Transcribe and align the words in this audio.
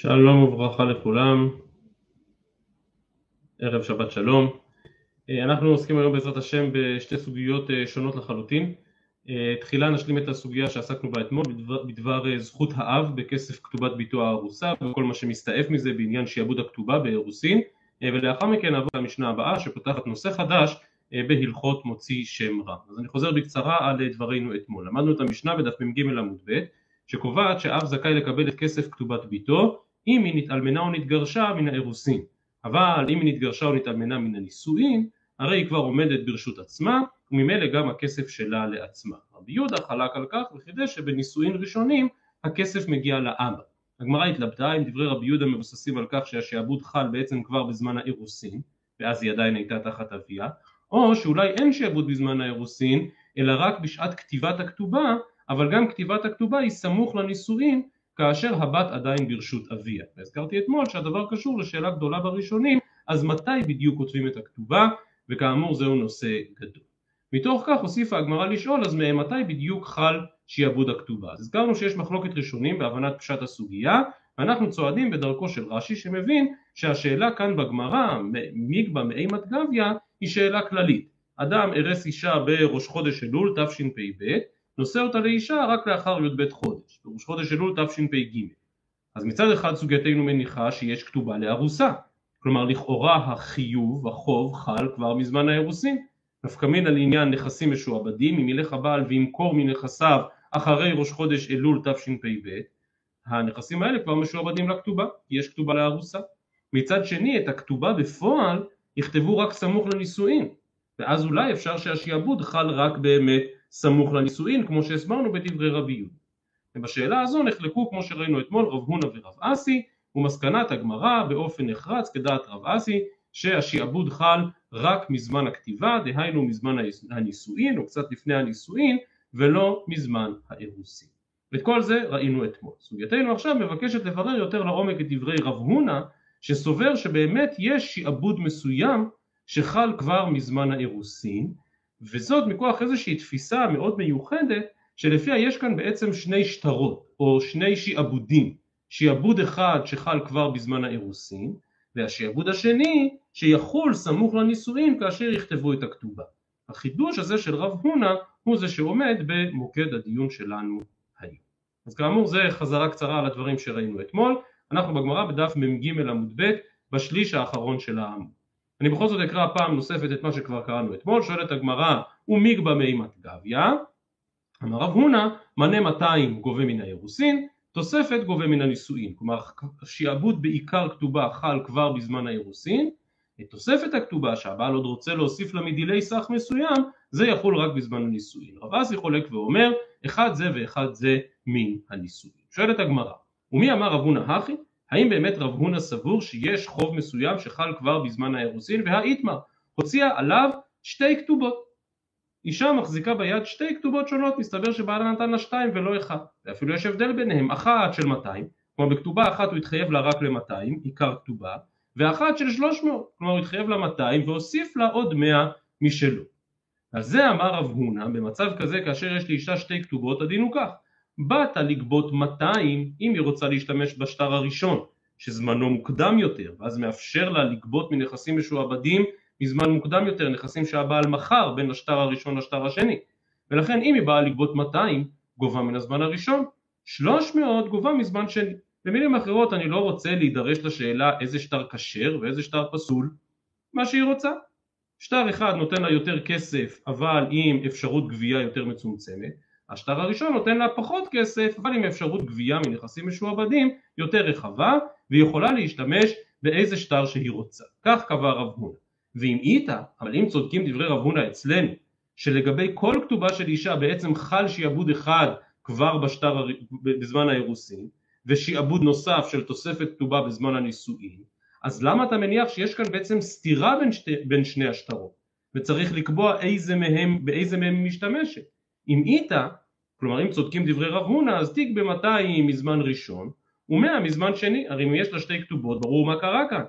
שלום 0.00 0.42
וברכה 0.42 0.84
לכולם, 0.84 1.48
ערב 3.60 3.82
שבת 3.82 4.10
שלום. 4.10 4.50
אה, 5.30 5.44
אנחנו 5.44 5.68
עוסקים 5.68 5.98
היום 5.98 6.12
בעזרת 6.12 6.36
השם 6.36 6.70
בשתי 6.72 7.18
סוגיות 7.18 7.70
אה, 7.70 7.86
שונות 7.86 8.16
לחלוטין. 8.16 8.74
אה, 9.28 9.54
תחילה 9.60 9.90
נשלים 9.90 10.18
את 10.18 10.28
הסוגיה 10.28 10.70
שעסקנו 10.70 11.10
בה 11.10 11.20
אתמול 11.20 11.44
בדבר, 11.48 11.82
בדבר 11.82 12.38
זכות 12.38 12.70
האב 12.76 13.16
בכסף 13.16 13.60
כתובת 13.62 13.92
ביתו 13.96 14.26
הארוסה 14.26 14.72
וכל 14.90 15.04
מה 15.04 15.14
שמסתעף 15.14 15.70
מזה 15.70 15.92
בעניין 15.92 16.26
שיעבוד 16.26 16.60
הכתובה 16.60 16.98
באירוסין 16.98 17.60
ולאחר 18.02 18.46
מכן 18.46 18.72
נעבור 18.72 18.90
למשנה 18.94 19.28
הבאה 19.28 19.60
שפותחת 19.60 20.06
נושא 20.06 20.30
חדש 20.30 20.76
בהלכות 21.12 21.84
מוציא 21.84 22.24
שם 22.24 22.60
רע. 22.66 22.76
אז 22.90 22.98
אני 22.98 23.08
חוזר 23.08 23.32
בקצרה 23.32 23.90
על 23.90 24.08
דברינו 24.08 24.54
אתמול. 24.54 24.86
למדנו 24.86 25.12
את 25.12 25.20
המשנה 25.20 25.56
בדף 25.56 25.80
מ"ג 25.80 26.00
עמוד 26.00 26.38
ב' 26.44 26.60
שקובעת 27.06 27.60
שאב 27.60 27.84
זכאי 27.84 28.14
לקבל 28.14 28.48
את 28.48 28.54
כסף 28.54 28.88
כתובת 28.90 29.24
ביתו 29.24 29.84
אם 30.08 30.24
היא 30.24 30.44
נתאלמנה 30.44 30.80
או 30.80 30.90
נתגרשה 30.90 31.54
מן 31.56 31.68
האירוסין 31.68 32.22
אבל 32.64 33.06
אם 33.08 33.20
היא 33.20 33.34
נתגרשה 33.34 33.66
או 33.66 33.72
נתאלמנה 33.72 34.18
מן 34.18 34.34
הנישואין 34.34 35.08
הרי 35.38 35.56
היא 35.56 35.66
כבר 35.66 35.78
עומדת 35.78 36.26
ברשות 36.26 36.58
עצמה 36.58 37.00
וממילא 37.32 37.66
גם 37.66 37.88
הכסף 37.88 38.28
שלה 38.28 38.66
לעצמה. 38.66 39.16
רבי 39.34 39.52
יהודה 39.52 39.76
חלק 39.76 40.10
על 40.14 40.26
כך 40.30 40.42
וחידש 40.54 40.94
שבנישואין 40.94 41.52
ראשונים 41.52 42.08
הכסף 42.44 42.88
מגיע 42.88 43.18
לאבא. 43.18 43.62
הגמרא 44.00 44.24
התלבטה 44.24 44.72
אם 44.72 44.84
דברי 44.84 45.06
רבי 45.06 45.26
יהודה 45.26 45.46
מבוססים 45.46 45.98
על 45.98 46.06
כך 46.10 46.26
שהשעבוד 46.26 46.82
חל 46.82 47.06
בעצם 47.12 47.42
כבר 47.42 47.62
בזמן 47.64 47.98
האירוסין 47.98 48.60
ואז 49.00 49.22
היא 49.22 49.32
עדיין 49.32 49.56
הייתה 49.56 49.78
תחת 49.78 50.12
אביה 50.12 50.48
או 50.92 51.16
שאולי 51.16 51.48
אין 51.48 51.72
שעבוד 51.72 52.06
בזמן 52.06 52.40
האירוסין 52.40 53.08
אלא 53.38 53.52
רק 53.58 53.80
בשעת 53.80 54.14
כתיבת 54.14 54.60
הכתובה 54.60 55.16
אבל 55.48 55.72
גם 55.72 55.88
כתיבת 55.88 56.24
הכתובה 56.24 56.58
היא 56.58 56.70
סמוך 56.70 57.16
לנישואין 57.16 57.82
כאשר 58.18 58.62
הבת 58.62 58.86
עדיין 58.90 59.28
ברשות 59.28 59.72
אביה. 59.72 60.04
והזכרתי 60.16 60.58
אתמול 60.58 60.86
שהדבר 60.86 61.26
קשור 61.30 61.58
לשאלה 61.58 61.90
גדולה 61.90 62.20
בראשונים, 62.20 62.78
אז 63.08 63.24
מתי 63.24 63.60
בדיוק 63.68 63.96
כותבים 63.96 64.26
את 64.26 64.36
הכתובה, 64.36 64.88
וכאמור 65.28 65.74
זהו 65.74 65.94
נושא 65.94 66.28
גדול. 66.60 66.82
מתוך 67.32 67.64
כך 67.66 67.80
הוסיפה 67.80 68.18
הגמרא 68.18 68.46
לשאול 68.46 68.80
אז 68.84 68.94
מתי 68.94 69.44
בדיוק 69.48 69.86
חל 69.86 70.20
שיעבוד 70.46 70.90
הכתובה. 70.90 71.32
אז 71.32 71.40
הזכרנו 71.40 71.74
שיש 71.74 71.96
מחלוקת 71.96 72.34
ראשונים 72.36 72.78
בהבנת 72.78 73.18
פשט 73.18 73.42
הסוגיה 73.42 74.02
ואנחנו 74.38 74.70
צועדים 74.70 75.10
בדרכו 75.10 75.48
של 75.48 75.72
רש"י 75.72 75.96
שמבין 75.96 76.54
שהשאלה 76.74 77.30
כאן 77.30 77.56
בגמרא 77.56 78.18
מיגבה 78.54 79.04
מאימת 79.04 79.40
גביה 79.46 79.92
היא 80.20 80.28
שאלה 80.28 80.68
כללית. 80.68 81.08
אדם 81.36 81.70
ארס 81.72 82.06
אישה 82.06 82.38
בראש 82.38 82.86
חודש 82.86 83.24
אלול 83.24 83.54
תשפ"ב 83.56 84.38
נושא 84.78 85.00
אותה 85.00 85.20
לאישה 85.20 85.66
רק 85.68 85.86
לאחר 85.86 86.18
י"ב 86.24 86.50
חודש, 86.50 87.00
בראש 87.04 87.24
חודש 87.24 87.52
אלול 87.52 87.74
תשפ"ג. 87.76 88.38
אז 89.14 89.24
מצד 89.24 89.50
אחד 89.50 89.74
סוגייתנו 89.74 90.24
מניחה 90.24 90.72
שיש 90.72 91.02
כתובה 91.02 91.38
לארוסה, 91.38 91.92
כלומר 92.38 92.64
לכאורה 92.64 93.16
החיוב, 93.16 94.08
החוב, 94.08 94.54
חל 94.54 94.88
כבר 94.94 95.14
מזמן 95.14 95.48
האירוסין. 95.48 96.04
נפקא 96.44 96.66
מינה 96.66 96.90
לעניין 96.90 97.30
נכסים 97.30 97.72
משועבדים, 97.72 98.38
אם 98.38 98.48
ילך 98.48 98.72
הבעל 98.72 99.04
וימכור 99.08 99.54
מנכסיו 99.54 100.20
אחרי 100.50 100.92
ראש 100.92 101.12
חודש 101.12 101.50
אלול 101.50 101.80
תשפ"ב, 101.84 102.60
הנכסים 103.26 103.82
האלה 103.82 103.98
כבר 103.98 104.14
משועבדים 104.14 104.68
לכתובה, 104.70 105.06
כי 105.28 105.38
יש 105.38 105.48
כתובה 105.48 105.74
לארוסה. 105.74 106.18
מצד 106.72 107.04
שני 107.04 107.38
את 107.38 107.48
הכתובה 107.48 107.92
בפועל 107.92 108.64
יכתבו 108.96 109.38
רק 109.38 109.52
סמוך 109.52 109.86
לנישואין, 109.94 110.48
ואז 110.98 111.24
אולי 111.24 111.52
אפשר 111.52 111.76
שהשיעבוד 111.76 112.42
חל 112.42 112.70
רק 112.70 112.98
באמת 112.98 113.42
סמוך 113.70 114.12
לנישואין 114.12 114.66
כמו 114.66 114.82
שהסברנו 114.82 115.32
בדברי 115.32 115.70
רבי 115.70 115.92
יהודה. 115.92 116.14
ובשאלה 116.76 117.20
הזו 117.20 117.42
נחלקו 117.42 117.90
כמו 117.90 118.02
שראינו 118.02 118.40
אתמול 118.40 118.64
רב 118.64 118.84
הונא 118.86 119.06
ורב 119.06 119.34
אסי 119.40 119.82
ומסקנת 120.14 120.70
הגמרא 120.70 121.24
באופן 121.28 121.66
נחרץ 121.66 122.10
כדעת 122.14 122.40
רב 122.48 122.66
אסי 122.66 123.00
שהשיעבוד 123.32 124.08
חל 124.12 124.40
רק 124.72 125.10
מזמן 125.10 125.46
הכתיבה 125.46 125.98
דהיינו 126.04 126.42
מזמן 126.42 126.76
הנישואין 127.10 127.78
או 127.78 127.86
קצת 127.86 128.12
לפני 128.12 128.34
הנישואין 128.34 128.98
ולא 129.34 129.84
מזמן 129.88 130.32
האירוסין. 130.50 131.08
ואת 131.52 131.62
כל 131.62 131.82
זה 131.82 132.02
ראינו 132.08 132.44
אתמול. 132.44 132.72
סוגייתנו 132.80 133.32
עכשיו 133.32 133.54
מבקשת 133.54 134.04
לברר 134.04 134.36
יותר 134.38 134.62
לעומק 134.62 135.00
את 135.00 135.06
דברי 135.08 135.36
רב 135.36 135.56
הונא 135.56 136.00
שסובר 136.40 136.96
שבאמת 136.96 137.54
יש 137.58 137.94
שיעבוד 137.94 138.40
מסוים 138.40 139.08
שחל 139.46 139.92
כבר 139.98 140.26
מזמן 140.26 140.72
האירוסין 140.72 141.52
וזאת 142.02 142.46
מכוח 142.46 142.82
איזושהי 142.82 143.16
תפיסה 143.16 143.66
מאוד 143.66 143.98
מיוחדת 143.98 144.66
שלפיה 144.96 145.38
יש 145.38 145.56
כאן 145.56 145.76
בעצם 145.76 146.12
שני 146.12 146.44
שטרות 146.44 147.06
או 147.20 147.40
שני 147.40 147.76
שיעבודים 147.76 148.54
שיעבוד 148.88 149.40
אחד 149.40 149.80
שחל 149.84 150.20
כבר 150.26 150.50
בזמן 150.50 150.84
האירוסין 150.84 151.54
והשיעבוד 151.96 152.48
השני 152.48 153.16
שיחול 153.32 153.94
סמוך 153.94 154.34
לנישואין 154.34 155.00
כאשר 155.00 155.24
יכתבו 155.24 155.72
את 155.72 155.82
הכתובה. 155.82 156.24
החידוש 156.68 157.18
הזה 157.18 157.38
של 157.38 157.54
רב 157.54 157.80
הונא 157.82 158.14
הוא 158.42 158.56
זה 158.56 158.68
שעומד 158.68 159.16
במוקד 159.26 159.94
הדיון 159.94 160.30
שלנו 160.30 160.80
היום. 161.18 161.36
אז 161.86 161.94
כאמור 161.94 162.26
זה 162.26 162.38
חזרה 162.50 162.88
קצרה 162.88 163.18
על 163.18 163.26
הדברים 163.26 163.58
שראינו 163.58 164.00
אתמול, 164.00 164.38
אנחנו 164.72 164.94
בגמרא 164.94 165.24
בדף 165.24 165.52
מ"ג 165.56 166.00
עמוד 166.00 166.32
ב' 166.36 166.50
בשליש 166.92 167.34
האחרון 167.34 167.80
של 167.80 167.98
העמוד. 167.98 168.37
אני 168.80 168.88
בכל 168.88 169.08
זאת 169.08 169.20
אקרא 169.20 169.46
פעם 169.54 169.76
נוספת 169.76 170.12
את 170.12 170.22
מה 170.22 170.32
שכבר 170.32 170.62
קראנו 170.62 170.94
אתמול, 170.94 171.22
שואלת 171.22 171.52
הגמרא 171.52 172.02
ומיגבה 172.28 172.74
מימת 172.74 173.18
גביה, 173.20 173.72
אמר 174.62 174.78
רב 174.78 174.92
הונא 174.92 175.28
מנה 175.56 175.80
200 175.80 176.40
גובה 176.40 176.64
מן 176.64 176.80
האירוסין, 176.80 177.46
תוספת 177.72 178.20
גובה 178.26 178.46
מן 178.46 178.62
הנישואין, 178.62 179.14
כלומר 179.14 179.40
שיעבוד 179.84 180.42
בעיקר 180.42 180.88
כתובה 180.88 181.28
חל 181.32 181.60
כבר 181.64 181.92
בזמן 181.92 182.26
האירוסין, 182.26 182.90
את 183.40 183.50
תוספת 183.50 183.94
הכתובה 183.94 184.36
שהבעל 184.36 184.74
עוד 184.74 184.84
רוצה 184.84 185.14
להוסיף 185.14 185.54
לה 185.54 185.62
מדילי 185.62 186.02
סך 186.02 186.26
מסוים, 186.30 186.84
זה 187.10 187.26
יחול 187.26 187.56
רק 187.56 187.72
בזמן 187.72 188.02
הנישואין. 188.02 188.54
רב 188.62 188.74
אסי 188.74 188.96
חולק 188.96 189.32
ואומר, 189.32 189.72
אחד 190.06 190.34
זה 190.34 190.50
ואחד 190.54 190.92
זה 190.92 191.18
מן 191.46 191.76
הנישואין. 191.90 192.42
שואלת 192.50 192.80
הגמרא, 192.80 193.12
ומי 193.52 193.72
אמר 193.72 193.92
רב 193.92 194.00
הונא 194.00 194.20
הכי? 194.20 194.56
האם 194.90 195.08
באמת 195.08 195.34
רב 195.38 195.54
הונא 195.54 195.78
סבור 195.78 196.20
שיש 196.22 196.66
חוב 196.66 196.94
מסוים 196.96 197.38
שחל 197.38 197.72
כבר 197.78 198.02
בזמן 198.02 198.34
האירוסין? 198.34 198.82
והאיתמר 198.86 199.38
הוציאה 199.74 200.18
עליו 200.18 200.50
שתי 200.82 201.16
כתובות. 201.24 201.68
אישה 202.44 202.72
מחזיקה 202.72 203.14
ביד 203.14 203.44
שתי 203.44 203.76
כתובות 203.78 204.08
שונות 204.08 204.38
מסתבר 204.38 204.72
שבעלה 204.72 205.12
נתן 205.12 205.30
לה 205.30 205.38
שתיים 205.38 205.70
ולא 205.74 205.96
אחד. 205.96 206.18
ואפילו 206.44 206.74
יש 206.74 206.86
הבדל 206.86 207.12
ביניהם 207.12 207.50
אחת 207.50 207.94
של 207.94 208.06
200 208.06 208.48
כלומר 208.76 208.94
בכתובה 208.94 209.28
אחת 209.28 209.48
הוא 209.48 209.58
התחייב 209.58 209.90
לה 209.90 210.00
רק 210.00 210.22
ל-200 210.22 210.84
עיקר 210.84 211.14
כתובה 211.16 211.56
ואחת 211.96 212.38
של 212.38 212.50
300 212.50 213.08
כלומר 213.18 213.32
הוא 213.32 213.40
התחייב 213.40 213.68
לה 213.68 213.76
200 213.76 214.28
והוסיף 214.28 214.76
לה 214.76 214.88
עוד 214.88 215.14
100 215.14 215.50
משלו. 215.80 216.22
על 216.92 217.02
זה 217.02 217.30
אמר 217.30 217.54
רב 217.54 217.70
הונא 217.70 218.06
במצב 218.06 218.50
כזה 218.58 218.80
כאשר 218.80 219.16
יש 219.16 219.28
לאישה 219.28 219.56
שתי 219.56 219.82
כתובות 219.82 220.22
הדין 220.22 220.40
הוא 220.40 220.52
כך 220.54 220.68
באת 221.18 221.56
לגבות 221.56 222.12
200 222.12 222.92
אם 223.00 223.14
היא 223.14 223.20
רוצה 223.20 223.48
להשתמש 223.48 223.94
בשטר 223.98 224.34
הראשון 224.34 224.84
שזמנו 225.18 225.70
מוקדם 225.70 226.18
יותר 226.18 226.52
ואז 226.58 226.78
מאפשר 226.78 227.28
לה 227.28 227.44
לגבות 227.44 227.92
מנכסים 227.92 228.38
משועבדים 228.38 229.04
מזמן 229.40 229.70
מוקדם 229.70 230.06
יותר 230.06 230.28
נכסים 230.28 230.64
שהבעל 230.64 231.06
מכר 231.06 231.52
בין 231.54 231.70
השטר 231.70 231.92
הראשון 231.92 232.38
לשטר 232.38 232.66
השני. 232.66 232.98
ולכן 233.50 233.82
אם 233.82 233.94
היא 233.94 234.02
באה 234.02 234.20
לגבות 234.20 234.54
200 234.54 235.08
גובה 235.38 235.62
מן 235.62 235.74
הזמן 235.74 236.02
הראשון. 236.02 236.44
300 236.84 237.68
גובה 237.68 237.92
מזמן 237.92 238.28
שני. 238.28 238.52
במילים 238.84 239.14
אחרות 239.14 239.52
אני 239.52 239.68
לא 239.68 239.78
רוצה 239.78 240.14
להידרש 240.14 240.58
לשאלה 240.58 241.20
איזה 241.20 241.38
שטר 241.38 241.66
כשר 241.68 242.18
ואיזה 242.20 242.42
שטר 242.42 242.66
פסול. 242.72 243.10
מה 243.74 243.86
שהיא 243.86 244.02
רוצה. 244.02 244.32
שטר 244.98 245.30
אחד 245.30 245.54
נותן 245.54 245.82
לה 245.82 245.90
יותר 245.90 246.20
כסף 246.20 246.80
אבל 246.86 247.26
עם 247.30 247.60
אפשרות 247.66 248.08
גבייה 248.08 248.42
יותר 248.42 248.64
מצומצמת 248.64 249.47
השטר 249.70 250.00
הראשון 250.00 250.32
נותן 250.32 250.58
לה 250.58 250.68
פחות 250.68 251.08
כסף 251.10 251.54
אבל 251.58 251.72
עם 251.72 251.84
אפשרות 251.84 252.24
גבייה 252.24 252.58
מנכסים 252.66 253.08
משועבדים 253.08 253.70
יותר 253.98 254.26
רחבה 254.26 254.78
והיא 255.10 255.24
יכולה 255.24 255.52
להשתמש 255.52 256.12
באיזה 256.42 256.76
שטר 256.76 257.06
שהיא 257.06 257.30
רוצה. 257.30 257.64
כך 257.84 258.04
קבע 258.08 258.30
רב 258.30 258.52
הונא. 258.56 258.74
ואם 259.14 259.38
איתה 259.42 259.82
אבל 260.00 260.16
אם 260.16 260.26
צודקים 260.28 260.70
דברי 260.70 260.86
רב 260.86 261.02
הונא 261.02 261.26
אצלנו 261.28 261.68
שלגבי 262.16 262.70
כל 262.74 262.94
כתובה 263.06 263.32
של 263.32 263.46
אישה 263.46 263.76
בעצם 263.76 264.14
חל 264.14 264.48
שעבוד 264.48 264.90
אחד 264.90 265.28
כבר 265.64 265.98
בשטר, 265.98 266.46
בזמן 266.82 267.28
האירוסין 267.28 267.88
ושעבוד 268.26 268.82
נוסף 268.82 269.28
של 269.30 269.44
תוספת 269.44 269.88
כתובה 269.94 270.22
בזמן 270.22 270.56
הנישואין 270.56 271.22
אז 271.62 271.82
למה 271.82 272.04
אתה 272.04 272.16
מניח 272.16 272.48
שיש 272.48 272.74
כאן 272.74 272.92
בעצם 272.92 273.20
סתירה 273.20 273.78
בין, 273.80 273.92
שתי, 273.92 274.16
בין 274.24 274.44
שני 274.44 274.68
השטרות? 274.68 275.12
וצריך 275.54 275.92
לקבוע 275.92 276.40
איזה 276.40 276.76
מהם, 276.76 277.24
באיזה 277.24 277.56
מהם 277.56 277.74
היא 277.74 277.84
משתמשת 277.84 278.42
אם 278.88 279.02
איתה, 279.06 279.48
כלומר 280.00 280.22
אם 280.22 280.30
צודקים 280.30 280.64
דברי 280.66 280.88
רב 280.88 281.06
הונא 281.06 281.30
אז 281.30 281.52
תיק 281.52 281.76
במאתיים 281.76 282.46
מזמן 282.46 282.80
ראשון 282.80 283.30
ומאה 283.68 284.00
מזמן 284.00 284.34
שני, 284.34 284.68
הרי 284.68 284.84
אם 284.84 284.94
יש 284.94 285.12
לה 285.12 285.18
שתי 285.18 285.42
כתובות 285.42 285.80
ברור 285.80 286.06
מה 286.06 286.20
קרה 286.20 286.48
כאן. 286.50 286.62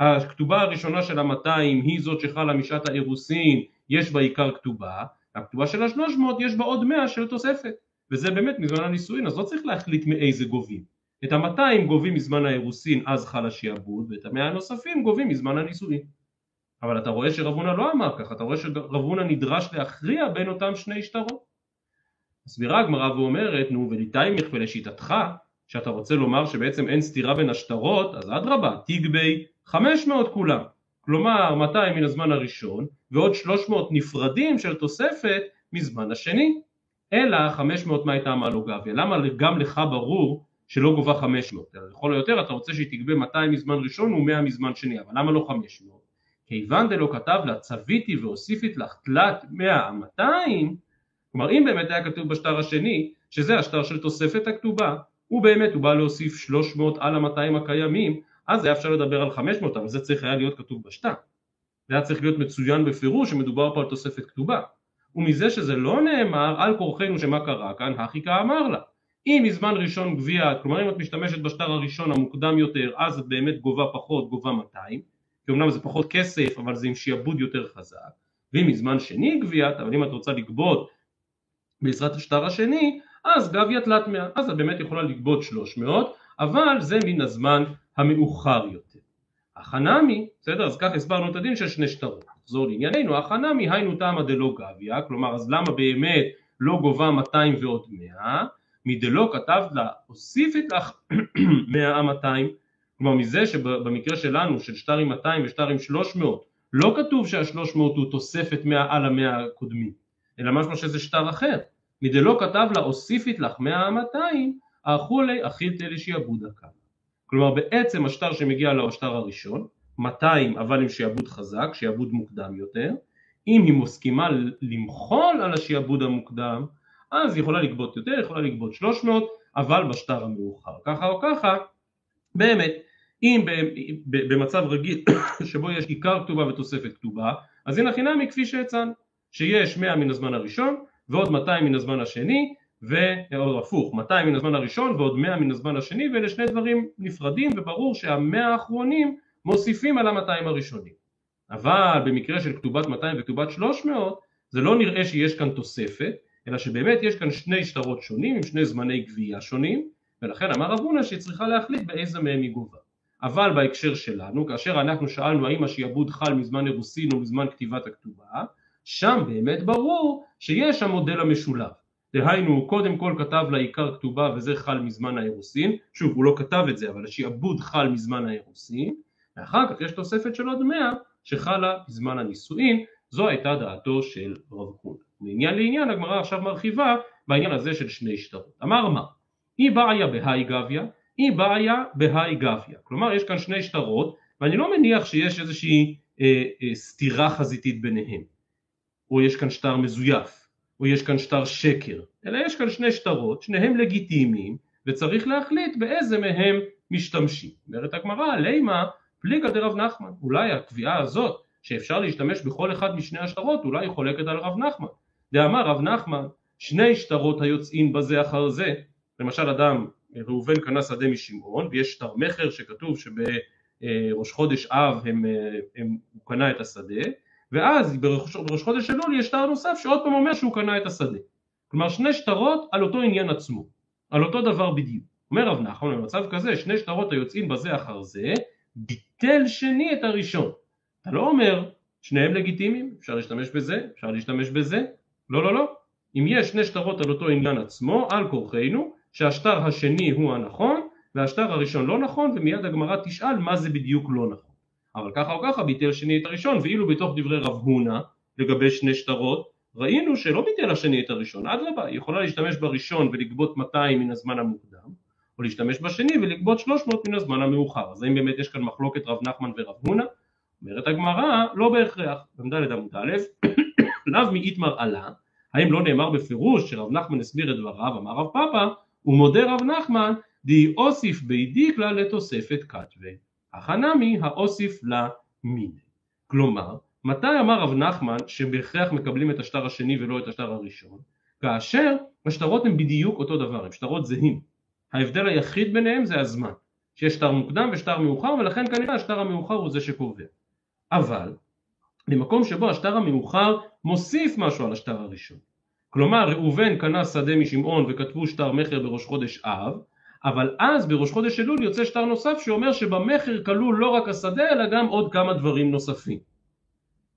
הכתובה 0.00 0.60
הראשונה 0.60 1.02
של 1.02 1.18
המאתיים 1.18 1.82
היא 1.82 2.00
זאת 2.00 2.20
שחלה 2.20 2.52
משעת 2.52 2.88
האירוסין 2.88 3.62
יש 3.90 4.12
בה 4.12 4.20
עיקר 4.20 4.54
כתובה. 4.54 5.04
הכתובה 5.34 5.66
של 5.66 5.82
השלוש 5.82 6.16
מאות 6.16 6.36
יש 6.40 6.54
בה 6.54 6.64
עוד 6.64 6.84
מאה 6.84 7.08
של 7.08 7.28
תוספת. 7.28 7.74
וזה 8.10 8.30
באמת 8.30 8.56
מזמן 8.58 8.84
הנישואין 8.84 9.26
אז 9.26 9.38
לא 9.38 9.42
צריך 9.42 9.66
להחליט 9.66 10.06
מאיזה 10.06 10.44
גובים. 10.44 10.84
את 11.24 11.32
המאתיים 11.32 11.86
גובים 11.86 12.14
מזמן 12.14 12.46
האירוסין 12.46 13.02
אז 13.06 13.26
חל 13.26 13.46
השיעבוד 13.46 14.06
ואת 14.10 14.24
המאה 14.24 14.48
הנוספים 14.48 15.02
גובים 15.02 15.28
מזמן 15.28 15.58
הנישואין. 15.58 16.02
אבל 16.82 16.98
אתה 16.98 17.10
רואה 17.10 17.30
שרב 17.30 17.54
הונא 17.54 17.70
לא 17.70 17.92
אמר 17.92 18.18
ככה, 18.18 18.34
אתה 18.34 18.44
רואה 18.44 18.56
שרב 18.56 18.94
הונא 18.94 19.22
נדרש 19.22 19.68
להכריע 19.72 20.28
בין 20.28 20.48
אותם 20.48 20.76
שני 20.76 21.02
שטרות. 21.02 21.45
מסבירה 22.46 22.80
הגמרא 22.80 23.12
ואומרת, 23.12 23.70
נו 23.70 23.88
וליטיימך 23.90 24.44
ולשיטתך, 24.52 25.14
שאתה 25.68 25.90
רוצה 25.90 26.14
לומר 26.14 26.46
שבעצם 26.46 26.88
אין 26.88 27.00
סתירה 27.00 27.34
בין 27.34 27.50
השטרות, 27.50 28.14
אז 28.14 28.30
אדרבה, 28.30 28.76
תגבי 28.86 29.44
500 29.66 30.32
כולם. 30.32 30.60
כלומר 31.00 31.54
200 31.54 31.96
מן 31.96 32.04
הזמן 32.04 32.32
הראשון 32.32 32.86
ועוד 33.10 33.34
300 33.34 33.88
נפרדים 33.92 34.58
של 34.58 34.74
תוספת 34.74 35.42
מזמן 35.72 36.12
השני. 36.12 36.60
אלא 37.12 37.50
500 37.50 38.06
מה 38.06 38.12
הייתה 38.12 38.34
מעלו 38.34 38.64
גביה? 38.64 38.94
למה 38.94 39.28
גם 39.36 39.58
לך 39.58 39.80
ברור 39.90 40.44
שלא 40.68 40.94
גובה 40.94 41.14
500? 41.14 41.66
לכל 41.90 42.14
היותר 42.14 42.40
אתה 42.40 42.52
רוצה 42.52 42.74
שהיא 42.74 42.86
תגבה 42.90 43.14
200 43.14 43.50
מזמן 43.50 43.78
ראשון 43.82 44.14
ו100 44.14 44.40
מזמן 44.40 44.74
שני, 44.74 45.00
אבל 45.00 45.18
למה 45.18 45.32
לא 45.32 45.44
500? 45.48 46.00
כיוון 46.46 46.88
דלא 46.88 47.08
כתב 47.12 47.40
לה 47.44 47.54
צוויתי 47.58 48.16
והוסיפית 48.16 48.76
לך 48.76 48.94
תלת 49.04 49.44
מאה 49.50 49.88
המאתיים 49.88 50.76
כלומר 51.36 51.50
אם 51.50 51.64
באמת 51.64 51.90
היה 51.90 52.04
כתוב 52.04 52.28
בשטר 52.28 52.58
השני 52.58 53.12
שזה 53.30 53.58
השטר 53.58 53.82
של 53.82 53.98
תוספת 53.98 54.46
הכתובה 54.46 54.96
הוא 55.28 55.42
באמת 55.42 55.74
הוא 55.74 55.82
בא 55.82 55.94
להוסיף 55.94 56.36
300 56.36 56.98
על 57.00 57.14
המאתיים 57.14 57.56
הקיימים 57.56 58.20
אז 58.48 58.64
היה 58.64 58.74
אפשר 58.74 58.90
לדבר 58.90 59.22
על 59.22 59.30
500 59.30 59.76
אבל 59.76 59.88
זה 59.88 60.00
צריך 60.00 60.24
היה 60.24 60.36
להיות 60.36 60.58
כתוב 60.58 60.82
בשטר. 60.86 61.12
זה 61.88 61.94
היה 61.94 62.02
צריך 62.02 62.22
להיות 62.22 62.38
מצוין 62.38 62.84
בפירוש 62.84 63.30
שמדובר 63.30 63.74
פה 63.74 63.80
על 63.80 63.86
תוספת 63.86 64.26
כתובה. 64.26 64.60
ומזה 65.16 65.50
שזה 65.50 65.76
לא 65.76 66.00
נאמר 66.00 66.54
על 66.58 66.78
כורחנו 66.78 67.18
שמה 67.18 67.46
קרה 67.46 67.74
כאן 67.74 67.92
הכי 67.98 68.22
כאמר 68.22 68.68
לה 68.68 68.80
אם 69.26 69.42
מזמן 69.46 69.74
ראשון 69.76 70.16
גבייה 70.16 70.54
כלומר 70.62 70.82
אם 70.82 70.88
את 70.88 70.96
משתמשת 70.96 71.38
בשטר 71.38 71.72
הראשון 71.72 72.12
המוקדם 72.12 72.58
יותר 72.58 72.90
אז 72.96 73.18
את 73.18 73.26
באמת 73.28 73.60
גובה 73.60 73.84
פחות 73.92 74.30
גובה 74.30 74.52
200 74.52 75.00
כי 75.46 75.52
אמנם 75.52 75.70
זה 75.70 75.80
פחות 75.80 76.06
כסף 76.10 76.58
אבל 76.58 76.74
זה 76.74 76.86
עם 76.86 76.94
שיעבוד 76.94 77.40
יותר 77.40 77.66
חזק. 77.66 77.98
ואם 78.52 78.66
מזמן 78.66 78.98
שני 78.98 79.40
גביית 79.40 79.76
אבל 79.76 79.94
אם 79.94 80.04
את 80.04 80.08
רוצה 80.08 80.32
לגבות 80.32 80.95
בעזרת 81.82 82.14
השטר 82.14 82.44
השני 82.44 83.00
אז 83.24 83.52
גביה 83.52 83.80
תלת 83.80 84.08
מאה. 84.08 84.28
אז 84.34 84.50
את 84.50 84.56
באמת 84.56 84.80
יכולה 84.80 85.02
לגבות 85.02 85.42
300 85.42 86.16
אבל 86.40 86.80
זה 86.80 86.98
מן 87.06 87.20
הזמן 87.20 87.64
המאוחר 87.96 88.66
יותר. 88.72 88.98
החנמי 89.56 90.28
בסדר? 90.42 90.66
אז 90.66 90.78
כך 90.78 90.90
הסברנו 90.94 91.30
את 91.30 91.36
הדין 91.36 91.56
של 91.56 91.68
שני 91.68 91.88
שטרות. 91.88 92.24
נחזור 92.42 92.66
לענייננו. 92.68 93.16
החנמי 93.16 93.70
היינו 93.70 93.94
תמה 93.94 94.22
דלא 94.22 94.54
גביה 94.58 95.02
כלומר 95.02 95.34
אז 95.34 95.50
למה 95.50 95.70
באמת 95.76 96.24
לא 96.60 96.78
גובה 96.80 97.10
200 97.10 97.54
ועוד 97.60 97.84
100 97.90 98.44
מדלא 98.86 99.30
כתבת 99.32 99.72
לה 99.72 99.88
הוסיפת 100.06 100.72
לך 100.72 100.92
100 101.72 102.02
200 102.02 102.48
כלומר 102.98 103.14
מזה 103.14 103.46
שבמקרה 103.46 104.16
שלנו 104.16 104.60
של 104.60 104.74
שטר 104.74 104.98
עם 104.98 105.08
200 105.08 105.44
ושטר 105.44 105.68
עם 105.68 105.78
300 105.78 106.44
לא 106.72 106.94
כתוב 106.96 107.28
שה-300 107.28 107.78
הוא 107.78 108.10
תוספת 108.10 108.60
100 108.64 108.86
על 108.94 109.04
המאה 109.04 109.44
הקודמים 109.44 110.05
אלא 110.40 110.52
משמע 110.52 110.76
שזה 110.76 110.98
שטר 110.98 111.30
אחר. 111.30 111.58
מדלא 112.02 112.36
כתב 112.40 112.68
לה 112.76 112.82
אוסיפית 112.82 113.38
לך 113.38 113.52
100 113.60 113.90
200 113.90 114.58
אכולי 114.82 115.46
אכילתי 115.46 115.88
לשעבוד 115.88 116.44
הקו. 116.44 116.66
כלומר 117.26 117.54
בעצם 117.54 118.06
השטר 118.06 118.32
שמגיע 118.32 118.72
לו 118.72 118.88
השטר 118.88 119.16
הראשון 119.16 119.66
200 119.98 120.58
אבל 120.58 120.82
עם 120.82 120.88
שעבוד 120.88 121.28
חזק, 121.28 121.68
שעבוד 121.72 122.12
מוקדם 122.12 122.56
יותר. 122.56 122.94
אם 123.48 123.62
היא 123.62 123.72
מסכימה 123.72 124.28
למחול 124.62 125.40
על 125.42 125.54
השעבוד 125.54 126.02
המוקדם 126.02 126.66
אז 127.10 127.34
היא 127.34 127.42
יכולה 127.42 127.62
לגבות 127.62 127.96
יותר, 127.96 128.20
יכולה 128.20 128.40
לגבות 128.40 128.74
300 128.74 129.28
אבל 129.56 129.84
בשטר 129.88 130.24
המאוחר 130.24 130.72
ככה 130.84 131.06
או 131.06 131.20
ככה 131.22 131.56
באמת 132.34 132.72
אם 133.22 133.44
במצב 134.06 134.64
רגיל 134.68 135.04
שבו 135.50 135.70
יש 135.70 135.86
עיקר 135.86 136.24
כתובה 136.24 136.46
ותוספת 136.46 136.92
כתובה 136.92 137.32
אז 137.66 137.78
הנה 137.78 137.92
חינמי 137.92 138.30
כפי 138.30 138.46
שהצענו 138.46 138.92
שיש 139.36 139.78
100 139.78 139.96
מן 139.96 140.10
הזמן 140.10 140.34
הראשון 140.34 140.76
ועוד 141.08 141.30
200 141.30 141.64
מן 141.64 141.74
הזמן 141.74 142.00
השני 142.00 142.54
ועוד 142.82 143.62
הפוך 143.62 143.94
200 143.94 144.28
מן 144.28 144.34
הזמן 144.34 144.54
הראשון 144.54 144.96
ועוד 144.96 145.18
100 145.18 145.36
מן 145.36 145.50
הזמן 145.50 145.76
השני 145.76 146.08
ואלה 146.08 146.28
שני 146.28 146.46
דברים 146.46 146.88
נפרדים 146.98 147.50
וברור 147.56 147.94
שהמאה 147.94 148.46
האחרונים 148.46 149.16
מוסיפים 149.44 149.98
על 149.98 150.06
ה-200 150.06 150.46
הראשונים. 150.46 150.92
אבל 151.50 152.02
במקרה 152.04 152.40
של 152.40 152.56
כתובת 152.56 152.86
200 152.86 153.16
וכתובת 153.18 153.50
300 153.50 154.20
זה 154.50 154.60
לא 154.60 154.78
נראה 154.78 155.04
שיש 155.04 155.38
כאן 155.38 155.50
תוספת 155.50 156.12
אלא 156.48 156.58
שבאמת 156.58 156.98
יש 157.02 157.16
כאן 157.16 157.30
שני 157.30 157.64
שטרות 157.64 158.02
שונים 158.02 158.36
עם 158.36 158.42
שני 158.42 158.64
זמני 158.64 159.00
גבייה 159.00 159.40
שונים 159.40 159.88
ולכן 160.22 160.50
אמר 160.50 160.72
רב 160.72 160.80
הונא 160.80 161.02
שהיא 161.02 161.18
צריכה 161.18 161.48
להחליט 161.48 161.82
באיזה 161.82 162.20
מהם 162.20 162.42
היא 162.42 162.50
גובה. 162.50 162.78
אבל 163.22 163.52
בהקשר 163.54 163.94
שלנו, 163.94 164.46
כאשר 164.46 164.80
אנחנו 164.80 165.08
שאלנו 165.08 165.46
האם 165.46 165.64
השיעבוד 165.64 166.10
חל 166.10 166.34
מזמן 166.34 166.66
אירוסין 166.66 167.08
או 167.12 167.20
מזמן 167.20 167.46
כתיבת 167.50 167.86
הכתובה, 167.86 168.44
שם 168.88 169.24
באמת 169.26 169.62
ברור 169.62 170.24
שיש 170.38 170.82
המודל 170.82 171.20
המשולב. 171.20 171.70
דהיינו, 172.16 172.66
קודם 172.66 172.96
כל 172.96 173.14
כתב 173.18 173.44
לעיקר 173.50 173.94
כתובה 173.94 174.34
וזה 174.36 174.56
חל 174.56 174.78
מזמן 174.78 175.18
האירוסין, 175.18 175.76
שוב 175.92 176.12
הוא 176.14 176.24
לא 176.24 176.34
כתב 176.36 176.64
את 176.70 176.78
זה 176.78 176.90
אבל 176.90 177.04
השיעבוד 177.04 177.60
חל 177.60 177.88
מזמן 177.88 178.28
האירוסין, 178.28 178.94
ואחר 179.36 179.64
כך 179.70 179.80
יש 179.80 179.92
תוספת 179.92 180.34
של 180.34 180.48
עוד 180.48 180.62
מאה 180.62 180.92
שחלה 181.24 181.78
בזמן 181.88 182.18
הנישואין, 182.18 182.84
זו 183.10 183.28
הייתה 183.28 183.54
דעתו 183.54 184.02
של 184.02 184.34
רב 184.52 184.68
הונא. 184.82 184.98
מעניין 185.20 185.54
לעניין 185.54 185.90
הגמרא 185.90 186.20
עכשיו 186.20 186.42
מרחיבה 186.42 186.96
בעניין 187.28 187.52
הזה 187.52 187.74
של 187.74 187.88
שני 187.88 188.16
שטרות. 188.16 188.52
אמר 188.62 188.88
מה? 188.88 189.02
אי 189.58 189.70
בעיה 189.70 190.06
בהאי 190.06 190.44
גביה 190.44 190.86
היא 191.18 191.32
בעיה 191.32 191.84
בהאי 191.94 192.34
גביה, 192.34 192.78
כלומר 192.82 193.12
יש 193.12 193.24
כאן 193.24 193.38
שני 193.38 193.62
שטרות 193.62 194.16
ואני 194.40 194.56
לא 194.56 194.76
מניח 194.76 195.04
שיש 195.04 195.40
איזושהי 195.40 195.96
אה, 196.20 196.44
אה, 196.62 196.74
סתירה 196.74 197.30
חזיתית 197.30 197.80
ביניהם, 197.82 198.35
או 199.10 199.20
יש 199.20 199.36
כאן 199.36 199.50
שטר 199.50 199.76
מזויף, 199.76 200.48
או 200.80 200.86
יש 200.86 201.02
כאן 201.02 201.18
שטר 201.18 201.44
שקר, 201.44 202.00
אלא 202.26 202.38
יש 202.46 202.56
כאן 202.56 202.70
שני 202.70 202.92
שטרות, 202.92 203.42
שניהם 203.42 203.76
לגיטימיים, 203.76 204.56
וצריך 204.86 205.26
להחליט 205.26 205.76
באיזה 205.78 206.18
מהם 206.18 206.60
משתמשים. 206.90 207.50
אומרת 207.68 207.94
הגמרא, 207.94 208.36
לימה 208.36 208.86
פליגה 209.20 209.50
דרב 209.50 209.76
נחמן, 209.76 210.10
אולי 210.22 210.52
הקביעה 210.52 210.98
הזאת 211.00 211.42
שאפשר 211.62 212.00
להשתמש 212.00 212.42
בכל 212.42 212.72
אחד 212.72 212.96
משני 212.96 213.18
השטרות 213.18 213.64
אולי 213.64 213.86
היא 213.86 213.92
חולקת 213.92 214.26
על 214.26 214.36
רב 214.36 214.58
נחמן. 214.58 214.86
דאמר 215.32 215.66
רב 215.66 215.80
נחמן, 215.80 216.26
שני 216.58 216.96
שטרות 216.96 217.42
היוצאים 217.42 217.92
בזה 217.92 218.20
אחר 218.20 218.48
זה, 218.48 218.74
למשל 219.20 219.48
אדם 219.48 219.86
ראובן 220.16 220.54
קנה 220.54 220.82
שדה 220.82 221.08
משמעון 221.08 221.68
ויש 221.70 221.92
שטר 221.92 222.14
מכר 222.16 222.50
שכתוב 222.50 222.98
שבראש 222.98 224.32
חודש 224.32 224.66
אב 224.66 225.06
הם, 225.06 225.24
הם, 225.76 225.96
הוא 226.12 226.22
קנה 226.24 226.50
את 226.50 226.60
השדה 226.60 227.10
ואז 227.52 227.96
בראש, 227.96 228.36
בראש 228.36 228.62
חודש 228.62 228.90
אלול 228.90 229.18
יש 229.18 229.26
שטר 229.26 229.46
נוסף 229.46 229.78
שעוד 229.82 230.02
פעם 230.04 230.12
אומר 230.12 230.34
שהוא 230.34 230.54
קנה 230.54 230.76
את 230.76 230.86
השדה. 230.86 231.18
כלומר 231.68 231.88
שני 231.88 232.12
שטרות 232.12 232.68
על 232.72 232.82
אותו 232.82 233.00
עניין 233.00 233.30
עצמו 233.30 233.66
על 234.10 234.24
אותו 234.24 234.42
דבר 234.42 234.70
בדיוק. 234.70 235.04
אומר 235.30 235.48
רב 235.48 235.60
נחמן 235.60 235.96
במצב 235.96 236.24
כזה 236.30 236.56
שני 236.56 236.78
שטרות 236.78 237.12
היוצאים 237.12 237.48
בזה 237.48 237.74
אחר 237.74 238.02
זה 238.02 238.34
ביטל 238.76 239.46
שני 239.46 239.92
את 239.92 240.04
הראשון. 240.04 240.52
אתה 241.02 241.10
לא 241.10 241.28
אומר 241.28 241.70
שניהם 242.02 242.34
לגיטימיים 242.34 242.94
אפשר 243.00 243.14
להשתמש 243.14 243.50
בזה 243.50 243.86
אפשר 243.94 244.10
להשתמש 244.10 244.50
בזה. 244.50 244.84
לא 245.30 245.42
לא 245.42 245.54
לא. 245.54 245.72
אם 246.16 246.24
יש 246.28 246.48
שני 246.48 246.64
שטרות 246.64 247.00
על 247.00 247.10
אותו 247.10 247.28
עניין 247.28 247.58
עצמו 247.58 248.08
על 248.10 248.28
כורחנו 248.30 248.94
שהשטר 249.12 249.66
השני 249.66 250.10
הוא 250.10 250.34
הנכון 250.34 250.88
והשטר 251.14 251.52
הראשון 251.52 251.86
לא 251.86 251.98
נכון 251.98 252.30
ומיד 252.36 252.64
הגמרא 252.64 252.96
תשאל 253.04 253.38
מה 253.38 253.56
זה 253.56 253.70
בדיוק 253.70 254.06
לא 254.10 254.26
נכון 254.26 254.45
אבל 254.96 255.10
ככה 255.14 255.32
או 255.32 255.40
ככה 255.42 255.62
ביטל 255.62 255.92
שני 255.92 256.18
את 256.18 256.26
הראשון 256.26 256.58
ואילו 256.62 256.86
בתוך 256.86 257.12
דברי 257.16 257.38
רב 257.38 257.54
הונא 257.54 258.00
לגבי 258.38 258.70
שני 258.70 258.94
שטרות 258.94 259.48
ראינו 259.76 260.16
שלא 260.16 260.44
ביטל 260.44 260.70
השני 260.70 261.00
את 261.00 261.10
הראשון 261.10 261.46
אדרבה 261.46 261.84
היא 261.86 261.98
יכולה 261.98 262.20
להשתמש 262.20 262.56
בראשון 262.56 263.08
ולגבות 263.12 263.56
200 263.56 264.00
מן 264.00 264.10
הזמן 264.10 264.38
המוקדם 264.38 264.88
או 265.38 265.42
להשתמש 265.42 265.80
בשני 265.82 266.18
ולגבות 266.22 266.58
300 266.58 267.08
מן 267.08 267.14
הזמן 267.14 267.42
המאוחר. 267.42 267.92
אז 267.92 268.02
האם 268.02 268.14
באמת 268.14 268.34
יש 268.38 268.48
כאן 268.48 268.62
מחלוקת 268.62 269.06
רב 269.06 269.18
נחמן 269.28 269.50
ורב 269.56 269.74
הונא? 269.86 270.04
אומרת 270.62 270.86
הגמרא 270.86 271.44
לא 271.54 271.68
בהכרח. 271.68 272.18
במד' 272.38 272.72
עמוד 272.72 272.96
א' 272.96 273.16
לאו 274.06 274.32
מאיתמר 274.32 274.80
עלה 274.80 275.08
האם 275.54 275.72
לא 275.72 275.82
נאמר 275.82 276.10
בפירוש 276.10 276.70
שרב 276.70 276.92
נחמן 276.92 277.20
הסביר 277.20 277.52
את 277.52 277.56
דבריו 277.56 277.98
אמר 277.98 278.12
רב 278.12 278.26
פאפא 278.32 278.66
ומודה 279.06 279.54
רב 279.54 279.62
נחמן 279.62 280.12
די 280.44 280.74
אוסיף 280.76 281.22
בי 281.22 281.46
דיקלה 281.46 281.92
לתוספת 281.92 282.60
כתבי 282.68 283.16
החנמי 283.56 284.18
האוסיף 284.22 284.80
לה 284.82 285.08
מיני 285.44 285.80
כלומר 286.26 286.76
מתי 287.04 287.40
אמר 287.40 287.60
רב 287.60 287.74
נחמן 287.74 288.16
שבהכרח 288.26 288.92
מקבלים 288.92 289.30
את 289.30 289.38
השטר 289.38 289.66
השני 289.66 290.02
ולא 290.02 290.18
את 290.18 290.28
השטר 290.28 290.52
הראשון? 290.52 290.98
כאשר 291.40 291.96
השטרות 292.26 292.66
הם 292.66 292.76
בדיוק 292.76 293.18
אותו 293.18 293.36
דבר 293.36 293.64
הם 293.64 293.72
שטרות 293.72 294.06
זהים. 294.06 294.40
ההבדל 294.92 295.26
היחיד 295.26 295.72
ביניהם 295.72 296.04
זה 296.04 296.20
הזמן. 296.20 296.52
שיש 296.94 297.14
שטר 297.14 297.30
מוקדם 297.30 297.70
ושטר 297.72 297.98
מאוחר 297.98 298.34
ולכן 298.38 298.64
כנראה 298.66 298.94
השטר 298.94 299.20
המאוחר 299.20 299.54
הוא 299.54 299.70
זה 299.70 299.80
שקובע. 299.80 300.24
אבל 300.92 301.36
במקום 302.08 302.44
שבו 302.44 302.70
השטר 302.70 302.96
המאוחר 302.96 303.58
מוסיף 303.84 304.38
משהו 304.38 304.66
על 304.66 304.72
השטר 304.72 305.00
הראשון 305.00 305.38
כלומר 305.90 306.28
ראובן 306.28 306.78
קנה 306.78 307.04
שדה 307.04 307.36
משמעון 307.36 307.84
וכתבו 307.88 308.26
שטר 308.26 308.52
מכר 308.52 308.82
בראש 308.82 309.04
חודש 309.04 309.40
אב 309.44 309.80
אבל 310.24 310.56
אז 310.58 310.88
בראש 310.88 311.12
חודש 311.12 311.40
אלול 311.40 311.62
יוצא 311.62 311.84
שטר 311.84 312.04
נוסף 312.04 312.38
שאומר 312.44 312.72
שבמכר 312.72 313.44
כלול 313.44 313.76
לא 313.78 313.88
רק 313.88 314.08
השדה 314.08 314.48
אלא 314.52 314.66
גם 314.70 314.86
עוד 314.86 315.12
כמה 315.12 315.34
דברים 315.34 315.70
נוספים. 315.70 316.18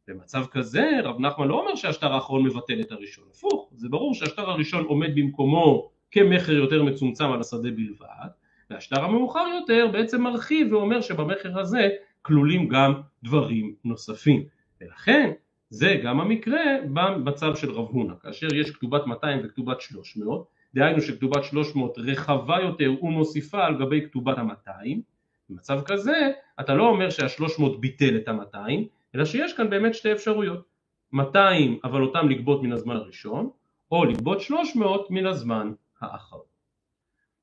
במצב 0.07 0.45
כזה 0.51 0.89
רב 1.03 1.19
נחמן 1.19 1.47
לא 1.47 1.59
אומר 1.59 1.75
שהשטר 1.75 2.13
האחרון 2.13 2.43
מבטל 2.43 2.81
את 2.81 2.91
הראשון, 2.91 3.25
הפוך, 3.31 3.69
זה 3.75 3.89
ברור 3.89 4.13
שהשטר 4.13 4.49
הראשון 4.49 4.85
עומד 4.85 5.15
במקומו 5.15 5.89
כמכר 6.11 6.51
יותר 6.51 6.83
מצומצם 6.83 7.31
על 7.31 7.39
השדה 7.39 7.71
בלבד, 7.71 8.29
והשטר 8.69 9.03
המאוחר 9.03 9.45
יותר 9.59 9.87
בעצם 9.91 10.21
מרחיב 10.21 10.73
ואומר 10.73 11.01
שבמכר 11.01 11.59
הזה 11.59 11.89
כלולים 12.21 12.67
גם 12.67 12.93
דברים 13.23 13.73
נוספים. 13.85 14.43
ולכן 14.81 15.31
זה 15.69 15.95
גם 16.03 16.19
המקרה 16.19 16.61
במצב 16.93 17.55
של 17.55 17.71
רב 17.71 17.87
הונא, 17.87 18.13
כאשר 18.21 18.55
יש 18.55 18.71
כתובת 18.71 19.05
200 19.05 19.41
וכתובת 19.43 19.81
300, 19.81 20.47
דהיינו 20.73 21.01
שכתובת 21.01 21.43
300 21.43 21.97
רחבה 21.97 22.57
יותר 22.61 23.03
ומוסיפה 23.03 23.65
על 23.65 23.77
גבי 23.79 24.05
כתובת 24.05 24.37
ה-200, 24.37 24.87
במצב 25.49 25.81
כזה 25.85 26.31
אתה 26.59 26.73
לא 26.73 26.89
אומר 26.89 27.09
שה-300 27.09 27.77
ביטל 27.79 28.17
את 28.17 28.27
ה-200, 28.27 28.57
אלא 29.15 29.25
שיש 29.25 29.53
כאן 29.53 29.69
באמת 29.69 29.93
שתי 29.93 30.11
אפשרויות, 30.11 30.65
200 31.13 31.79
אבל 31.83 32.01
אותם 32.01 32.29
לגבות 32.29 32.63
מן 32.63 32.71
הזמן 32.71 32.95
הראשון, 32.95 33.49
או 33.91 34.05
לגבות 34.05 34.41
300 34.41 35.11
מן 35.11 35.25
הזמן 35.25 35.71
האחרון. 36.01 36.49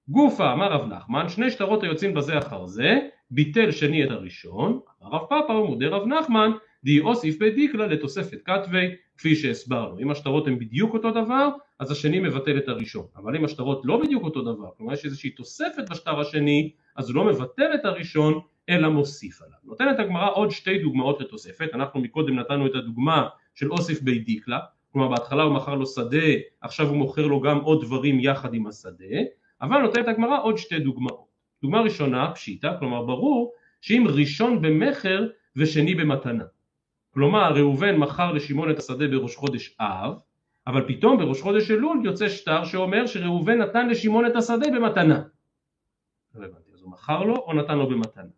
גופה 0.09 0.52
אמר 0.52 0.73
רב 0.73 0.92
נחמן 0.92 1.28
שני 1.28 1.50
שטרות 1.50 1.83
היוצאים 1.83 2.14
בזה 2.14 2.38
אחר 2.38 2.66
זה 2.66 2.99
ביטל 3.30 3.71
שני 3.71 4.04
את 4.04 4.11
הראשון 4.11 4.80
אמר 5.02 5.16
רב 5.16 5.26
פאפא 5.28 5.52
ומודה 5.52 5.88
רב 5.88 6.06
נחמן 6.06 6.50
די 6.85 7.00
אוסיף 7.00 7.38
בדיקלה 7.40 7.87
לתוספת 7.87 8.38
כתבי 8.45 8.95
כפי 9.19 9.37
שהסברנו. 9.37 9.99
אם 9.99 10.11
השטרות 10.11 10.47
הם 10.47 10.59
בדיוק 10.59 10.95
אותו 10.95 11.11
דבר 11.11 11.49
אז 11.79 11.91
השני 11.91 12.21
מבטל 12.21 12.59
את 12.59 12.69
הראשון. 12.69 13.07
אבל 13.17 13.37
אם 13.37 13.45
השטרות 13.45 13.83
לא 13.85 14.03
בדיוק 14.03 14.25
אותו 14.25 14.43
דבר 14.43 14.69
כלומר 14.77 14.93
יש 14.93 15.05
איזושהי 15.05 15.31
תוספת 15.31 15.91
בשטר 15.91 16.21
השני 16.21 16.71
אז 16.97 17.09
הוא 17.09 17.17
לא 17.17 17.25
מבטל 17.25 17.75
את 17.75 17.85
הראשון 17.85 18.41
אלא 18.69 18.89
מוסיף 18.89 19.43
עליו. 19.43 19.59
נותנת 19.65 19.99
הגמרא 19.99 20.31
עוד 20.35 20.51
שתי 20.51 20.79
דוגמאות 20.79 21.21
לתוספת. 21.21 21.69
אנחנו 21.75 22.01
מקודם 22.01 22.39
נתנו 22.39 22.67
את 22.67 22.75
הדוגמה 22.75 23.29
של 23.55 23.73
אוסיף 23.73 24.01
בי 24.01 24.19
דיקלה. 24.19 24.59
כלומר 24.93 25.09
בהתחלה 25.09 25.43
הוא 25.43 25.55
מכר 25.55 25.75
לו 25.75 25.87
שדה 25.87 26.27
עכשיו 26.61 26.89
הוא 26.89 26.97
מוכר 26.97 27.27
לו 27.27 27.41
גם 27.41 27.59
עוד 27.59 27.85
דברים 27.85 28.21
יחד 28.21 28.55
עם 28.55 28.67
השדה. 28.67 29.17
אבל 29.63 29.79
נותנת 29.79 30.09
הגמרא 30.09 30.43
עוד 30.43 30.59
שתי 30.59 30.79
דוגמאות. 30.79 31.27
דוגמה 31.63 31.81
ראשונה, 31.81 32.31
פשיטה, 32.35 32.77
כלומר 32.79 33.03
ברור 33.03 33.53
שאם 33.81 34.05
ראשון 34.09 34.63
במכר 34.63 35.27
ושני 35.57 35.95
במתנה. 35.95 36.45
כלומר 37.17 37.53
ראובן 37.53 37.97
מכר 37.97 38.33
לשמעון 38.33 38.71
את 38.71 38.79
השדה 38.79 39.09
בראש 39.09 39.37
חודש 39.37 39.77
אב, 39.81 40.15
אבל 40.67 40.85
פתאום 40.89 41.19
בראש 41.19 41.43
חודש 41.43 41.71
אלול 41.71 42.01
יוצא 42.05 42.29
שטר 42.29 42.65
שאומר 42.65 43.07
שראובן 43.07 43.59
נתן 43.59 43.89
לשמעון 43.89 44.27
את 44.27 44.37
השדה 44.37 44.67
במתנה. 44.71 45.23
לא 46.35 46.47
אז 46.75 46.83
הוא 46.83 46.91
מכר 46.91 47.23
לו 47.23 47.37
או 47.37 47.53
נתן 47.53 47.79
לו 47.79 47.89
במתנה? 47.89 48.31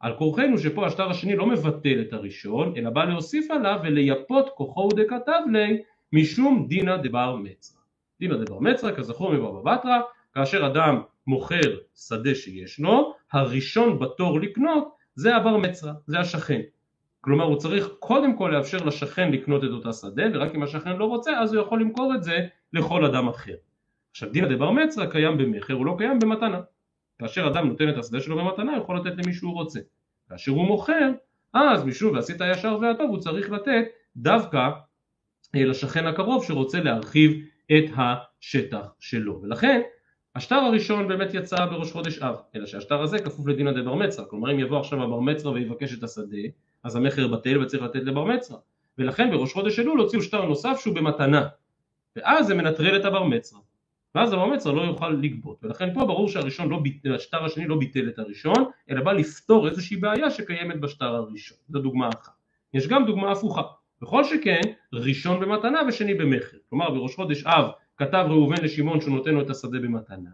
על 0.00 0.16
כורחנו 0.16 0.58
שפה 0.58 0.86
השטר 0.86 1.10
השני 1.10 1.36
לא 1.36 1.46
מבטל 1.46 2.04
את 2.08 2.12
הראשון, 2.12 2.72
אלא 2.76 2.90
בא 2.90 3.04
להוסיף 3.04 3.50
עליו 3.50 3.80
ולייפות 3.82 4.48
כוחו 4.54 4.88
דכתב 4.88 5.40
לי 5.52 5.82
משום 6.12 6.66
דינא 6.68 6.96
דבר 6.96 7.36
מצרא. 7.36 7.80
דינא 8.20 8.36
דבר 8.36 8.58
מצרא 8.58 8.92
כזכור 8.92 9.32
מבבא 9.32 9.74
בתרא 9.74 10.00
כאשר 10.34 10.66
אדם 10.66 11.00
מוכר 11.26 11.76
שדה 11.96 12.34
שישנו, 12.34 13.12
הראשון 13.32 13.98
בתור 13.98 14.40
לקנות 14.40 14.88
זה 15.14 15.36
הבר 15.36 15.56
מצרא, 15.56 15.92
זה 16.06 16.18
השכן. 16.18 16.60
כלומר 17.20 17.44
הוא 17.44 17.56
צריך 17.56 17.88
קודם 17.98 18.36
כל 18.36 18.52
לאפשר 18.54 18.84
לשכן 18.84 19.32
לקנות 19.32 19.64
את 19.64 19.68
אותה 19.68 19.92
שדה 19.92 20.22
ורק 20.34 20.54
אם 20.54 20.62
השכן 20.62 20.96
לא 20.96 21.04
רוצה 21.04 21.40
אז 21.40 21.54
הוא 21.54 21.62
יכול 21.62 21.80
למכור 21.80 22.14
את 22.14 22.22
זה 22.22 22.46
לכל 22.72 23.04
אדם 23.04 23.28
אחר. 23.28 23.54
עכשיו 24.10 24.32
דינא 24.32 24.48
דבר 24.48 24.70
מצרא 24.70 25.06
קיים 25.06 25.38
במכר 25.38 25.74
הוא 25.74 25.86
לא 25.86 25.94
קיים 25.98 26.18
במתנה. 26.18 26.60
כאשר 27.18 27.48
אדם 27.48 27.66
נותן 27.66 27.88
את 27.88 27.98
השדה 27.98 28.20
שלו 28.20 28.36
במתנה 28.36 28.72
הוא 28.72 28.82
יכול 28.82 28.96
לתת 28.96 29.12
למי 29.18 29.32
שהוא 29.32 29.54
רוצה. 29.54 29.80
כאשר 30.28 30.52
הוא 30.52 30.66
מוכר 30.66 31.10
אז 31.54 31.84
משום 31.84 32.14
ועשית 32.14 32.40
הישר 32.40 32.78
והטוב 32.80 33.10
הוא 33.10 33.18
צריך 33.18 33.50
לתת 33.50 33.84
דווקא 34.16 34.70
אה, 35.54 35.64
לשכן 35.64 36.06
הקרוב 36.06 36.44
שרוצה 36.44 36.80
להרחיב 36.80 37.32
את 37.72 37.84
השטח 37.96 38.94
שלו 39.00 39.40
ולכן 39.42 39.80
השטר 40.34 40.56
הראשון 40.56 41.08
באמת 41.08 41.34
יצא 41.34 41.66
בראש 41.66 41.92
חודש 41.92 42.18
אב, 42.18 42.36
אלא 42.54 42.66
שהשטר 42.66 43.02
הזה 43.02 43.18
כפוף 43.18 43.46
לדינא 43.46 43.72
דבר 43.72 43.94
מצרא, 43.94 44.24
כלומר 44.30 44.52
אם 44.52 44.58
יבוא 44.58 44.78
עכשיו 44.78 45.02
הבר 45.02 45.20
מצרא 45.20 45.50
ויבקש 45.50 45.98
את 45.98 46.02
השדה, 46.02 46.36
אז 46.84 46.96
המכר 46.96 47.28
בטל 47.28 47.62
וצריך 47.62 47.82
לתת 47.82 48.02
לבר 48.02 48.24
מצרא, 48.24 48.56
ולכן 48.98 49.30
בראש 49.30 49.52
חודש 49.52 49.78
אלול 49.78 50.00
הוציאו 50.00 50.22
שטר 50.22 50.44
נוסף 50.44 50.78
שהוא 50.80 50.94
במתנה, 50.94 51.48
ואז 52.16 52.46
זה 52.46 52.54
מנטרל 52.54 52.96
את 52.96 53.04
הבר 53.04 53.24
מצרא, 53.24 53.58
ואז 54.14 54.32
הבר 54.32 54.46
מצרא 54.46 54.72
לא 54.72 54.82
יוכל 54.82 55.10
לגבות, 55.10 55.64
ולכן 55.64 55.94
פה 55.94 56.04
ברור 56.04 56.28
שהראשון 56.28 56.68
לא, 56.68 56.80
השטר 57.14 57.44
השני 57.44 57.66
לא 57.66 57.78
ביטל 57.78 58.08
את 58.08 58.18
הראשון, 58.18 58.64
אלא 58.90 59.02
בא 59.02 59.12
לפתור 59.12 59.68
איזושהי 59.68 59.96
בעיה 59.96 60.30
שקיימת 60.30 60.80
בשטר 60.80 61.14
הראשון, 61.14 61.58
זו 61.68 61.78
דוגמה 61.78 62.08
אחת. 62.08 62.32
יש 62.74 62.88
גם 62.88 63.06
דוגמה 63.06 63.32
הפוכה, 63.32 63.62
בכל 64.02 64.24
שכן 64.24 64.60
ראשון 64.92 65.40
במתנה 65.40 65.80
ושני 65.88 66.14
במכר, 66.14 66.56
כלומר 66.68 66.90
בראש 66.90 67.14
חודש 67.14 67.44
אב 67.44 67.70
כתב 67.96 68.26
ראובן 68.28 68.56
לשמעון 68.62 69.00
שהוא 69.00 69.14
נותן 69.14 69.30
לו 69.30 69.40
את 69.40 69.50
השדה 69.50 69.78
במתנה, 69.78 70.30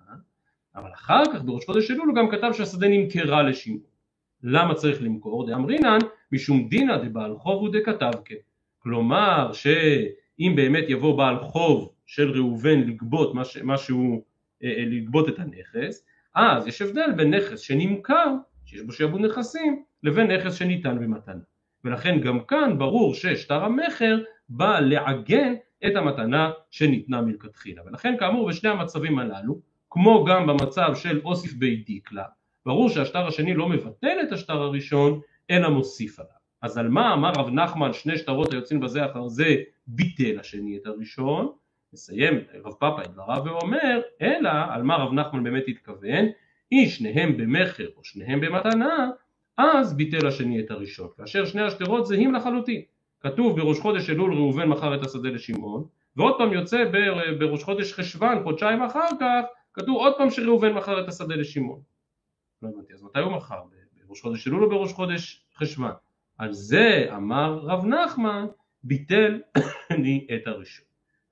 אבל 0.77 0.91
אחר 0.95 1.23
כך 1.33 1.43
בראש 1.43 1.65
חודש 1.65 1.91
אלול 1.91 2.09
הוא 2.09 2.17
גם 2.17 2.31
כתב 2.31 2.51
שהשדה 2.53 2.89
נמכרה 2.89 3.43
לשמעון. 3.43 3.95
למה 4.43 4.75
צריך 4.75 5.03
למכור? 5.03 5.47
דאמרינן 5.47 5.99
משום 6.35 6.69
דינא 6.69 6.97
דבעל 6.97 7.37
חוב 7.37 7.61
הוא 7.61 7.73
דכתבקה. 7.73 8.35
כלומר 8.79 9.53
שאם 9.53 10.53
באמת 10.57 10.85
יבוא 10.89 11.19
בעל 11.19 11.39
חוב 11.39 11.93
של 12.07 12.31
ראובן 12.31 12.81
לגבות 12.81 13.35
מה 13.63 13.77
שהוא, 13.77 14.23
אה, 14.65 14.69
אה, 14.69 14.85
לגבות 14.87 15.29
את 15.29 15.39
הנכס, 15.39 16.07
אז 16.35 16.67
יש 16.67 16.83
הבדל 16.83 17.13
בין 17.17 17.35
נכס 17.35 17.61
שנמכר, 17.61 18.35
שיש 18.65 18.81
בו 18.81 18.93
שעבוד 18.93 19.21
נכסים, 19.21 19.83
לבין 20.03 20.31
נכס 20.31 20.55
שניתן 20.55 20.99
במתנה. 20.99 21.43
ולכן 21.85 22.21
גם 22.21 22.41
כאן 22.41 22.79
ברור 22.79 23.15
ששטר 23.15 23.65
המכר 23.65 24.19
בא 24.49 24.81
לעגן 24.81 25.55
את 25.87 25.97
המתנה 25.97 26.51
שניתנה 26.71 27.21
מלכתחילה. 27.21 27.83
ולכן 27.87 28.15
כאמור 28.19 28.49
בשני 28.49 28.71
המצבים 28.71 29.19
הללו, 29.19 29.61
כמו 29.91 30.25
גם 30.25 30.47
במצב 30.47 30.95
של 30.95 31.21
אוסיף 31.25 31.53
בי 31.53 31.77
דיקלה, 31.77 32.25
ברור 32.67 32.89
שהשטר 32.89 33.27
השני 33.27 33.55
לא 33.55 33.69
מבטל 33.69 34.17
את 34.23 34.33
השטר 34.33 34.63
הראשון, 34.63 35.21
אלא 35.51 35.69
מוסיף 35.69 36.19
עליו. 36.19 36.33
אז 36.63 36.79
על 36.79 36.89
מה 36.89 37.15
אמר 37.15 37.33
רב 37.37 37.51
נחמן 37.51 37.93
שני 37.93 38.19
שטרות 38.19 38.53
היוצאים 38.53 38.81
בזה 38.81 39.07
אחר 39.07 39.29
זה 39.29 39.57
ביטל 39.87 40.39
השני 40.41 40.77
את 40.77 40.87
הראשון, 40.87 41.53
מסיים 41.93 42.35
רב 42.65 42.73
פאפא 42.73 43.01
את 43.01 43.11
דבריו 43.11 43.43
ואומר, 43.45 44.01
אלא 44.23 44.51
על 44.71 44.83
מה 44.83 44.97
רב 44.97 45.13
נחמן 45.13 45.45
באמת 45.45 45.65
התכוון, 45.69 46.27
אם 46.73 46.85
שניהם 46.89 47.37
במכר 47.37 47.89
או 47.97 48.05
שניהם 48.05 48.41
במתנה, 48.41 49.11
אז 49.59 49.97
ביטל 49.97 50.27
השני 50.27 50.61
את 50.61 50.71
הראשון, 50.71 51.09
כאשר 51.17 51.45
שני 51.45 51.63
השטרות 51.63 52.07
זהים 52.07 52.35
לחלוטין. 52.35 52.83
כתוב 53.21 53.61
בראש 53.61 53.81
חודש 53.81 54.11
אלול 54.11 54.35
ראובן 54.35 54.69
מכר 54.69 54.95
את 54.95 55.07
השדה 55.07 55.29
לשמעון 55.29 55.87
ועוד 56.17 56.35
פעם 56.39 56.53
יוצא 56.53 56.85
בראש 57.39 57.63
חודש 57.63 57.93
חשוון 57.93 58.43
חודשיים 58.43 58.83
אחר 58.83 59.09
כך 59.21 59.45
כתוב 59.73 59.97
עוד 59.97 60.15
פעם 60.19 60.31
שראובן 60.31 60.73
מכר 60.73 61.05
את 61.05 61.09
השדה 61.09 61.35
לשמעון 61.35 61.81
לא 62.63 62.69
הבנתי 62.69 62.95
אז 62.95 63.03
מתי 63.03 63.19
הוא 63.19 63.33
מכר? 63.33 63.63
בראש 64.15 64.23
חודש 64.23 64.49
אלול 64.49 64.65
או 64.65 64.69
בראש 64.71 64.93
חודש 64.93 65.45
חשוון? 65.57 65.91
על 66.39 66.53
זה 66.53 67.07
אמר 67.17 67.59
רב 67.63 67.87
נחמן 67.87 68.47
ביטל 68.85 69.41
אני 69.91 70.27
את 70.35 70.47
הראשון 70.47 70.85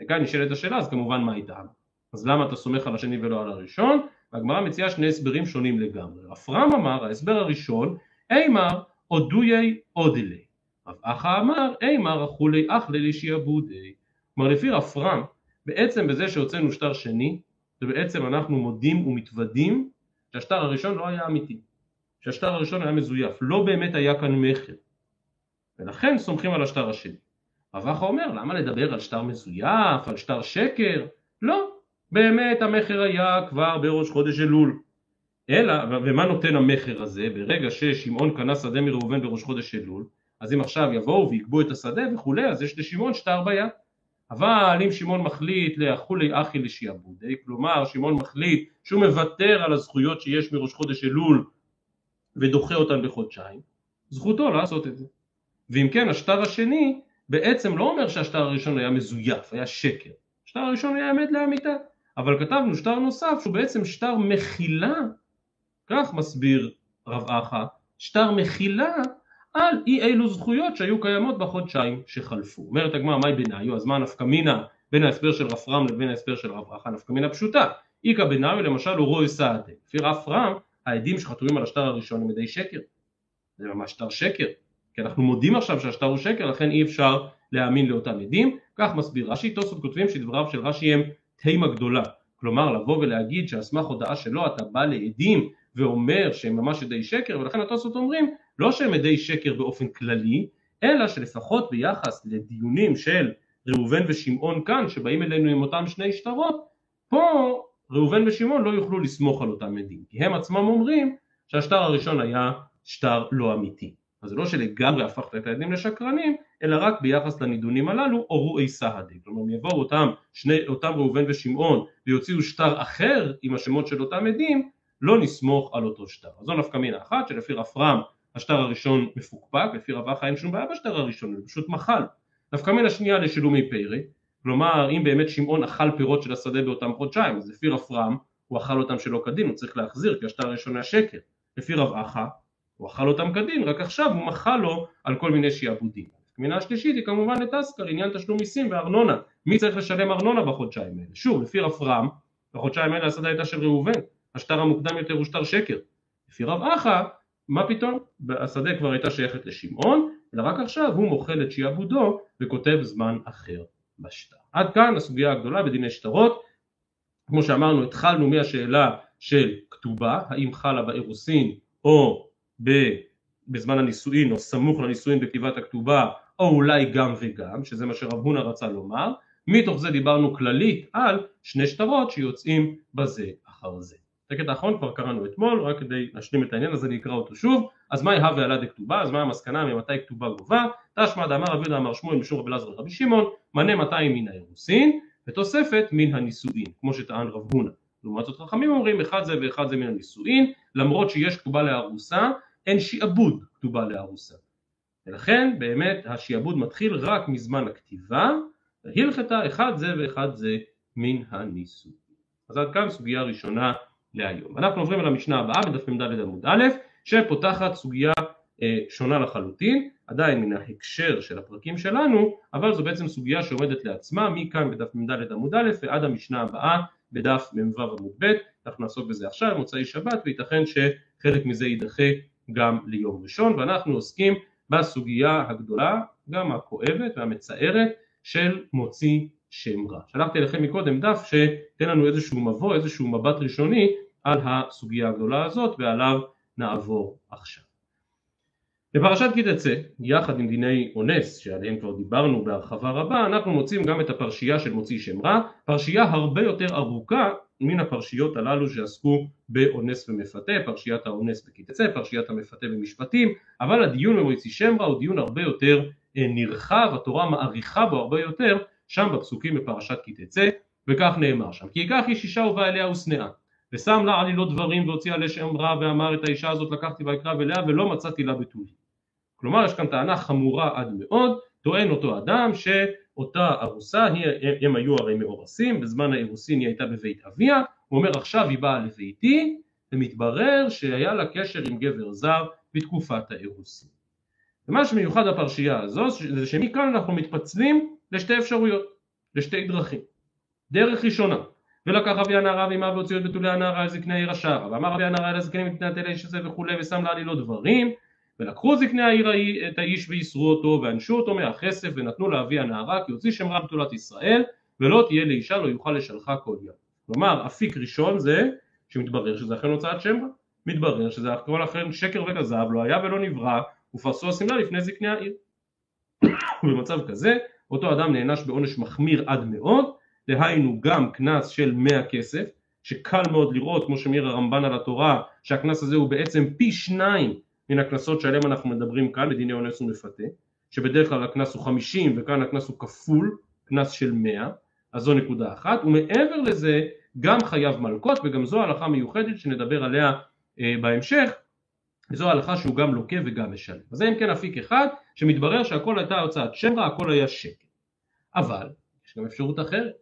וכאן 0.02 0.22
נשאלת 0.22 0.50
השאלה 0.50 0.78
אז 0.78 0.88
כמובן 0.88 1.20
מה 1.20 1.34
איתם? 1.34 1.66
אז 2.12 2.26
למה 2.26 2.46
אתה 2.46 2.56
סומך 2.56 2.86
על 2.86 2.94
השני 2.94 3.18
ולא 3.18 3.42
על 3.42 3.50
הראשון? 3.50 4.06
והגמרא 4.32 4.60
מציעה 4.60 4.90
שני 4.90 5.08
הסברים 5.08 5.46
שונים 5.46 5.80
לגמרי 5.80 6.22
רפרם 6.28 6.72
אמר 6.74 7.04
ההסבר 7.04 7.32
הראשון 7.32 7.96
אימר 8.32 8.82
אודויי 9.10 9.80
אודלי 9.96 10.44
רב 10.86 10.96
אחא 11.02 11.40
אמר 11.40 11.74
אימר 11.82 12.24
אכולי 12.24 12.66
אחלה 12.70 12.98
לשיעבודי 12.98 13.94
כלומר 14.34 14.50
לפי 14.50 14.70
רפרם 14.70 15.22
בעצם 15.66 16.06
בזה 16.06 16.28
שהוצאנו 16.28 16.72
שטר 16.72 16.92
שני 16.92 17.40
זה 17.80 17.86
בעצם 17.86 18.26
אנחנו 18.26 18.58
מודים 18.58 19.06
ומתוודים 19.06 19.90
שהשטר 20.32 20.54
הראשון 20.54 20.94
לא 20.94 21.06
היה 21.06 21.26
אמיתי 21.26 21.60
שהשטר 22.24 22.48
הראשון 22.48 22.82
היה 22.82 22.92
מזויף 22.92 23.38
לא 23.40 23.62
באמת 23.62 23.94
היה 23.94 24.20
כאן 24.20 24.32
מכר. 24.32 24.72
ולכן 25.78 26.18
סומכים 26.18 26.50
על 26.50 26.62
השטר 26.62 26.90
השני. 26.90 27.16
רב 27.74 27.86
אחא 27.86 28.04
אומר 28.04 28.26
למה 28.32 28.54
לדבר 28.54 28.92
על 28.92 29.00
שטר 29.00 29.22
מזויף 29.22 30.08
על 30.08 30.16
שטר 30.16 30.42
שקר? 30.42 31.06
לא 31.42 31.76
באמת 32.12 32.62
המכר 32.62 33.00
היה 33.02 33.46
כבר 33.48 33.78
בראש 33.78 34.10
חודש 34.10 34.40
אלול. 34.40 34.78
אלא 35.50 35.74
ומה 35.90 36.26
נותן 36.26 36.56
המכר 36.56 37.02
הזה? 37.02 37.28
ברגע 37.34 37.70
ששמעון 37.70 38.36
קנה 38.36 38.56
שדה 38.56 38.80
מראובן 38.80 39.22
בראש 39.22 39.42
חודש 39.42 39.74
אלול 39.74 40.04
אז 40.40 40.52
אם 40.52 40.60
עכשיו 40.60 40.92
יבואו 40.92 41.30
ויגבו 41.30 41.60
את 41.60 41.70
השדה 41.70 42.02
וכולי, 42.14 42.46
אז 42.46 42.62
יש 42.62 42.78
לשמעון 42.78 43.14
שטר 43.14 43.42
ביד. 43.44 43.68
אבל 44.30 44.78
אם 44.84 44.92
שמעון 44.92 45.20
מחליט 45.20 45.78
לאכולי 45.78 46.40
אחי 46.40 46.58
לשיעבודי, 46.58 47.34
כלומר 47.44 47.84
שמעון 47.84 48.14
מחליט 48.14 48.68
שהוא 48.84 49.00
מוותר 49.00 49.62
על 49.62 49.72
הזכויות 49.72 50.20
שיש 50.20 50.52
מראש 50.52 50.74
חודש 50.74 51.04
אלול 51.04 51.44
ודוחה 52.36 52.74
אותן 52.74 53.02
בחודשיים, 53.02 53.60
זכותו 54.10 54.50
לעשות 54.50 54.86
את 54.86 54.96
זה. 54.96 55.06
ואם 55.70 55.88
כן, 55.92 56.08
השטר 56.08 56.42
השני 56.42 57.00
בעצם 57.28 57.78
לא 57.78 57.90
אומר 57.90 58.08
שהשטר 58.08 58.42
הראשון 58.42 58.78
היה 58.78 58.90
מזויף, 58.90 59.52
היה 59.52 59.66
שקר. 59.66 60.10
השטר 60.46 60.60
הראשון 60.60 60.96
היה 60.96 61.10
אמת 61.10 61.28
לאמיתה. 61.32 61.74
אבל 62.16 62.38
כתבנו 62.38 62.74
שטר 62.74 62.94
נוסף 62.94 63.38
שהוא 63.42 63.54
בעצם 63.54 63.84
שטר 63.84 64.16
מחילה, 64.16 64.94
כך 65.86 66.14
מסביר 66.14 66.70
רב 67.06 67.30
אחא, 67.30 67.64
שטר 67.98 68.30
מחילה 68.30 68.94
על 69.54 69.82
אי 69.86 70.02
אילו 70.02 70.28
זכויות 70.28 70.76
שהיו 70.76 71.00
קיימות 71.00 71.38
בחודשיים 71.38 72.02
שחלפו. 72.06 72.62
אומרת 72.62 72.94
הגמרא 72.94 73.18
מהי 73.18 73.32
ביניו, 73.32 73.76
אז 73.76 73.84
מה 73.84 73.98
נפקא 73.98 74.24
מינה 74.24 74.64
בין 74.92 75.04
ההסבר 75.04 75.32
של 75.32 75.46
רפרם 75.46 75.86
לבין 75.86 76.08
ההסבר 76.08 76.36
של 76.36 76.52
רב 76.52 76.72
אחא, 76.72 76.88
נפקא 76.88 77.12
מינה 77.12 77.28
פשוטה. 77.28 77.66
איכא 78.04 78.24
ביניו 78.24 78.62
למשל 78.62 78.90
הוא 78.90 79.06
רוי 79.06 79.28
סעדה. 79.28 79.72
לפי 79.86 79.98
רפרם 79.98 80.54
העדים 80.86 81.18
שחתומים 81.18 81.56
על 81.56 81.62
השטר 81.62 81.80
הראשון 81.80 82.22
הם 82.22 82.30
עדי 82.30 82.46
שקר. 82.46 82.78
זה 83.58 83.68
ממש 83.68 83.90
שטר 83.90 84.08
שקר. 84.08 84.46
כי 84.94 85.00
אנחנו 85.00 85.22
מודים 85.22 85.56
עכשיו 85.56 85.80
שהשטר 85.80 86.06
הוא 86.06 86.16
שקר 86.16 86.46
לכן 86.46 86.70
אי 86.70 86.82
אפשר 86.82 87.26
להאמין 87.52 87.86
לאותם 87.86 88.20
עדים. 88.20 88.58
כך 88.78 88.94
מסביר 88.94 89.32
רש"י, 89.32 89.50
תוספות 89.50 89.82
כותבים 89.82 90.08
שדבריו 90.08 90.48
של 90.52 90.66
רש"י 90.66 90.94
הם 90.94 91.02
תימה 91.36 91.68
גדולה. 91.68 92.02
כלומר 92.36 92.72
לבוא 92.72 92.96
ולהגיד 92.96 93.48
שעל 93.48 93.62
סמך 93.62 93.84
הודעה 93.86 94.16
שלו 94.16 94.46
אתה 94.46 94.64
בא 94.64 94.84
לעדים 94.84 95.48
ואומר 95.76 96.32
שהם 96.32 96.56
ממש 96.56 96.82
עדי 96.82 97.02
שקר 97.02 97.40
ולכן 97.40 97.60
התוספות 97.60 97.96
אומרים 97.96 98.34
לא 98.58 98.72
שהם 98.72 98.94
עדי 98.94 99.18
שקר 99.18 99.54
באופן 99.54 99.88
כללי 99.88 100.48
אלא 100.82 101.08
שלפחות 101.08 101.70
ביחס 101.70 102.26
לדיונים 102.26 102.96
של 102.96 103.32
ראובן 103.68 104.02
ושמעון 104.08 104.64
כאן 104.64 104.88
שבאים 104.88 105.22
אלינו 105.22 105.50
עם 105.50 105.62
אותם 105.62 105.86
שני 105.86 106.12
שטרות 106.12 106.56
פה 107.08 107.62
ראובן 107.92 108.28
ושמעון 108.28 108.62
לא 108.62 108.70
יוכלו 108.70 109.00
לסמוך 109.00 109.42
על 109.42 109.48
אותם 109.48 109.78
עדים 109.78 110.04
כי 110.08 110.24
הם 110.24 110.34
עצמם 110.34 110.56
אומרים 110.56 111.16
שהשטר 111.48 111.76
הראשון 111.76 112.20
היה 112.20 112.52
שטר 112.84 113.28
לא 113.32 113.54
אמיתי 113.54 113.94
אז 114.22 114.30
זה 114.30 114.36
לא 114.36 114.46
שלגמרי 114.46 115.04
הפכת 115.04 115.34
את 115.34 115.46
העדים 115.46 115.72
לשקרנים 115.72 116.36
אלא 116.62 116.76
רק 116.80 117.00
ביחס 117.00 117.40
לנידונים 117.40 117.88
הללו 117.88 118.26
רואי 118.28 118.68
סהדי 118.68 119.20
כלומר 119.24 119.42
אם 119.42 119.50
יבואו 119.50 119.78
אותם, 119.78 120.08
אותם 120.68 120.92
ראובן 120.96 121.24
ושמעון 121.28 121.84
ויוציאו 122.06 122.42
שטר 122.42 122.82
אחר 122.82 123.32
עם 123.42 123.54
השמות 123.54 123.86
של 123.86 124.00
אותם 124.00 124.26
עדים 124.26 124.70
לא 125.00 125.20
נסמוך 125.20 125.70
על 125.74 125.84
אותו 125.84 126.08
שטר. 126.08 126.28
אז 126.40 126.46
זו 126.46 126.54
נפקא 126.54 126.78
מינה 126.78 126.98
אחת 126.98 127.28
שלפי 127.28 127.52
רפרם 127.52 128.00
השטר 128.34 128.54
הראשון 128.54 129.08
מפוקפק, 129.16 129.70
לפי 129.74 129.92
רב 129.92 130.08
אחא 130.08 130.26
אין 130.26 130.36
שום 130.36 130.52
בעיה 130.52 130.66
בשטר 130.72 130.96
הראשון, 130.96 131.36
זה 131.36 131.42
פשוט 131.46 131.68
מחל. 131.68 132.02
נפקא 132.52 132.70
מינה 132.70 132.90
שנייה 132.90 133.18
לשילומי 133.18 133.70
פרא, 133.70 133.96
כלומר 134.42 134.90
אם 134.90 135.04
באמת 135.04 135.28
שמעון 135.28 135.64
אכל 135.64 135.90
פירות 135.96 136.22
של 136.22 136.32
השדה 136.32 136.62
באותם 136.62 136.92
חודשיים, 136.94 137.36
אז 137.36 137.50
לפי 137.50 137.68
רפרם 137.68 138.16
הוא 138.48 138.58
אכל 138.58 138.78
אותם 138.78 138.98
שלא 138.98 139.22
כדין, 139.24 139.46
הוא 139.46 139.54
צריך 139.54 139.76
להחזיר 139.76 140.18
כי 140.20 140.26
השטר 140.26 140.46
הראשון 140.46 140.76
היה 140.76 140.82
שקר. 140.82 141.18
לפי 141.56 141.74
רב 141.74 141.92
אחא 141.92 142.24
הוא 142.76 142.88
אכל 142.88 143.08
אותם 143.08 143.32
כדין, 143.32 143.62
רק 143.62 143.80
עכשיו 143.80 144.12
הוא 144.12 144.26
מחל 144.26 144.56
לו 144.56 144.86
על 145.04 145.16
כל 145.16 145.32
מיני 145.32 145.50
שיעבודים. 145.50 146.06
מינה 146.38 146.56
השלישית 146.56 146.96
היא 146.96 147.04
כמובן 147.04 147.42
לטסקה 147.42 147.82
לעניין 147.82 148.10
תשלום 148.14 148.38
מיסים 148.40 148.70
וארנונה, 148.70 149.16
מי 149.46 149.58
צריך 149.58 149.76
לשלם 149.76 150.10
ארנונה 150.10 150.42
בחודשיים 150.42 150.98
האלה? 150.98 151.14
שוב, 151.14 151.42
לפי 151.42 151.60
רפרם, 151.60 152.08
בחודשיים 152.54 152.92
האלה 152.92 153.06
השדה 153.06 153.28
הייתה 153.28 153.44
של 153.44 153.60
ראובן, 153.64 153.92
השטר 154.34 154.60
המוקדם 154.60 154.96
יותר 154.98 155.14
הוא 155.14 155.24
שטר 155.24 155.44
שקר. 155.44 155.78
לפי 156.30 156.44
רב 156.44 156.62
אחא, 156.62 157.02
מה 157.48 157.68
פתאום? 157.68 157.98
השדה 158.38 158.78
כבר 158.78 158.92
הייתה 158.92 159.10
שייכת 159.10 159.46
לשמעון, 159.46 160.14
אלא 160.34 160.42
רק 160.42 160.60
עכשיו 160.60 160.92
הוא 160.92 161.08
מוחל 161.08 161.42
את 161.42 161.52
שיעבודו 161.52 162.20
וכותב 162.40 162.78
זמן 162.82 163.18
אחר 163.24 163.62
בשטר. 164.02 164.36
עד 164.52 164.74
כאן 164.74 164.96
הסוגיה 164.96 165.32
הגדולה 165.32 165.62
בדיני 165.62 165.90
שטרות. 165.90 166.42
כמו 167.26 167.42
שאמרנו, 167.42 167.84
התחלנו 167.84 168.28
מהשאלה 168.28 168.96
של 169.18 169.54
כתובה, 169.70 170.20
האם 170.28 170.52
חלה 170.52 170.82
באירוסין 170.82 171.54
או 171.84 172.28
בזמן 173.48 173.78
הנישואין 173.78 174.32
או 174.32 174.38
סמוך 174.38 174.80
לנישואין 174.80 175.20
בכתיבת 175.20 175.56
הכתובה 175.56 176.10
או 176.38 176.48
אולי 176.48 176.84
גם 176.84 177.14
וגם, 177.20 177.64
שזה 177.64 177.86
מה 177.86 177.94
שרב 177.94 178.12
הונא 178.12 178.38
רצה 178.38 178.68
לומר, 178.68 179.12
מתוך 179.46 179.78
זה 179.78 179.90
דיברנו 179.90 180.34
כללית 180.34 180.86
על 180.92 181.26
שני 181.42 181.66
שטרות 181.66 182.10
שיוצאים 182.10 182.76
בזה 182.94 183.26
אחר 183.44 183.80
זה. 183.80 183.96
את 184.26 184.32
הקטע 184.32 184.50
האחרון 184.50 184.78
כבר 184.78 184.92
קראנו 184.92 185.26
אתמול, 185.26 185.60
רק 185.60 185.78
כדי 185.78 186.10
להשלים 186.14 186.42
את 186.42 186.52
העניין 186.52 186.72
הזה 186.72 186.86
אני 186.86 186.96
אקרא 186.96 187.12
אותו 187.12 187.36
שוב, 187.36 187.68
אז 187.92 188.02
מהי 188.02 188.20
הווה 188.20 188.44
עלה 188.44 188.56
דכתובה, 188.56 189.02
אז 189.02 189.10
מה 189.10 189.22
המסקנה 189.22 189.64
ממתי 189.64 189.92
כתובה 190.06 190.28
גובה, 190.28 190.64
תשמע 190.98 191.26
דאמר 191.26 191.44
רבי 191.46 191.58
יהודה 191.58 191.76
אמר 191.76 191.94
שמואל 191.94 192.16
משום 192.16 192.38
רבי 192.38 192.48
אלעזר 192.48 192.68
רבי 192.76 192.90
שמעון, 192.90 193.24
מנה 193.54 193.76
200 193.76 194.14
מן 194.14 194.28
האירוסין, 194.28 195.00
ותוספת 195.28 195.84
מן 195.92 196.14
הנישואין, 196.14 196.64
כמו 196.80 196.94
שטען 196.94 197.26
רב 197.26 197.48
הונא. 197.52 197.70
לעומת 198.04 198.24
זאת 198.24 198.36
חכמים 198.36 198.70
אומרים 198.70 199.00
אחד 199.00 199.24
זה 199.24 199.38
ואחד 199.42 199.68
זה 199.68 199.76
מן 199.76 199.86
הנישואין, 199.86 200.52
למרות 200.74 201.10
שיש 201.10 201.36
כתובה 201.36 201.62
לארוסה, 201.62 202.30
אין 202.66 202.80
שיעבוד 202.80 203.44
כתובה 203.54 203.88
לארוסה. 203.88 204.34
ולכן 205.06 205.56
באמת 205.58 206.02
השיעבוד 206.04 206.58
מתחיל 206.58 206.94
רק 206.94 207.28
מזמן 207.28 207.68
הכתיבה, 207.68 208.30
והלכתה 208.84 209.46
אחד 209.46 209.72
זה 209.76 209.94
ואחד 209.98 210.34
זה 210.34 210.56
מן 210.96 211.22
הנישואין. 211.30 211.96
אז 212.48 212.56
עד 212.56 212.72
כאן 212.72 212.90
סוגיה 212.90 213.22
ראשונה 213.22 213.72
להיום. 214.14 214.58
אנחנו 214.58 214.80
עוברים 214.80 215.00
על 215.00 215.06
המשנה 215.06 215.38
הבאה 215.38 215.62
בדף 215.62 215.88
מ"ד 215.88 216.02
עמוד 216.02 216.46
א', 216.46 216.64
שפותחת 217.04 217.74
סוגיה 217.74 218.12
אה, 218.62 218.78
שונה 218.88 219.18
לחלוטין, 219.18 219.88
עדיין 220.06 220.40
מן 220.40 220.56
ההקשר 220.56 221.20
של 221.20 221.38
הפרקים 221.38 221.78
שלנו, 221.78 222.36
אבל 222.54 222.74
זו 222.74 222.84
בעצם 222.84 223.08
סוגיה 223.08 223.42
שעומדת 223.42 223.84
לעצמה 223.84 224.30
מכאן 224.30 224.70
בדף 224.70 224.94
מ"ד 224.94 225.32
עמוד 225.32 225.54
א' 225.54 225.70
ועד 225.82 226.04
המשנה 226.04 226.40
הבאה 226.40 226.80
בדף 227.12 227.50
מ"ו 227.52 227.82
עמוד 227.82 228.12
ב', 228.18 228.32
אנחנו 228.66 228.84
נעסוק 228.84 229.08
בזה 229.08 229.26
עכשיו, 229.26 229.58
מוצאי 229.58 229.84
שבת, 229.84 230.22
וייתכן 230.24 230.62
שחלק 230.66 231.46
מזה 231.46 231.66
יידחה 231.66 232.10
גם 232.52 232.78
ליום 232.86 233.22
ראשון, 233.22 233.58
ואנחנו 233.58 233.94
עוסקים 233.94 234.34
בסוגיה 234.70 235.44
הגדולה, 235.48 236.00
גם 236.30 236.52
הכואבת 236.52 237.12
והמצערת, 237.16 237.88
של 238.22 238.64
מוציא 238.72 239.20
שם 239.50 239.88
רע. 239.90 240.00
שלחתי 240.06 240.40
לכם 240.40 240.62
מקודם 240.62 241.00
דף 241.00 241.26
שתן 241.26 241.88
לנו 241.88 242.06
איזשהו 242.06 242.40
מבוא, 242.40 242.74
איזשהו 242.74 243.08
מבט 243.08 243.36
ראשוני 243.36 243.92
על 244.24 244.38
הסוגיה 244.44 245.08
הגדולה 245.08 245.44
הזאת 245.44 245.76
ועליו 245.78 246.20
נעבור 246.62 247.18
עכשיו. 247.30 247.64
בפרשת 248.94 249.30
כי 249.34 249.42
תצא, 249.42 249.74
יחד 250.00 250.40
עם 250.40 250.48
דיני 250.48 250.92
אונס 250.96 251.36
שעליהם 251.36 251.80
כבר 251.80 251.96
דיברנו 251.96 252.44
בהרחבה 252.44 252.90
רבה, 252.90 253.26
אנחנו 253.26 253.52
מוצאים 253.52 253.82
גם 253.82 254.00
את 254.00 254.10
הפרשייה 254.10 254.58
של 254.58 254.72
מוציא 254.72 254.98
שם 254.98 255.26
רע, 255.26 255.40
פרשייה 255.64 256.02
הרבה 256.02 256.42
יותר 256.42 256.66
ארוכה 256.74 257.30
מן 257.60 257.80
הפרשיות 257.80 258.36
הללו 258.36 258.68
שעסקו 258.68 259.28
באונס 259.48 260.08
ומפתה, 260.08 260.52
פרשיית 260.64 261.06
האונס 261.06 261.46
בכי 261.46 261.62
תצא, 261.62 261.86
פרשיית 261.94 262.30
המפתה 262.30 262.66
במשפטים, 262.66 263.32
אבל 263.60 263.84
הדיון 263.84 264.16
במוציא 264.16 264.50
שם 264.50 264.76
רע 264.80 264.86
הוא 264.86 265.00
דיון 265.00 265.18
הרבה 265.18 265.42
יותר 265.42 265.88
אה, 266.16 266.26
נרחב, 266.34 266.90
התורה 266.94 267.30
מעריכה 267.30 267.86
בו 267.86 267.96
הרבה 267.96 268.20
יותר 268.20 268.58
שם 268.88 269.08
בפסוקים 269.14 269.54
בפרשת 269.54 269.98
כי 270.04 270.12
תצא, 270.12 270.48
וכך 270.88 271.14
נאמר 271.18 271.52
שם, 271.52 271.68
כי 271.68 271.80
ייקח 271.80 272.04
איש 272.08 272.24
אישה 272.24 272.40
ובא 272.40 272.64
אליה 272.64 272.90
ושנאה, 272.90 273.28
ושם 273.72 274.06
לה 274.06 274.20
עלילות 274.20 274.52
דברים 274.52 274.88
והוציא 274.88 275.12
עליה 275.12 275.28
שם 275.28 275.56
רע 275.56 275.76
ואמר 275.80 276.14
את 276.14 276.28
האישה 276.28 276.50
הזאת 276.50 276.72
לקחתי 276.72 277.04
ואקרב 277.04 277.40
אליה 277.40 277.56
ולא 277.66 277.88
מצאתי 277.88 278.22
לה 278.22 278.34
בתולי. 278.34 278.72
כלומר 279.36 279.64
יש 279.64 279.74
כאן 279.74 279.86
טענה 279.86 280.16
חמורה 280.16 280.80
עד 280.80 280.94
מאוד, 280.98 281.38
טוען 281.60 281.90
אותו 281.90 282.18
אדם 282.18 282.50
שאותה 282.54 283.54
ארוסה, 283.62 284.06
הם 284.62 284.76
היו 284.76 284.96
הרי 285.00 285.14
מאורסים, 285.14 285.80
בזמן 285.80 286.12
האירוסין 286.12 286.60
היא 286.60 286.68
הייתה 286.68 286.86
בבית 286.86 287.24
אביה, 287.26 287.62
הוא 287.88 287.98
אומר 287.98 288.10
עכשיו 288.18 288.48
היא 288.48 288.58
באה 288.58 288.78
לביתי, 288.78 289.58
ומתברר 289.92 290.66
שהיה 290.68 291.14
לה 291.14 291.26
קשר 291.26 291.62
עם 291.70 291.78
גבר 291.78 292.12
זר 292.12 292.44
בתקופת 292.74 293.30
האירוסין. 293.30 293.88
ומה 294.68 294.84
שמיוחד 294.84 295.28
בפרשייה 295.28 295.80
הזאת 295.80 296.12
זה 296.12 296.46
שמכאן 296.46 296.88
אנחנו 296.94 297.12
מתפצלים 297.12 297.96
לשתי 298.12 298.38
אפשרויות, 298.38 298.82
לשתי 299.34 299.68
דרכים. 299.68 300.00
דרך 300.70 301.04
ראשונה, 301.04 301.36
ולקח 301.86 302.16
אבי 302.18 302.36
הנערה 302.36 302.68
ואימה 302.68 302.92
והוציאו 302.92 303.18
את 303.18 303.24
בתולי 303.24 303.50
הנערה 303.50 303.82
על 303.82 303.88
זקני 303.88 304.14
העיר 304.14 304.30
השערה, 304.30 304.72
ואמר 304.72 304.94
אבי 304.94 305.04
הנערה 305.04 305.30
אל 305.30 305.36
הזקנים 305.36 305.66
מפני 305.66 306.02
האיש 306.06 306.24
הזה 306.24 306.46
וכולי 306.46 306.76
ושם 306.80 307.04
לעלילו 307.04 307.34
דברים, 307.34 307.92
ולקחו 308.40 308.76
זקני 308.76 309.02
העיר 309.02 309.30
את 309.68 309.78
האיש 309.78 310.10
ואיסרו 310.10 310.50
אותו 310.50 310.80
ואנשו 310.82 311.16
אותו 311.16 311.34
מהכסף 311.34 311.88
ונתנו 311.96 312.30
לאבי 312.30 312.58
הנערה 312.58 313.04
כי 313.06 313.12
הוציא 313.12 313.30
שם 313.30 313.48
רע 313.48 313.60
בתולת 313.60 313.92
ישראל 313.92 314.42
ולא 314.80 315.04
תהיה 315.08 315.24
לאישה 315.24 315.56
לא 315.56 315.68
יוכל 315.68 315.92
לשלחה 315.92 316.36
כל 316.36 316.56
יום. 316.62 316.74
כלומר 317.06 317.46
אפיק 317.46 317.76
ראשון 317.76 318.18
זה 318.18 318.50
שמתברר 318.88 319.36
שזה 319.36 319.54
אכן 319.54 319.68
הוצאת 319.68 320.00
שם 320.00 320.16
רע, 320.22 320.28
מתברר 320.66 321.10
שזה 321.10 321.32
הכל 321.32 321.64
אכן 321.64 321.92
שקר 321.92 322.24
וכזב 322.28 322.66
לא 322.70 322.82
היה 322.82 322.98
ולא 323.04 323.18
נברא 323.18 323.60
ופרסו 323.94 324.28
השמלה 324.28 324.56
לפני 324.56 324.80
זקני 324.80 325.08
העיר. 325.08 325.32
במצב 326.62 326.98
כזה 327.08 327.36
אותו 327.70 327.92
אדם 327.92 328.12
נענש 328.12 328.42
בעונש 328.42 328.78
מחמיר 328.78 329.24
עד 329.26 329.44
מאוד, 329.44 329.84
דהיינו 330.30 330.80
גם 330.80 331.12
קנס 331.12 331.48
של 331.48 331.72
100 331.74 332.06
כסף, 332.06 332.44
שקל 332.82 333.22
מאוד 333.30 333.56
לראות 333.56 333.86
כמו 333.86 333.98
שמעיר 333.98 334.26
הרמב"ן 334.26 334.64
על 334.64 334.74
התורה 334.74 335.22
שהקנס 335.42 335.82
הזה 335.82 335.96
הוא 335.96 336.10
בעצם 336.10 336.44
פי 336.58 336.72
שניים 336.72 337.34
מן 337.70 337.78
הקנסות 337.78 338.20
שעליהם 338.20 338.42
אנחנו 338.46 338.70
מדברים 338.70 339.12
כאן 339.12 339.30
בדיני 339.30 339.52
אונס 339.52 339.80
ומפתה, 339.80 340.22
שבדרך 340.70 341.08
כלל 341.08 341.22
הקנס 341.22 341.54
הוא 341.54 341.64
50 341.64 342.14
וכאן 342.18 342.42
הקנס 342.42 342.68
הוא 342.68 342.78
כפול, 342.78 343.36
קנס 343.64 343.90
של 343.90 344.12
100, 344.12 344.50
אז 344.92 345.02
זו 345.02 345.14
נקודה 345.14 345.52
אחת, 345.52 345.84
ומעבר 345.84 346.36
לזה 346.44 346.80
גם 347.20 347.38
חייב 347.44 347.76
מלקות 347.76 348.18
וגם 348.24 348.44
זו 348.44 348.62
הלכה 348.62 348.88
מיוחדת 348.88 349.38
שנדבר 349.38 349.84
עליה 349.84 350.12
אה, 350.60 350.74
בהמשך 350.80 351.30
וזו 352.10 352.28
ההלכה 352.28 352.56
שהוא 352.56 352.76
גם 352.76 352.94
לוקה 352.94 353.16
וגם 353.26 353.52
משלם. 353.52 353.80
אז 353.92 353.98
זה 353.98 354.08
אם 354.08 354.14
כן 354.18 354.30
אפיק 354.30 354.58
אחד 354.58 354.86
שמתברר 355.14 355.64
שהכל 355.64 355.98
הייתה 355.98 356.20
הוצאת 356.20 356.54
שם 356.54 356.78
רע, 356.78 356.86
הכל 356.86 357.10
היה 357.10 357.28
שקר. 357.28 357.66
אבל 358.36 358.68
יש 359.06 359.18
גם 359.18 359.26
אפשרות 359.26 359.60
אחרת. 359.60 359.92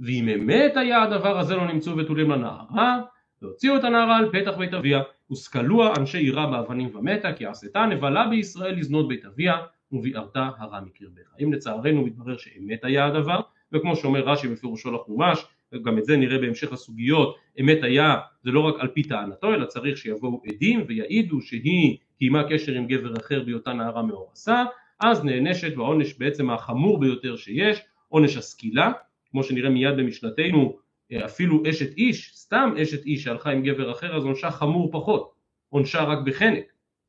ואם 0.00 0.28
אמת 0.28 0.76
היה 0.76 1.02
הדבר 1.02 1.38
הזה 1.38 1.56
לא 1.56 1.72
נמצאו 1.72 1.96
בתולים 1.96 2.30
לנערה, 2.30 3.00
והוציאו 3.42 3.76
את 3.76 3.84
הנערה 3.84 4.16
על 4.16 4.30
פתח 4.32 4.54
בית 4.58 4.74
אביה, 4.74 5.02
וסקלוה 5.30 5.92
אנשי 5.98 6.18
עירה 6.18 6.46
באבנים 6.46 6.96
ומתה, 6.96 7.32
כי 7.32 7.46
עשתה 7.46 7.86
נבלה 7.86 8.28
בישראל 8.28 8.78
לזנות 8.78 9.08
בית 9.08 9.24
אביה, 9.24 9.56
וביערתה 9.92 10.50
הרע 10.58 10.80
מקרבך. 10.80 11.34
אם 11.42 11.52
לצערנו 11.52 12.04
מתברר 12.04 12.36
שאמת 12.36 12.84
היה 12.84 13.06
הדבר, 13.06 13.40
וכמו 13.72 13.96
שאומר 13.96 14.20
רש"י 14.20 14.48
בפירושו 14.48 14.92
לחומש, 14.92 15.44
גם 15.82 15.98
את 15.98 16.04
זה 16.04 16.16
נראה 16.16 16.38
בהמשך 16.38 16.72
הסוגיות, 16.72 17.36
אמת 17.60 17.78
היה 17.82 18.16
זה 18.42 18.50
לא 18.50 18.60
רק 18.60 18.74
על 18.78 18.88
פי 18.88 19.02
טענתו, 19.02 19.54
אלא 19.54 19.66
צריך 19.66 19.96
שיבואו 19.96 20.42
עדים 20.46 20.84
ויעידו 20.88 21.40
שהיא 21.40 21.96
קיימה 22.18 22.44
קשר 22.50 22.72
עם 22.72 22.86
גבר 22.86 23.16
אחר 23.16 23.42
בהיותה 23.42 23.72
נערה 23.72 24.02
מאורסה, 24.02 24.64
אז 25.00 25.24
נענשת 25.24 25.76
והעונש 25.76 26.14
בעצם 26.18 26.50
החמור 26.50 27.00
ביותר 27.00 27.36
שיש, 27.36 27.80
עונש 28.08 28.36
הסקילה, 28.36 28.92
כמו 29.30 29.42
שנראה 29.42 29.70
מיד 29.70 29.96
במשנתנו, 29.96 30.78
אפילו 31.24 31.62
אשת 31.70 31.96
איש, 31.96 32.32
סתם 32.34 32.74
אשת 32.82 33.04
איש 33.04 33.24
שהלכה 33.24 33.50
עם 33.50 33.62
גבר 33.62 33.92
אחר, 33.92 34.16
אז 34.16 34.24
עונשה 34.24 34.50
חמור 34.50 34.90
פחות, 34.92 35.32
עונשה 35.68 36.02
רק 36.02 36.18
בחנק, 36.24 36.64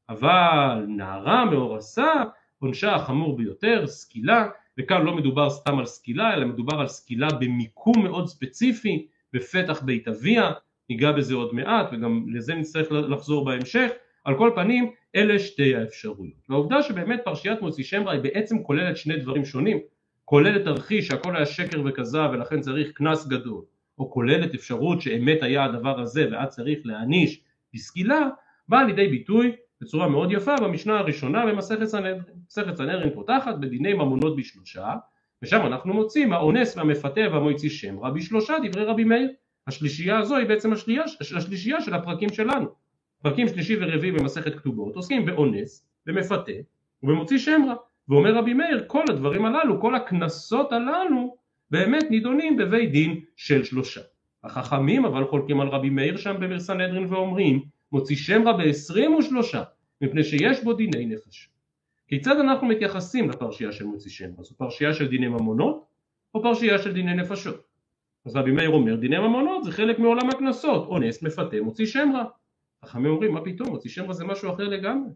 אבל 0.10 0.86
נערה 0.88 1.46
מאורסה, 1.46 2.14
עונשה 2.60 2.96
החמור 2.96 3.38
ביותר, 3.38 3.88
סקילה, 3.88 4.48
וכאן 4.78 5.06
לא 5.06 5.16
מדובר 5.16 5.50
סתם 5.50 5.80
על 5.80 5.86
סקילה, 5.86 6.34
אלא 6.34 6.46
מדובר 6.46 6.80
על 6.80 6.88
סקילה 6.88 7.28
במיקום 7.32 8.04
מאוד 8.04 8.28
ספציפי, 8.28 9.08
בפתח 9.34 9.82
בית 9.82 10.08
אביה, 10.08 10.52
ניגע 10.90 11.12
בזה 11.12 11.36
עוד 11.36 11.56
מעט, 11.56 11.90
וגם 11.92 12.26
לזה 12.28 12.56
נצטרך 12.56 12.92
לחזור 12.92 13.46
בהמשך, 13.46 13.90
על 14.24 14.38
כל 14.38 14.52
פנים 14.56 14.92
אלה 15.16 15.40
שתי 15.40 15.76
האפשרויות. 15.76 16.50
והעובדה 16.50 16.84
שבאמת 16.84 17.22
פרשיית 17.24 17.62
מוציא 17.62 17.84
שם 17.84 18.08
היא 18.08 18.22
בעצם 18.22 18.64
כוללת 18.64 18.98
שני 18.98 19.18
דברים 19.18 19.46
שונים, 19.46 19.80
כוללת 20.30 20.64
תרחיש 20.64 21.08
שהכל 21.08 21.36
היה 21.36 21.46
שקר 21.46 21.82
וכזב 21.86 22.30
ולכן 22.34 22.62
צריך 22.62 22.92
קנס 22.92 23.28
גדול, 23.28 23.62
או 24.00 24.12
כוללת 24.12 24.54
אפשרות 24.54 25.02
שאמת 25.02 25.44
היה 25.44 25.66
הדבר 25.66 26.00
הזה 26.00 26.28
ואז 26.32 26.50
צריך 26.50 26.80
להעניש 26.86 27.42
בסקילה, 27.74 28.30
באה 28.68 28.84
לידי 28.84 29.08
ביטוי 29.08 29.56
בצורה 29.82 30.10
מאוד 30.10 30.32
יפה 30.32 30.56
במשנה 30.58 31.00
הראשונה 31.00 31.46
במסכת 31.46 31.86
סנהדרין. 31.86 32.36
מסכת 32.48 32.76
סנהדרין 32.76 33.10
פותחת 33.14 33.56
בדיני 33.60 33.94
ממונות 33.94 34.36
בשלושה, 34.36 34.94
ושם 35.42 35.66
אנחנו 35.66 35.94
מוצאים 35.94 36.34
האונס 36.34 36.78
והמפתה 36.78 37.22
והמויצי 37.32 37.70
שם 37.70 38.00
רבי 38.00 38.22
שלושה 38.22 38.56
דברי 38.64 38.86
רבי 38.86 39.04
מאיר. 39.04 39.32
השלישייה 39.68 40.20
הזו 40.20 40.36
היא 40.36 40.48
בעצם 40.48 40.74
השלישייה, 40.74 41.04
השלישייה 41.38 41.82
של 41.82 41.94
הפרקים 41.94 42.30
שלנו. 42.30 42.68
פרקים 43.22 43.48
שלישי 43.48 43.78
ורביעי 43.82 44.12
במסכת 44.12 44.56
כתובות 44.56 44.96
עוסקים 44.96 45.26
באונס, 45.26 45.86
במפתה 46.06 46.52
ובמוציא 47.04 47.38
שם 47.38 47.62
רע. 47.68 47.76
ואומר 48.10 48.36
רבי 48.36 48.54
מאיר 48.54 48.84
כל 48.88 49.04
הדברים 49.10 49.46
הללו, 49.46 49.82
כל 49.82 49.96
הקנסות 49.96 50.72
הללו 50.72 51.36
באמת 51.72 52.04
נידונים 52.10 52.58
בבית 52.58 52.92
דין 52.92 53.20
של 53.36 53.64
שלושה. 53.64 54.02
החכמים 54.44 55.06
אבל 55.06 55.26
חולקים 55.28 55.62
על 55.62 55.68
רבי 55.68 55.90
מאיר 55.90 56.18
שם 56.18 56.36
בסנהדרין 56.40 57.06
ואומרים 57.06 57.64
מוציא 57.92 58.16
שם 58.16 58.48
רע 58.48 58.58
בעשרים 58.58 59.16
ושלושה 59.16 59.64
מפני 60.02 60.24
שיש 60.24 60.64
בו 60.64 60.74
דיני 60.74 61.06
נפש. 61.06 61.50
כיצד 62.08 62.38
אנחנו 62.40 62.68
מתייחסים 62.68 63.30
לפרשייה 63.30 63.72
של 63.72 63.86
מוציא 63.86 64.12
שם 64.12 64.30
רע? 64.38 64.44
זו 64.44 64.56
פרשייה 64.58 64.94
של 64.94 65.08
דיני 65.08 65.28
ממונות 65.28 65.86
או 66.34 66.44
פרשייה 66.44 66.78
של 66.78 66.94
דיני 66.94 67.14
נפשות? 67.14 67.64
אז 68.26 68.36
רבי 68.36 68.52
מאיר 68.52 68.70
אומר 68.70 68.96
דיני 68.96 69.20
ממונות 69.20 69.64
זה 69.64 69.72
חלק 69.72 70.00
מעולם 70.00 70.30
הקנסות, 70.30 70.88
אונס, 70.88 71.24
מפתה, 71.24 71.62
מוציא 71.62 71.86
שם 71.86 72.10
רע. 72.16 72.24
חכמים 72.86 73.12
אומרים 73.12 73.34
מה 73.34 73.42
פתאום, 73.42 73.70
מוציא 73.70 73.90
שם 73.90 74.06
רע 74.06 74.14
זה 74.14 74.26
משהו 74.26 74.54
אחר 74.54 74.68
לגמרי, 74.68 75.10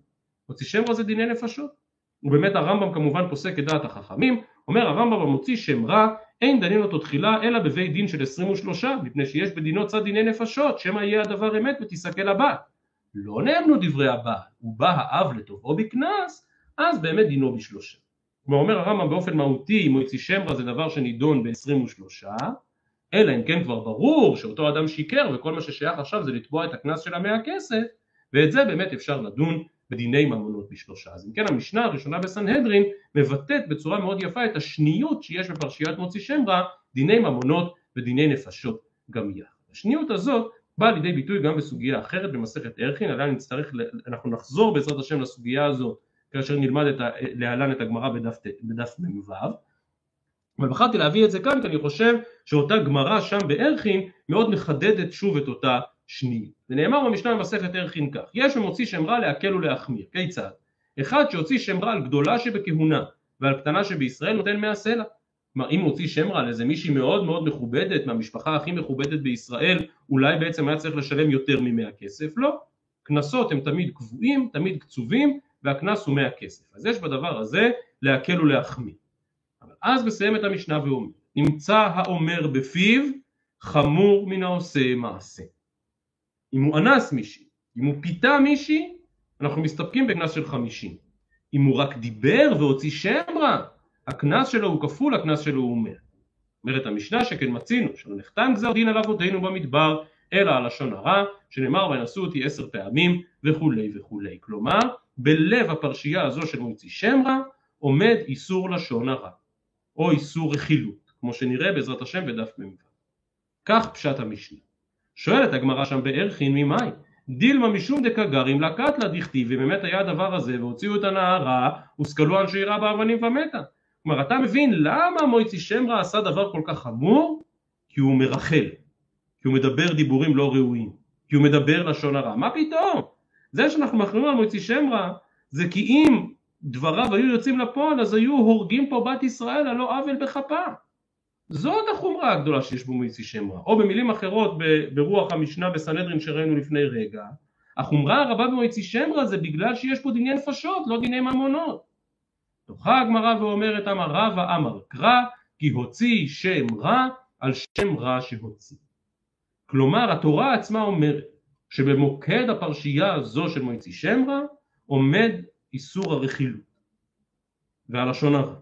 מוציא 0.49 0.65
שם 0.65 0.84
רע 0.88 0.93
זה 0.93 1.03
דיני 1.03 1.25
נפשות. 1.25 1.82
ובאמת 2.23 2.55
הרמב"ם 2.55 2.93
כמובן 2.93 3.29
פוסק 3.29 3.59
את 3.59 3.65
דעת 3.65 3.86
החכמים, 3.86 4.41
אומר 4.67 4.88
הרמב"ם 4.88 5.21
המוציא 5.21 5.55
שם 5.55 5.86
רע 5.86 6.07
אין 6.41 6.59
דנים 6.59 6.81
אותו 6.81 6.99
תחילה 6.99 7.43
אלא 7.43 7.59
בבית 7.59 7.93
דין 7.93 8.07
של 8.07 8.21
23 8.21 8.86
מפני 9.03 9.25
שיש 9.25 9.51
בדינו 9.51 9.88
צד 9.88 10.03
דיני 10.03 10.23
נפשות 10.23 10.79
שמא 10.79 10.99
יהיה 10.99 11.21
הדבר 11.21 11.57
אמת 11.57 11.77
ותיסכל 11.81 12.27
הבת. 12.27 12.59
לא 13.15 13.43
נאמנו 13.43 13.75
דברי 13.81 14.07
הבעל 14.07 14.36
ובא 14.62 14.95
האב 14.97 15.38
לטובו 15.38 15.75
בקנס 15.75 16.47
אז 16.77 17.01
באמת 17.01 17.27
דינו 17.27 17.55
בשלושה. 17.55 17.97
כלומר 18.45 18.62
אומר 18.62 18.79
הרמב"ם 18.79 19.09
באופן 19.09 19.38
מהותי 19.38 19.88
מוציא 19.88 20.19
שם 20.19 20.41
רע 20.47 20.55
זה 20.55 20.63
דבר 20.63 20.89
שנידון 20.89 21.43
ב-23 21.43 22.27
אלא 23.13 23.36
אם 23.36 23.43
כן 23.43 23.63
כבר 23.63 23.79
ברור 23.79 24.38
שאותו 24.38 24.69
אדם 24.69 24.88
שיקר 24.88 25.29
וכל 25.33 25.53
מה 25.53 25.62
ששייך 25.62 25.99
עכשיו 25.99 26.23
זה 26.23 26.31
לתבוע 26.31 26.65
את 26.65 26.73
הקנס 26.73 27.01
של 27.01 27.13
המאה 27.13 27.38
כסף 27.45 27.83
ואת 28.33 28.51
זה 28.51 28.65
באמת 28.65 28.93
אפשר 28.93 29.21
לדון 29.21 29.63
בדיני 29.93 30.25
ממונות 30.25 30.69
בשלושה. 30.69 31.12
אז 31.13 31.25
אם 31.25 31.32
כן 31.34 31.45
המשנה 31.49 31.86
הראשונה 31.86 32.19
בסנהדרין 32.19 32.84
מבטאת 33.15 33.67
בצורה 33.69 33.99
מאוד 33.99 34.23
יפה 34.23 34.45
את 34.45 34.56
השניות 34.56 35.23
שיש 35.23 35.49
בפרשיית 35.49 35.97
מוציא 35.97 36.21
שם 36.21 36.43
רע, 36.47 36.63
דיני 36.95 37.19
ממונות 37.19 37.75
ודיני 37.97 38.27
נפשות 38.27 38.82
גם 39.12 39.38
יחד. 39.38 39.49
השניות 39.71 40.12
הזאת 40.12 40.51
באה 40.77 40.91
לידי 40.91 41.12
ביטוי 41.12 41.41
גם 41.41 41.58
בסוגיה 41.58 41.99
אחרת 41.99 42.32
במסכת 42.32 42.79
ערכין, 42.79 43.12
עדיין 43.12 43.34
נצטרך, 43.34 43.71
אנחנו 44.08 44.29
נחזור 44.29 44.73
בעזרת 44.73 44.99
השם 44.99 45.21
לסוגיה 45.21 45.65
הזאת 45.65 45.97
כאשר 46.32 46.60
נלמד 46.60 46.86
את 46.86 46.99
ה, 46.99 47.10
להלן 47.21 47.71
את 47.71 47.82
הגמרא 47.82 48.10
בדף, 48.63 48.99
מ"ו 48.99 49.34
אבל 50.60 50.69
בחרתי 50.69 50.97
להביא 50.97 51.25
את 51.25 51.32
זה 51.32 51.39
כאן 51.39 51.62
כי 51.62 51.67
אני 51.67 51.79
חושב 51.79 52.15
שאותה 52.45 52.77
גמרא 52.77 53.21
שם 53.21 53.38
בערכין 53.47 54.10
מאוד 54.29 54.49
מחדדת 54.49 55.12
שוב 55.12 55.38
את 55.38 55.47
אותה 55.47 55.79
שניות. 56.17 56.54
זה 56.67 56.76
נאמר 56.76 57.06
במשנה 57.06 57.36
במסכת 57.36 57.76
ערכין 57.76 58.12
כך, 58.12 58.21
יש 58.34 58.58
במוציא 58.58 58.86
שם 58.86 59.06
רע 59.06 59.19
להקל 59.19 59.56
ולהחמיר, 59.56 60.06
כיצד? 60.12 60.49
אחד 61.02 61.26
שהוציא 61.32 61.60
שם 61.60 61.84
רע 61.84 61.91
על 61.91 62.04
גדולה 62.04 62.39
שבכהונה 62.39 63.04
ועל 63.39 63.54
קטנה 63.60 63.84
שבישראל 63.84 64.36
נותן 64.36 64.60
מאה 64.60 64.76
סלע. 64.76 65.04
כלומר 65.54 65.71
אם 65.71 65.80
מוציא 65.80 66.08
שם 66.08 66.32
רע 66.32 66.39
על 66.39 66.47
איזה 66.47 66.65
מישהי 66.65 66.93
מאוד 66.93 67.23
מאוד 67.23 67.47
מכובדת 67.47 68.06
מהמשפחה 68.06 68.56
הכי 68.56 68.71
מכובדת 68.71 69.19
בישראל 69.19 69.86
אולי 70.10 70.39
בעצם 70.39 70.67
היה 70.67 70.78
צריך 70.78 70.95
לשלם 70.95 71.32
יותר 71.32 71.60
ממאה 71.62 71.91
כסף? 71.91 72.34
לא. 72.38 72.60
קנסות 73.04 73.52
הם 73.52 73.60
תמיד 73.60 73.91
קבועים, 73.95 74.49
תמיד 74.54 74.84
קצובים 74.84 75.39
והקנס 75.63 76.06
הוא 76.06 76.15
מאה 76.15 76.30
כסף. 76.38 76.65
אז 76.76 76.86
יש 76.86 76.99
בדבר 76.99 77.39
הזה 77.39 77.71
להקל 78.02 78.41
ולהחמיר. 78.41 78.95
אבל 79.62 79.73
אז 79.82 80.06
מסיים 80.06 80.36
את 80.36 80.43
המשנה 80.43 80.84
ואומר 80.84 81.10
נמצא 81.36 81.78
האומר 81.78 82.47
בפיו 82.47 83.02
חמור 83.62 84.28
מן 84.28 84.43
העושה 84.43 84.95
מעשה. 84.95 85.43
אם 86.53 86.63
הוא 86.63 86.77
אנס 86.77 87.13
מישהי, 87.13 87.45
אם 87.77 87.85
הוא 87.85 87.95
פיתה 88.01 88.39
מישהי, 88.39 88.93
אנחנו 89.41 89.61
מסתפקים 89.61 90.07
בקנס 90.07 90.31
של 90.31 90.45
חמישים. 90.45 90.97
אם 91.53 91.63
הוא 91.63 91.75
רק 91.75 91.97
דיבר 91.97 92.53
והוציא 92.59 92.91
שם 92.91 93.37
רע, 93.41 93.65
הקנס 94.07 94.47
שלו 94.47 94.67
הוא 94.67 94.81
כפול, 94.81 95.15
הקנס 95.15 95.39
שלו 95.39 95.61
הוא 95.61 95.77
מאה. 95.77 95.93
אומרת 96.63 96.85
המשנה 96.85 97.25
שכן 97.25 97.47
מצינו 97.49 97.89
שלא 97.95 98.15
נחתם 98.15 98.51
גזר 98.55 98.71
דין 98.71 98.87
על 98.87 98.97
אבותינו 98.97 99.41
במדבר 99.41 100.03
אלא 100.33 100.51
על 100.55 100.67
לשון 100.67 100.93
הרע 100.93 101.23
שנאמר 101.49 101.89
וינשאו 101.89 102.25
אותי 102.25 102.45
עשר 102.45 102.69
פעמים 102.69 103.21
וכולי 103.43 103.91
וכולי 103.95 104.37
כלומר 104.41 104.79
בלב 105.17 105.69
הפרשייה 105.69 106.25
הזו 106.25 106.47
של 106.47 106.59
מוציא 106.59 106.89
שם 106.89 107.21
רע 107.25 107.39
עומד 107.77 108.17
איסור 108.27 108.69
לשון 108.69 109.09
הרע 109.09 109.29
או 109.97 110.11
איסור 110.11 110.53
רכילות 110.53 111.13
כמו 111.19 111.33
שנראה 111.33 111.71
בעזרת 111.71 112.01
השם 112.01 112.25
בדף 112.25 112.51
מ"ו 112.57 112.71
כך 113.65 113.93
פשט 113.93 114.19
המשנה 114.19 114.59
שואלת 115.15 115.54
הגמרא 115.54 115.86
שם 115.86 116.04
בערכין 116.04 116.54
ממאי 116.54 116.89
דילמה 117.30 117.67
משום 117.67 118.02
דקגרים 118.02 118.62
לקטלה 118.62 119.08
דכתיב 119.08 119.47
ובאמת 119.52 119.84
היה 119.84 119.99
הדבר 119.99 120.36
הזה 120.36 120.60
והוציאו 120.60 120.95
את 120.95 121.04
הנערה 121.04 121.69
וסקלו 122.02 122.41
אנשי 122.41 122.63
רע 122.63 122.78
באבנים 122.78 123.23
ומתה 123.23 123.62
כלומר 124.04 124.21
אתה 124.21 124.39
מבין 124.39 124.73
למה 124.84 125.26
מויצי 125.28 125.60
שמרה 125.60 125.99
עשה 125.99 126.21
דבר 126.21 126.52
כל 126.52 126.62
כך 126.65 126.80
חמור? 126.80 127.43
כי 127.89 128.02
הוא 128.02 128.15
מרחל 128.15 128.65
כי 129.41 129.47
הוא 129.47 129.54
מדבר 129.54 129.93
דיבורים 129.93 130.38
לא 130.38 130.52
ראויים 130.52 130.91
כי 131.30 131.36
הוא 131.36 131.43
מדבר 131.43 131.84
לשון 131.84 132.15
הרע 132.15 132.36
מה 132.36 132.49
פתאום? 132.49 133.02
זה 133.52 133.69
שאנחנו 133.69 133.97
מחרימים 133.97 134.30
על 134.30 134.36
מויצי 134.36 134.60
שמרה 134.60 135.13
זה 135.49 135.67
כי 135.71 135.80
אם 135.80 136.28
דבריו 136.63 137.15
היו 137.15 137.26
יוצאים 137.26 137.60
לפועל 137.60 138.02
אז 138.02 138.13
היו 138.13 138.38
הורגים 138.38 138.89
פה 138.89 139.04
בת 139.06 139.23
ישראל 139.23 139.67
על 139.67 139.78
לא 139.78 139.99
עוול 139.99 140.15
בכפה 140.15 140.63
זאת 141.49 141.86
החומרה 141.93 142.34
הגדולה 142.34 142.62
שיש 142.62 142.86
בו 142.86 142.93
מויצי 142.93 143.23
שם 143.23 143.51
רע 143.51 143.60
או 143.65 143.77
במילים 143.77 144.10
אחרות 144.10 144.58
ברוח 144.93 145.34
המשנה 145.34 145.69
בסנהדרין 145.69 146.19
שראינו 146.19 146.56
לפני 146.56 146.84
רגע 146.84 147.23
החומרה 147.77 148.21
הרבה 148.21 148.47
במויצי 148.47 148.84
שם 148.84 149.10
רע 149.15 149.25
זה 149.25 149.38
בגלל 149.38 149.75
שיש 149.75 149.99
פה 149.99 150.12
דיני 150.12 150.34
נפשות 150.34 150.84
לא 150.88 150.99
דיני 151.01 151.19
ממונות. 151.19 151.84
דוחה 152.67 153.01
הגמרא 153.01 153.36
ואומרת 153.41 153.88
אמר 153.88 154.08
רבא 154.10 154.56
אמר 154.56 154.79
קרא 154.88 155.21
כי 155.60 155.69
הוציא 155.69 156.27
שם 156.27 156.79
רע 156.79 157.08
על 157.39 157.53
שם 157.53 157.97
רע 157.97 158.21
שהוציא. 158.21 158.77
כלומר 159.65 160.12
התורה 160.12 160.53
עצמה 160.53 160.82
אומרת 160.82 161.23
שבמוקד 161.69 162.49
הפרשייה 162.49 163.13
הזו 163.13 163.49
של 163.49 163.62
מויצי 163.62 163.91
שם 163.91 164.23
רע 164.27 164.39
עומד 164.86 165.32
איסור 165.73 166.13
הרכילות 166.13 166.62
והלשון 167.89 168.36
הרע 168.36 168.56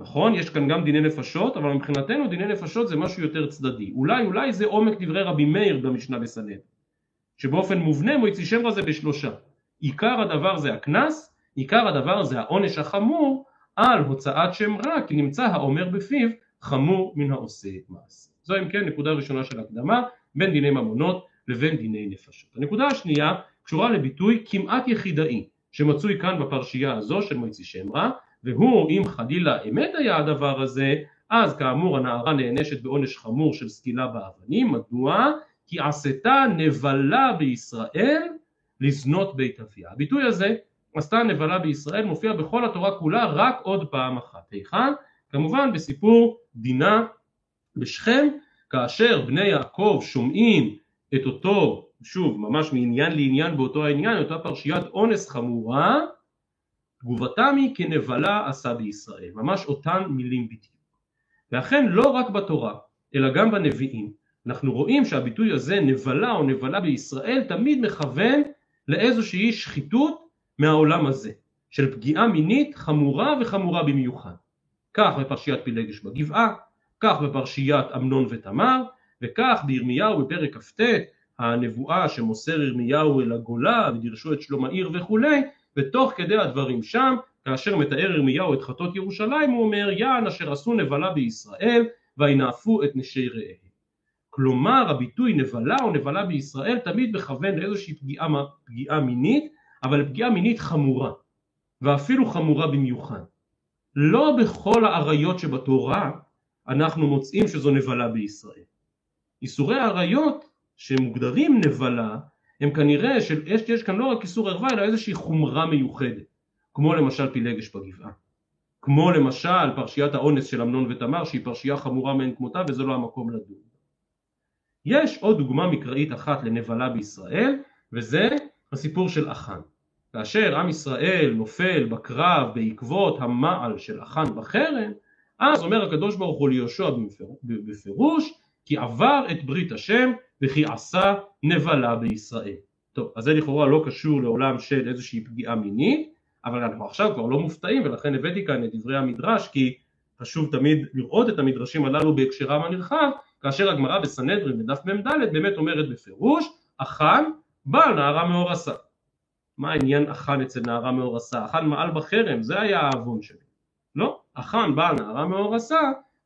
נכון? 0.00 0.34
יש 0.34 0.50
כאן 0.50 0.68
גם 0.68 0.84
דיני 0.84 1.00
נפשות, 1.00 1.56
אבל 1.56 1.72
מבחינתנו 1.72 2.28
דיני 2.28 2.46
נפשות 2.46 2.88
זה 2.88 2.96
משהו 2.96 3.22
יותר 3.22 3.46
צדדי. 3.46 3.92
אולי 3.94 4.26
אולי 4.26 4.52
זה 4.52 4.66
עומק 4.66 5.02
דברי 5.02 5.22
רבי 5.22 5.44
מאיר 5.44 5.78
במשנה 5.78 6.18
בסנד, 6.18 6.58
שבאופן 7.36 7.78
מובנה 7.78 8.18
מועצי 8.18 8.44
שם 8.44 8.66
רע 8.66 8.70
זה 8.70 8.82
בשלושה. 8.82 9.30
עיקר 9.80 10.20
הדבר 10.20 10.58
זה 10.58 10.74
הקנס, 10.74 11.34
עיקר 11.54 11.88
הדבר 11.88 12.22
זה 12.22 12.40
העונש 12.40 12.78
החמור 12.78 13.44
על 13.76 13.98
הוצאת 13.98 14.54
שם 14.54 14.76
רע, 14.76 15.02
כי 15.06 15.16
נמצא 15.16 15.46
האומר 15.46 15.88
בפיו 15.88 16.28
חמור 16.60 17.12
מן 17.16 17.32
העושה 17.32 17.68
מעשה. 17.88 18.30
זו 18.42 18.58
אם 18.58 18.68
כן 18.68 18.84
נקודה 18.84 19.10
ראשונה 19.10 19.44
של 19.44 19.60
הקדמה 19.60 20.02
בין 20.34 20.52
דיני 20.52 20.70
ממונות 20.70 21.26
לבין 21.48 21.76
דיני 21.76 22.06
נפשות. 22.06 22.50
הנקודה 22.56 22.86
השנייה 22.86 23.34
קשורה 23.62 23.90
לביטוי 23.90 24.44
כמעט 24.46 24.88
יחידאי 24.88 25.48
שמצוי 25.72 26.18
כאן 26.20 26.42
בפרשייה 26.42 26.94
הזו 26.94 27.22
של 27.22 27.36
מויצי 27.36 27.64
שמרה 27.64 28.10
והוא 28.44 28.90
אם 28.90 29.02
חלילה 29.04 29.62
אמת 29.68 29.90
היה 29.98 30.16
הדבר 30.16 30.60
הזה 30.60 30.94
אז 31.30 31.56
כאמור 31.56 31.96
הנערה 31.96 32.32
נענשת 32.32 32.82
בעונש 32.82 33.16
חמור 33.16 33.54
של 33.54 33.68
סקילה 33.68 34.06
באבנים 34.06 34.72
מדוע? 34.72 35.32
כי 35.66 35.80
עשתה 35.80 36.44
נבלה 36.56 37.32
בישראל 37.38 38.22
לזנות 38.80 39.36
בית 39.36 39.60
אביה. 39.60 39.90
הביטוי 39.92 40.22
הזה 40.22 40.54
עשתה 40.96 41.22
נבלה 41.22 41.58
בישראל 41.58 42.04
מופיע 42.04 42.32
בכל 42.32 42.64
התורה 42.64 42.98
כולה 42.98 43.26
רק 43.26 43.60
עוד 43.62 43.88
פעם 43.88 44.16
אחת. 44.16 44.52
היכן? 44.52 44.92
כמובן 45.32 45.72
בסיפור 45.72 46.38
דינה 46.56 47.06
בשכם 47.76 48.28
כאשר 48.70 49.20
בני 49.26 49.48
יעקב 49.48 50.00
שומעים 50.02 50.76
את 51.14 51.26
אותו, 51.26 51.86
שוב 52.02 52.40
ממש 52.40 52.72
מעניין 52.72 53.12
לעניין 53.12 53.56
באותו 53.56 53.84
העניין, 53.86 54.18
אותה 54.18 54.38
פרשיית 54.38 54.86
אונס 54.86 55.28
חמורה, 55.28 56.00
תגובתם 57.00 57.56
היא 57.56 57.74
כנבלה 57.74 58.48
עשה 58.48 58.74
בישראל, 58.74 59.30
ממש 59.34 59.64
אותן 59.66 60.02
מילים 60.08 60.46
בדיוק. 60.46 60.80
ואכן 61.52 61.86
לא 61.86 62.10
רק 62.10 62.30
בתורה, 62.30 62.74
אלא 63.14 63.32
גם 63.32 63.50
בנביאים, 63.50 64.12
אנחנו 64.46 64.72
רואים 64.72 65.04
שהביטוי 65.04 65.52
הזה 65.52 65.80
נבלה 65.80 66.32
או 66.32 66.42
נבלה 66.42 66.80
בישראל 66.80 67.44
תמיד 67.48 67.80
מכוון 67.80 68.42
לאיזושהי 68.88 69.52
שחיתות 69.52 70.28
מהעולם 70.58 71.06
הזה, 71.06 71.32
של 71.70 71.92
פגיעה 71.94 72.28
מינית 72.28 72.76
חמורה 72.76 73.34
וחמורה 73.40 73.82
במיוחד. 73.82 74.34
כך 74.94 75.12
בפרשיית 75.20 75.60
פילגש 75.64 76.00
בגבעה, 76.00 76.54
כך 77.00 77.20
בפרשיית 77.20 77.86
אמנון 77.96 78.26
ותמר, 78.30 78.82
וכך 79.22 79.62
בירמיהו 79.66 80.18
בפרק 80.18 80.56
כ"ט, 80.56 80.80
הנבואה 81.38 82.08
שמוסר 82.08 82.62
ירמיהו 82.62 83.20
אל 83.20 83.32
הגולה 83.32 83.90
ודרשו 83.94 84.32
את 84.32 84.42
שלום 84.42 84.64
העיר 84.64 84.90
וכולי, 84.94 85.40
ותוך 85.76 86.12
כדי 86.16 86.36
הדברים 86.36 86.82
שם, 86.82 87.16
כאשר 87.44 87.76
מתאר 87.76 88.10
ירמיהו 88.10 88.54
את 88.54 88.62
חטות 88.62 88.96
ירושלים, 88.96 89.50
הוא 89.50 89.64
אומר 89.64 89.90
יען 89.90 90.26
אשר 90.26 90.52
עשו 90.52 90.74
נבלה 90.74 91.10
בישראל 91.10 91.86
וינאפו 92.18 92.82
את 92.82 92.90
נשי 92.94 93.28
רעיהם. 93.28 93.70
כלומר 94.30 94.90
הביטוי 94.90 95.32
נבלה 95.32 95.76
או 95.82 95.90
נבלה 95.90 96.26
בישראל 96.26 96.78
תמיד 96.78 97.16
מכוון 97.16 97.54
לאיזושהי 97.58 97.94
פגיעה, 97.94 98.28
פגיעה 98.64 99.00
מינית, 99.00 99.52
אבל 99.82 100.04
פגיעה 100.04 100.30
מינית 100.30 100.58
חמורה, 100.58 101.12
ואפילו 101.80 102.26
חמורה 102.26 102.66
במיוחד. 102.66 103.20
לא 103.94 104.36
בכל 104.40 104.84
האריות 104.84 105.38
שבתורה 105.38 106.10
אנחנו 106.68 107.06
מוצאים 107.06 107.48
שזו 107.48 107.70
נבלה 107.70 108.08
בישראל. 108.08 108.62
איסורי 109.42 109.78
האריות 109.78 110.44
שמוגדרים 110.76 111.60
נבלה 111.64 112.16
הם 112.60 112.70
כנראה 112.72 113.20
שיש 113.20 113.82
כאן 113.82 113.96
לא 113.96 114.06
רק 114.06 114.22
איסור 114.22 114.48
ערווה 114.48 114.68
אלא 114.72 114.82
איזושהי 114.82 115.14
חומרה 115.14 115.66
מיוחדת. 115.66 116.30
כמו 116.74 116.94
למשל 116.94 117.32
פילגש 117.32 117.76
בגבעה. 117.76 118.10
כמו 118.82 119.10
למשל 119.10 119.76
פרשיית 119.76 120.14
האונס 120.14 120.46
של 120.46 120.62
אמנון 120.62 120.92
ותמר 120.92 121.24
שהיא 121.24 121.44
פרשייה 121.44 121.76
חמורה 121.76 122.14
מאין 122.14 122.34
כמותה 122.34 122.62
וזה 122.68 122.82
לא 122.82 122.94
המקום 122.94 123.30
לדון. 123.30 123.58
יש 124.84 125.18
עוד 125.18 125.38
דוגמה 125.38 125.68
מקראית 125.68 126.12
אחת 126.12 126.44
לנבלה 126.44 126.88
בישראל 126.88 127.58
וזה 127.92 128.28
הסיפור 128.72 129.08
של 129.08 129.30
אחן 129.30 129.60
כאשר 130.12 130.56
עם 130.56 130.68
ישראל 130.68 131.34
נופל 131.36 131.84
בקרב 131.84 132.54
בעקבות 132.54 133.20
המעל 133.20 133.78
של 133.78 134.02
אחן 134.02 134.34
בחרם 134.36 134.92
אז 135.38 135.62
אומר 135.62 135.88
הקדוש 135.88 136.16
ברוך 136.16 136.38
הוא 136.38 136.48
ליהושע 136.48 136.90
בפירוש 137.42 138.32
כי 138.70 138.76
עבר 138.76 139.24
את 139.30 139.44
ברית 139.44 139.72
השם 139.72 140.12
וכי 140.42 140.64
עשה 140.64 141.14
נבלה 141.42 141.96
בישראל. 141.96 142.56
טוב, 142.92 143.12
אז 143.16 143.24
זה 143.24 143.34
לכאורה 143.34 143.66
לא 143.66 143.82
קשור 143.86 144.22
לעולם 144.22 144.58
של 144.58 144.88
איזושהי 144.88 145.24
פגיעה 145.24 145.54
מינית, 145.54 146.14
אבל 146.44 146.62
אנחנו 146.62 146.84
עכשיו 146.84 147.14
כבר 147.14 147.26
לא 147.26 147.38
מופתעים 147.38 147.82
ולכן 147.84 148.14
הבאתי 148.14 148.44
כאן 148.44 148.64
את 148.64 148.70
דברי 148.74 148.96
המדרש 148.96 149.48
כי 149.48 149.78
חשוב 150.20 150.50
תמיד 150.50 150.86
לראות 150.94 151.28
את 151.28 151.38
המדרשים 151.38 151.84
הללו 151.84 152.16
בהקשרם 152.16 152.62
הנרחב 152.62 153.10
כאשר 153.42 153.70
הגמרא 153.70 153.98
בסנהדרין 153.98 154.58
בדף 154.58 154.80
מ"ד 154.84 155.32
באמת 155.32 155.56
אומרת 155.56 155.88
בפירוש 155.88 156.44
אחן 156.78 157.24
בעל 157.66 157.94
נערה 157.94 158.28
מאורסה. 158.28 158.74
מה 159.58 159.72
העניין 159.72 160.10
אחן 160.10 160.40
אצל 160.40 160.60
נערה 160.66 160.92
מאורסה? 160.92 161.44
אחן 161.44 161.66
מעל 161.66 161.90
בחרם 161.90 162.42
זה 162.42 162.60
היה 162.60 162.80
העוון 162.80 163.22
שלו. 163.22 163.38
לא, 163.94 164.20
אחן 164.34 164.74
בעל 164.74 164.94
נערה 164.94 165.26
מאורסה 165.26 165.80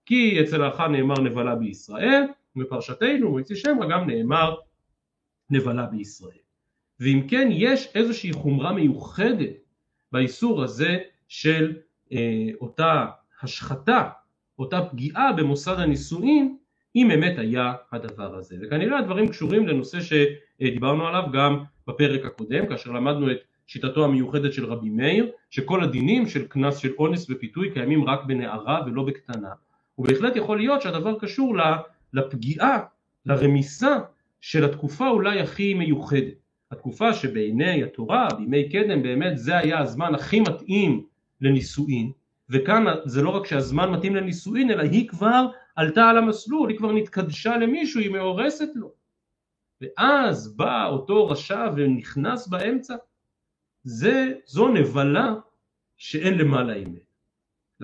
כי 0.06 0.40
אצל 0.42 0.62
האחן 0.62 0.92
נאמר 0.92 1.20
נבלה 1.20 1.54
בישראל 1.54 2.22
ובפרשתנו 2.56 3.30
מוציא 3.30 3.56
שמע 3.56 3.86
גם 3.86 4.10
נאמר 4.10 4.54
נבלה 5.50 5.86
בישראל. 5.86 6.38
ואם 7.00 7.20
כן 7.28 7.48
יש 7.50 7.88
איזושהי 7.94 8.32
חומרה 8.32 8.72
מיוחדת 8.72 9.56
באיסור 10.12 10.62
הזה 10.62 10.98
של 11.28 11.76
אה, 12.12 12.48
אותה 12.60 13.06
השחתה, 13.42 14.08
אותה 14.58 14.84
פגיעה 14.84 15.32
במוסד 15.32 15.78
הנישואין 15.78 16.56
אם 16.96 17.10
אמת 17.10 17.38
היה 17.38 17.72
הדבר 17.92 18.34
הזה. 18.34 18.56
וכנראה 18.62 18.98
הדברים 18.98 19.28
קשורים 19.28 19.66
לנושא 19.66 19.98
שדיברנו 20.00 21.06
עליו 21.06 21.22
גם 21.32 21.64
בפרק 21.86 22.24
הקודם 22.24 22.66
כאשר 22.66 22.90
למדנו 22.90 23.30
את 23.30 23.36
שיטתו 23.66 24.04
המיוחדת 24.04 24.52
של 24.52 24.64
רבי 24.64 24.88
מאיר 24.88 25.30
שכל 25.50 25.84
הדינים 25.84 26.26
של 26.26 26.46
קנס 26.46 26.76
של 26.76 26.92
אונס 26.98 27.26
ופיתוי 27.30 27.70
קיימים 27.70 28.04
רק 28.04 28.24
בנערה 28.24 28.80
ולא 28.86 29.02
בקטנה 29.02 29.48
ובהחלט 29.98 30.37
יכול 30.37 30.59
להיות 30.59 30.83
שהדבר 30.83 31.18
קשור 31.18 31.57
לפגיעה, 32.12 32.78
לרמיסה 33.26 33.98
של 34.40 34.64
התקופה 34.64 35.09
אולי 35.09 35.40
הכי 35.40 35.74
מיוחדת. 35.74 36.35
התקופה 36.70 37.14
שבעיני 37.14 37.83
התורה, 37.83 38.28
בימי 38.38 38.68
קדם 38.68 39.02
באמת 39.02 39.38
זה 39.38 39.59
היה 39.59 39.78
הזמן 39.78 40.14
הכי 40.14 40.40
מתאים 40.40 41.07
לנישואין, 41.40 42.12
וכאן 42.50 42.85
זה 43.04 43.22
לא 43.22 43.30
רק 43.30 43.46
שהזמן 43.46 43.90
מתאים 43.90 44.16
לנישואין 44.16 44.70
אלא 44.70 44.83
היא 44.83 45.09
כבר 45.09 45.46
עלתה 45.76 46.09
על 46.09 46.18
המסלול, 46.18 46.68
היא 46.70 46.78
כבר 46.78 46.92
נתקדשה 46.92 47.57
למישהו, 47.57 48.00
היא 48.00 48.11
מאורסת 48.11 48.68
לו. 48.74 48.92
ואז 49.80 50.57
בא 50.57 50.87
אותו 50.87 51.28
רשע 51.28 51.66
ונכנס 51.76 52.48
באמצע. 52.48 52.94
זה, 53.85 54.33
זו 54.46 54.68
נבלה 54.68 55.35
שאין 55.96 56.38
למעלה 56.38 56.76
אמת. 56.76 57.13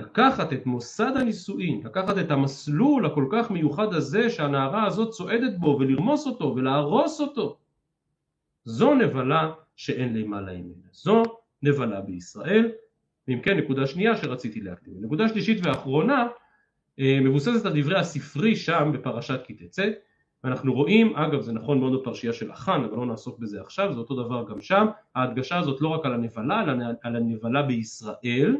לקחת 0.00 0.52
את 0.52 0.66
מוסד 0.66 1.12
הנישואין, 1.16 1.80
לקחת 1.84 2.18
את 2.18 2.30
המסלול 2.30 3.06
הכל 3.06 3.26
כך 3.32 3.50
מיוחד 3.50 3.94
הזה 3.94 4.30
שהנערה 4.30 4.86
הזאת 4.86 5.10
צועדת 5.10 5.58
בו 5.58 5.76
ולרמוס 5.80 6.26
אותו 6.26 6.52
ולהרוס 6.56 7.20
אותו 7.20 7.56
זו 8.64 8.94
נבלה 8.94 9.52
שאין 9.76 10.16
למעלה 10.16 10.52
ממנה, 10.52 10.88
זו 10.92 11.22
נבלה 11.62 12.00
בישראל. 12.00 12.70
ואם 13.28 13.40
כן 13.40 13.56
נקודה 13.56 13.86
שנייה 13.86 14.16
שרציתי 14.16 14.60
להקדים. 14.60 14.94
נקודה 15.00 15.28
שלישית 15.28 15.66
ואחרונה 15.66 16.26
אה, 17.00 17.18
מבוססת 17.22 17.66
על 17.66 17.80
דברי 17.80 17.98
הספרי 17.98 18.56
שם 18.56 18.90
בפרשת 18.94 19.40
כי 19.44 19.54
תצא. 19.54 19.90
ואנחנו 20.44 20.72
רואים, 20.72 21.16
אגב 21.16 21.40
זה 21.40 21.52
נכון 21.52 21.80
מאוד 21.80 22.00
בפרשייה 22.00 22.32
של 22.32 22.50
החאן 22.50 22.84
אבל 22.84 22.96
לא 22.96 23.06
נעסוק 23.06 23.38
בזה 23.38 23.60
עכשיו, 23.60 23.92
זה 23.92 23.98
אותו 23.98 24.22
דבר 24.24 24.44
גם 24.50 24.60
שם, 24.60 24.86
ההדגשה 25.14 25.58
הזאת 25.58 25.80
לא 25.80 25.88
רק 25.88 26.06
על 26.06 26.14
הנבלה 26.14 26.62
אלא 26.62 26.72
על 27.02 27.16
הנבלה 27.16 27.62
בישראל 27.62 28.56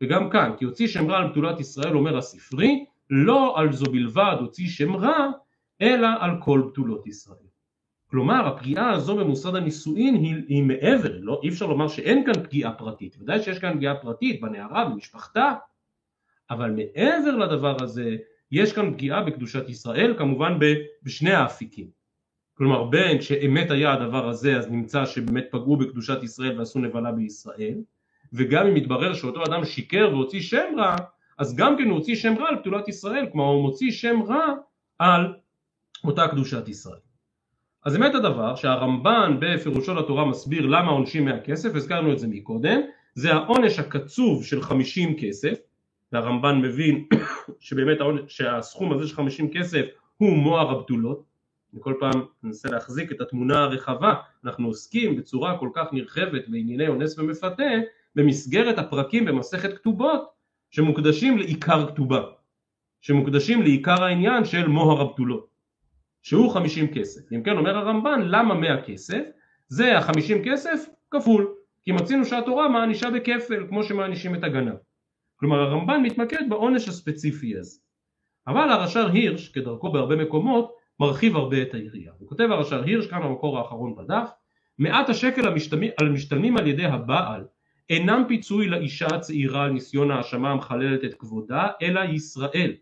וגם 0.00 0.30
כאן 0.30 0.52
כי 0.58 0.64
הוציא 0.64 0.86
שם 0.86 1.10
רע 1.10 1.18
על 1.18 1.28
בתולת 1.28 1.60
ישראל 1.60 1.96
אומר 1.96 2.16
הספרי 2.16 2.84
לא 3.10 3.58
על 3.58 3.72
זו 3.72 3.86
בלבד 3.92 4.36
הוציא 4.40 4.68
שם 4.68 4.96
רע 4.96 5.30
אלא 5.82 6.08
על 6.20 6.30
כל 6.40 6.62
בתולות 6.68 7.06
ישראל 7.06 7.46
כלומר 8.10 8.46
הפגיעה 8.46 8.92
הזו 8.92 9.16
במוסד 9.16 9.54
הנישואין 9.54 10.14
היא, 10.14 10.34
היא 10.48 10.62
מעבר, 10.62 11.18
לא, 11.20 11.40
אי 11.42 11.48
אפשר 11.48 11.66
לומר 11.66 11.88
שאין 11.88 12.24
כאן 12.24 12.42
פגיעה 12.44 12.72
פרטית, 12.72 13.16
ודאי 13.20 13.42
שיש 13.42 13.58
כאן 13.58 13.76
פגיעה 13.76 13.94
פרטית 13.94 14.40
בנערה, 14.40 14.84
במשפחתה, 14.84 15.52
אבל 16.50 16.70
מעבר 16.70 17.36
לדבר 17.36 17.76
הזה 17.82 18.16
יש 18.50 18.72
כאן 18.72 18.92
פגיעה 18.92 19.22
בקדושת 19.22 19.68
ישראל 19.68 20.14
כמובן 20.18 20.58
בשני 21.02 21.32
האפיקים. 21.32 21.90
כלומר 22.54 22.84
בין 22.84 23.20
שאמת 23.20 23.70
היה 23.70 23.92
הדבר 23.92 24.28
הזה 24.28 24.56
אז 24.56 24.70
נמצא 24.70 25.06
שבאמת 25.06 25.44
פגעו 25.50 25.76
בקדושת 25.76 26.22
ישראל 26.22 26.58
ועשו 26.58 26.78
נבלה 26.78 27.12
בישראל, 27.12 27.78
וגם 28.32 28.66
אם 28.66 28.76
יתברר 28.76 29.14
שאותו 29.14 29.44
אדם 29.44 29.64
שיקר 29.64 30.08
והוציא 30.12 30.40
שם 30.40 30.64
רע, 30.78 30.96
אז 31.38 31.56
גם 31.56 31.76
כן 31.78 31.84
הוא 31.84 31.94
הוציא 31.98 32.16
שם 32.16 32.34
רע 32.38 32.48
על 32.48 32.56
פתולת 32.56 32.88
ישראל, 32.88 33.26
כלומר 33.32 33.46
הוא 33.46 33.62
מוציא 33.62 33.90
שם 33.90 34.22
רע 34.28 34.46
על 34.98 35.34
אותה 36.04 36.28
קדושת 36.28 36.68
ישראל. 36.68 36.98
אז 37.84 37.96
אמת 37.96 38.14
הדבר 38.14 38.54
שהרמב"ן 38.54 39.36
בפירושו 39.40 39.94
לתורה 39.94 40.24
מסביר 40.24 40.66
למה 40.66 40.90
עונשים 40.90 41.24
מהכסף, 41.24 41.74
הזכרנו 41.74 42.12
את 42.12 42.18
זה 42.18 42.26
מקודם, 42.28 42.80
זה 43.14 43.32
העונש 43.32 43.78
הקצוב 43.78 44.44
של 44.44 44.62
50 44.62 45.16
כסף, 45.20 45.58
והרמב"ן 46.12 46.58
מבין 46.58 47.04
שבאמת 47.60 48.00
העונש, 48.00 48.22
שהסכום 48.36 48.92
הזה 48.92 49.08
של 49.08 49.14
50 49.14 49.50
כסף 49.50 49.86
הוא 50.16 50.36
מוהר 50.36 50.70
הבתולות, 50.70 51.22
וכל 51.74 51.94
פעם 52.00 52.22
ננסה 52.42 52.68
להחזיק 52.70 53.12
את 53.12 53.20
התמונה 53.20 53.58
הרחבה, 53.58 54.14
אנחנו 54.44 54.66
עוסקים 54.66 55.16
בצורה 55.16 55.58
כל 55.58 55.68
כך 55.74 55.86
נרחבת 55.92 56.48
בענייני 56.48 56.88
אונס 56.88 57.18
ומפתה, 57.18 57.62
במסגרת 58.16 58.78
הפרקים 58.78 59.24
במסכת 59.24 59.78
כתובות 59.78 60.28
שמוקדשים 60.70 61.38
לעיקר 61.38 61.86
כתובה 61.86 62.22
שמוקדשים 63.00 63.62
לעיקר 63.62 64.04
העניין 64.04 64.44
של 64.44 64.68
מוהר 64.68 65.00
הבתולות, 65.00 65.46
שהוא 66.22 66.50
חמישים 66.50 66.94
כסף. 66.94 67.32
אם 67.32 67.42
כן 67.42 67.56
אומר 67.56 67.76
הרמב"ן, 67.78 68.20
למה 68.24 68.54
מאה 68.54 68.82
כסף? 68.82 69.22
זה 69.68 69.98
החמישים 69.98 70.44
כסף 70.44 70.86
כפול, 71.10 71.54
כי 71.84 71.92
מצינו 71.92 72.24
שהתורה 72.24 72.68
מענישה 72.68 73.10
בכפל, 73.10 73.66
כמו 73.68 73.82
שמענישים 73.82 74.34
את 74.34 74.44
הגנב. 74.44 74.74
כלומר 75.36 75.60
הרמב"ן 75.60 76.02
מתמקד 76.02 76.48
בעונש 76.48 76.88
הספציפי 76.88 77.56
הזה. 77.56 77.78
אבל 78.46 78.70
הרש"ר 78.70 79.08
הירש, 79.08 79.48
כדרכו 79.48 79.92
בהרבה 79.92 80.16
מקומות, 80.16 80.72
מרחיב 81.00 81.36
הרבה 81.36 81.62
את 81.62 81.74
היריעה. 81.74 82.14
הוא 82.18 82.28
כותב 82.28 82.48
הרש"ר 82.50 82.82
הירש, 82.82 83.06
כאן 83.06 83.22
במקור 83.22 83.58
האחרון 83.58 83.94
בדף, 83.96 84.30
מעט 84.78 85.08
השקל 85.08 85.48
המשתלמים, 86.00 86.56
על 86.56 86.66
ידי 86.66 86.84
הבעל 86.84 87.44
אינם 87.90 88.24
פיצוי 88.28 88.68
לאישה 88.68 89.06
הצעירה 89.06 89.64
על 89.64 89.70
ניסיון 89.70 90.10
האשמה 90.10 90.50
המחללת 90.50 91.04
את 91.04 91.14
כבודה, 91.14 91.66
אלא 91.82 92.00
ישראל. 92.00 92.72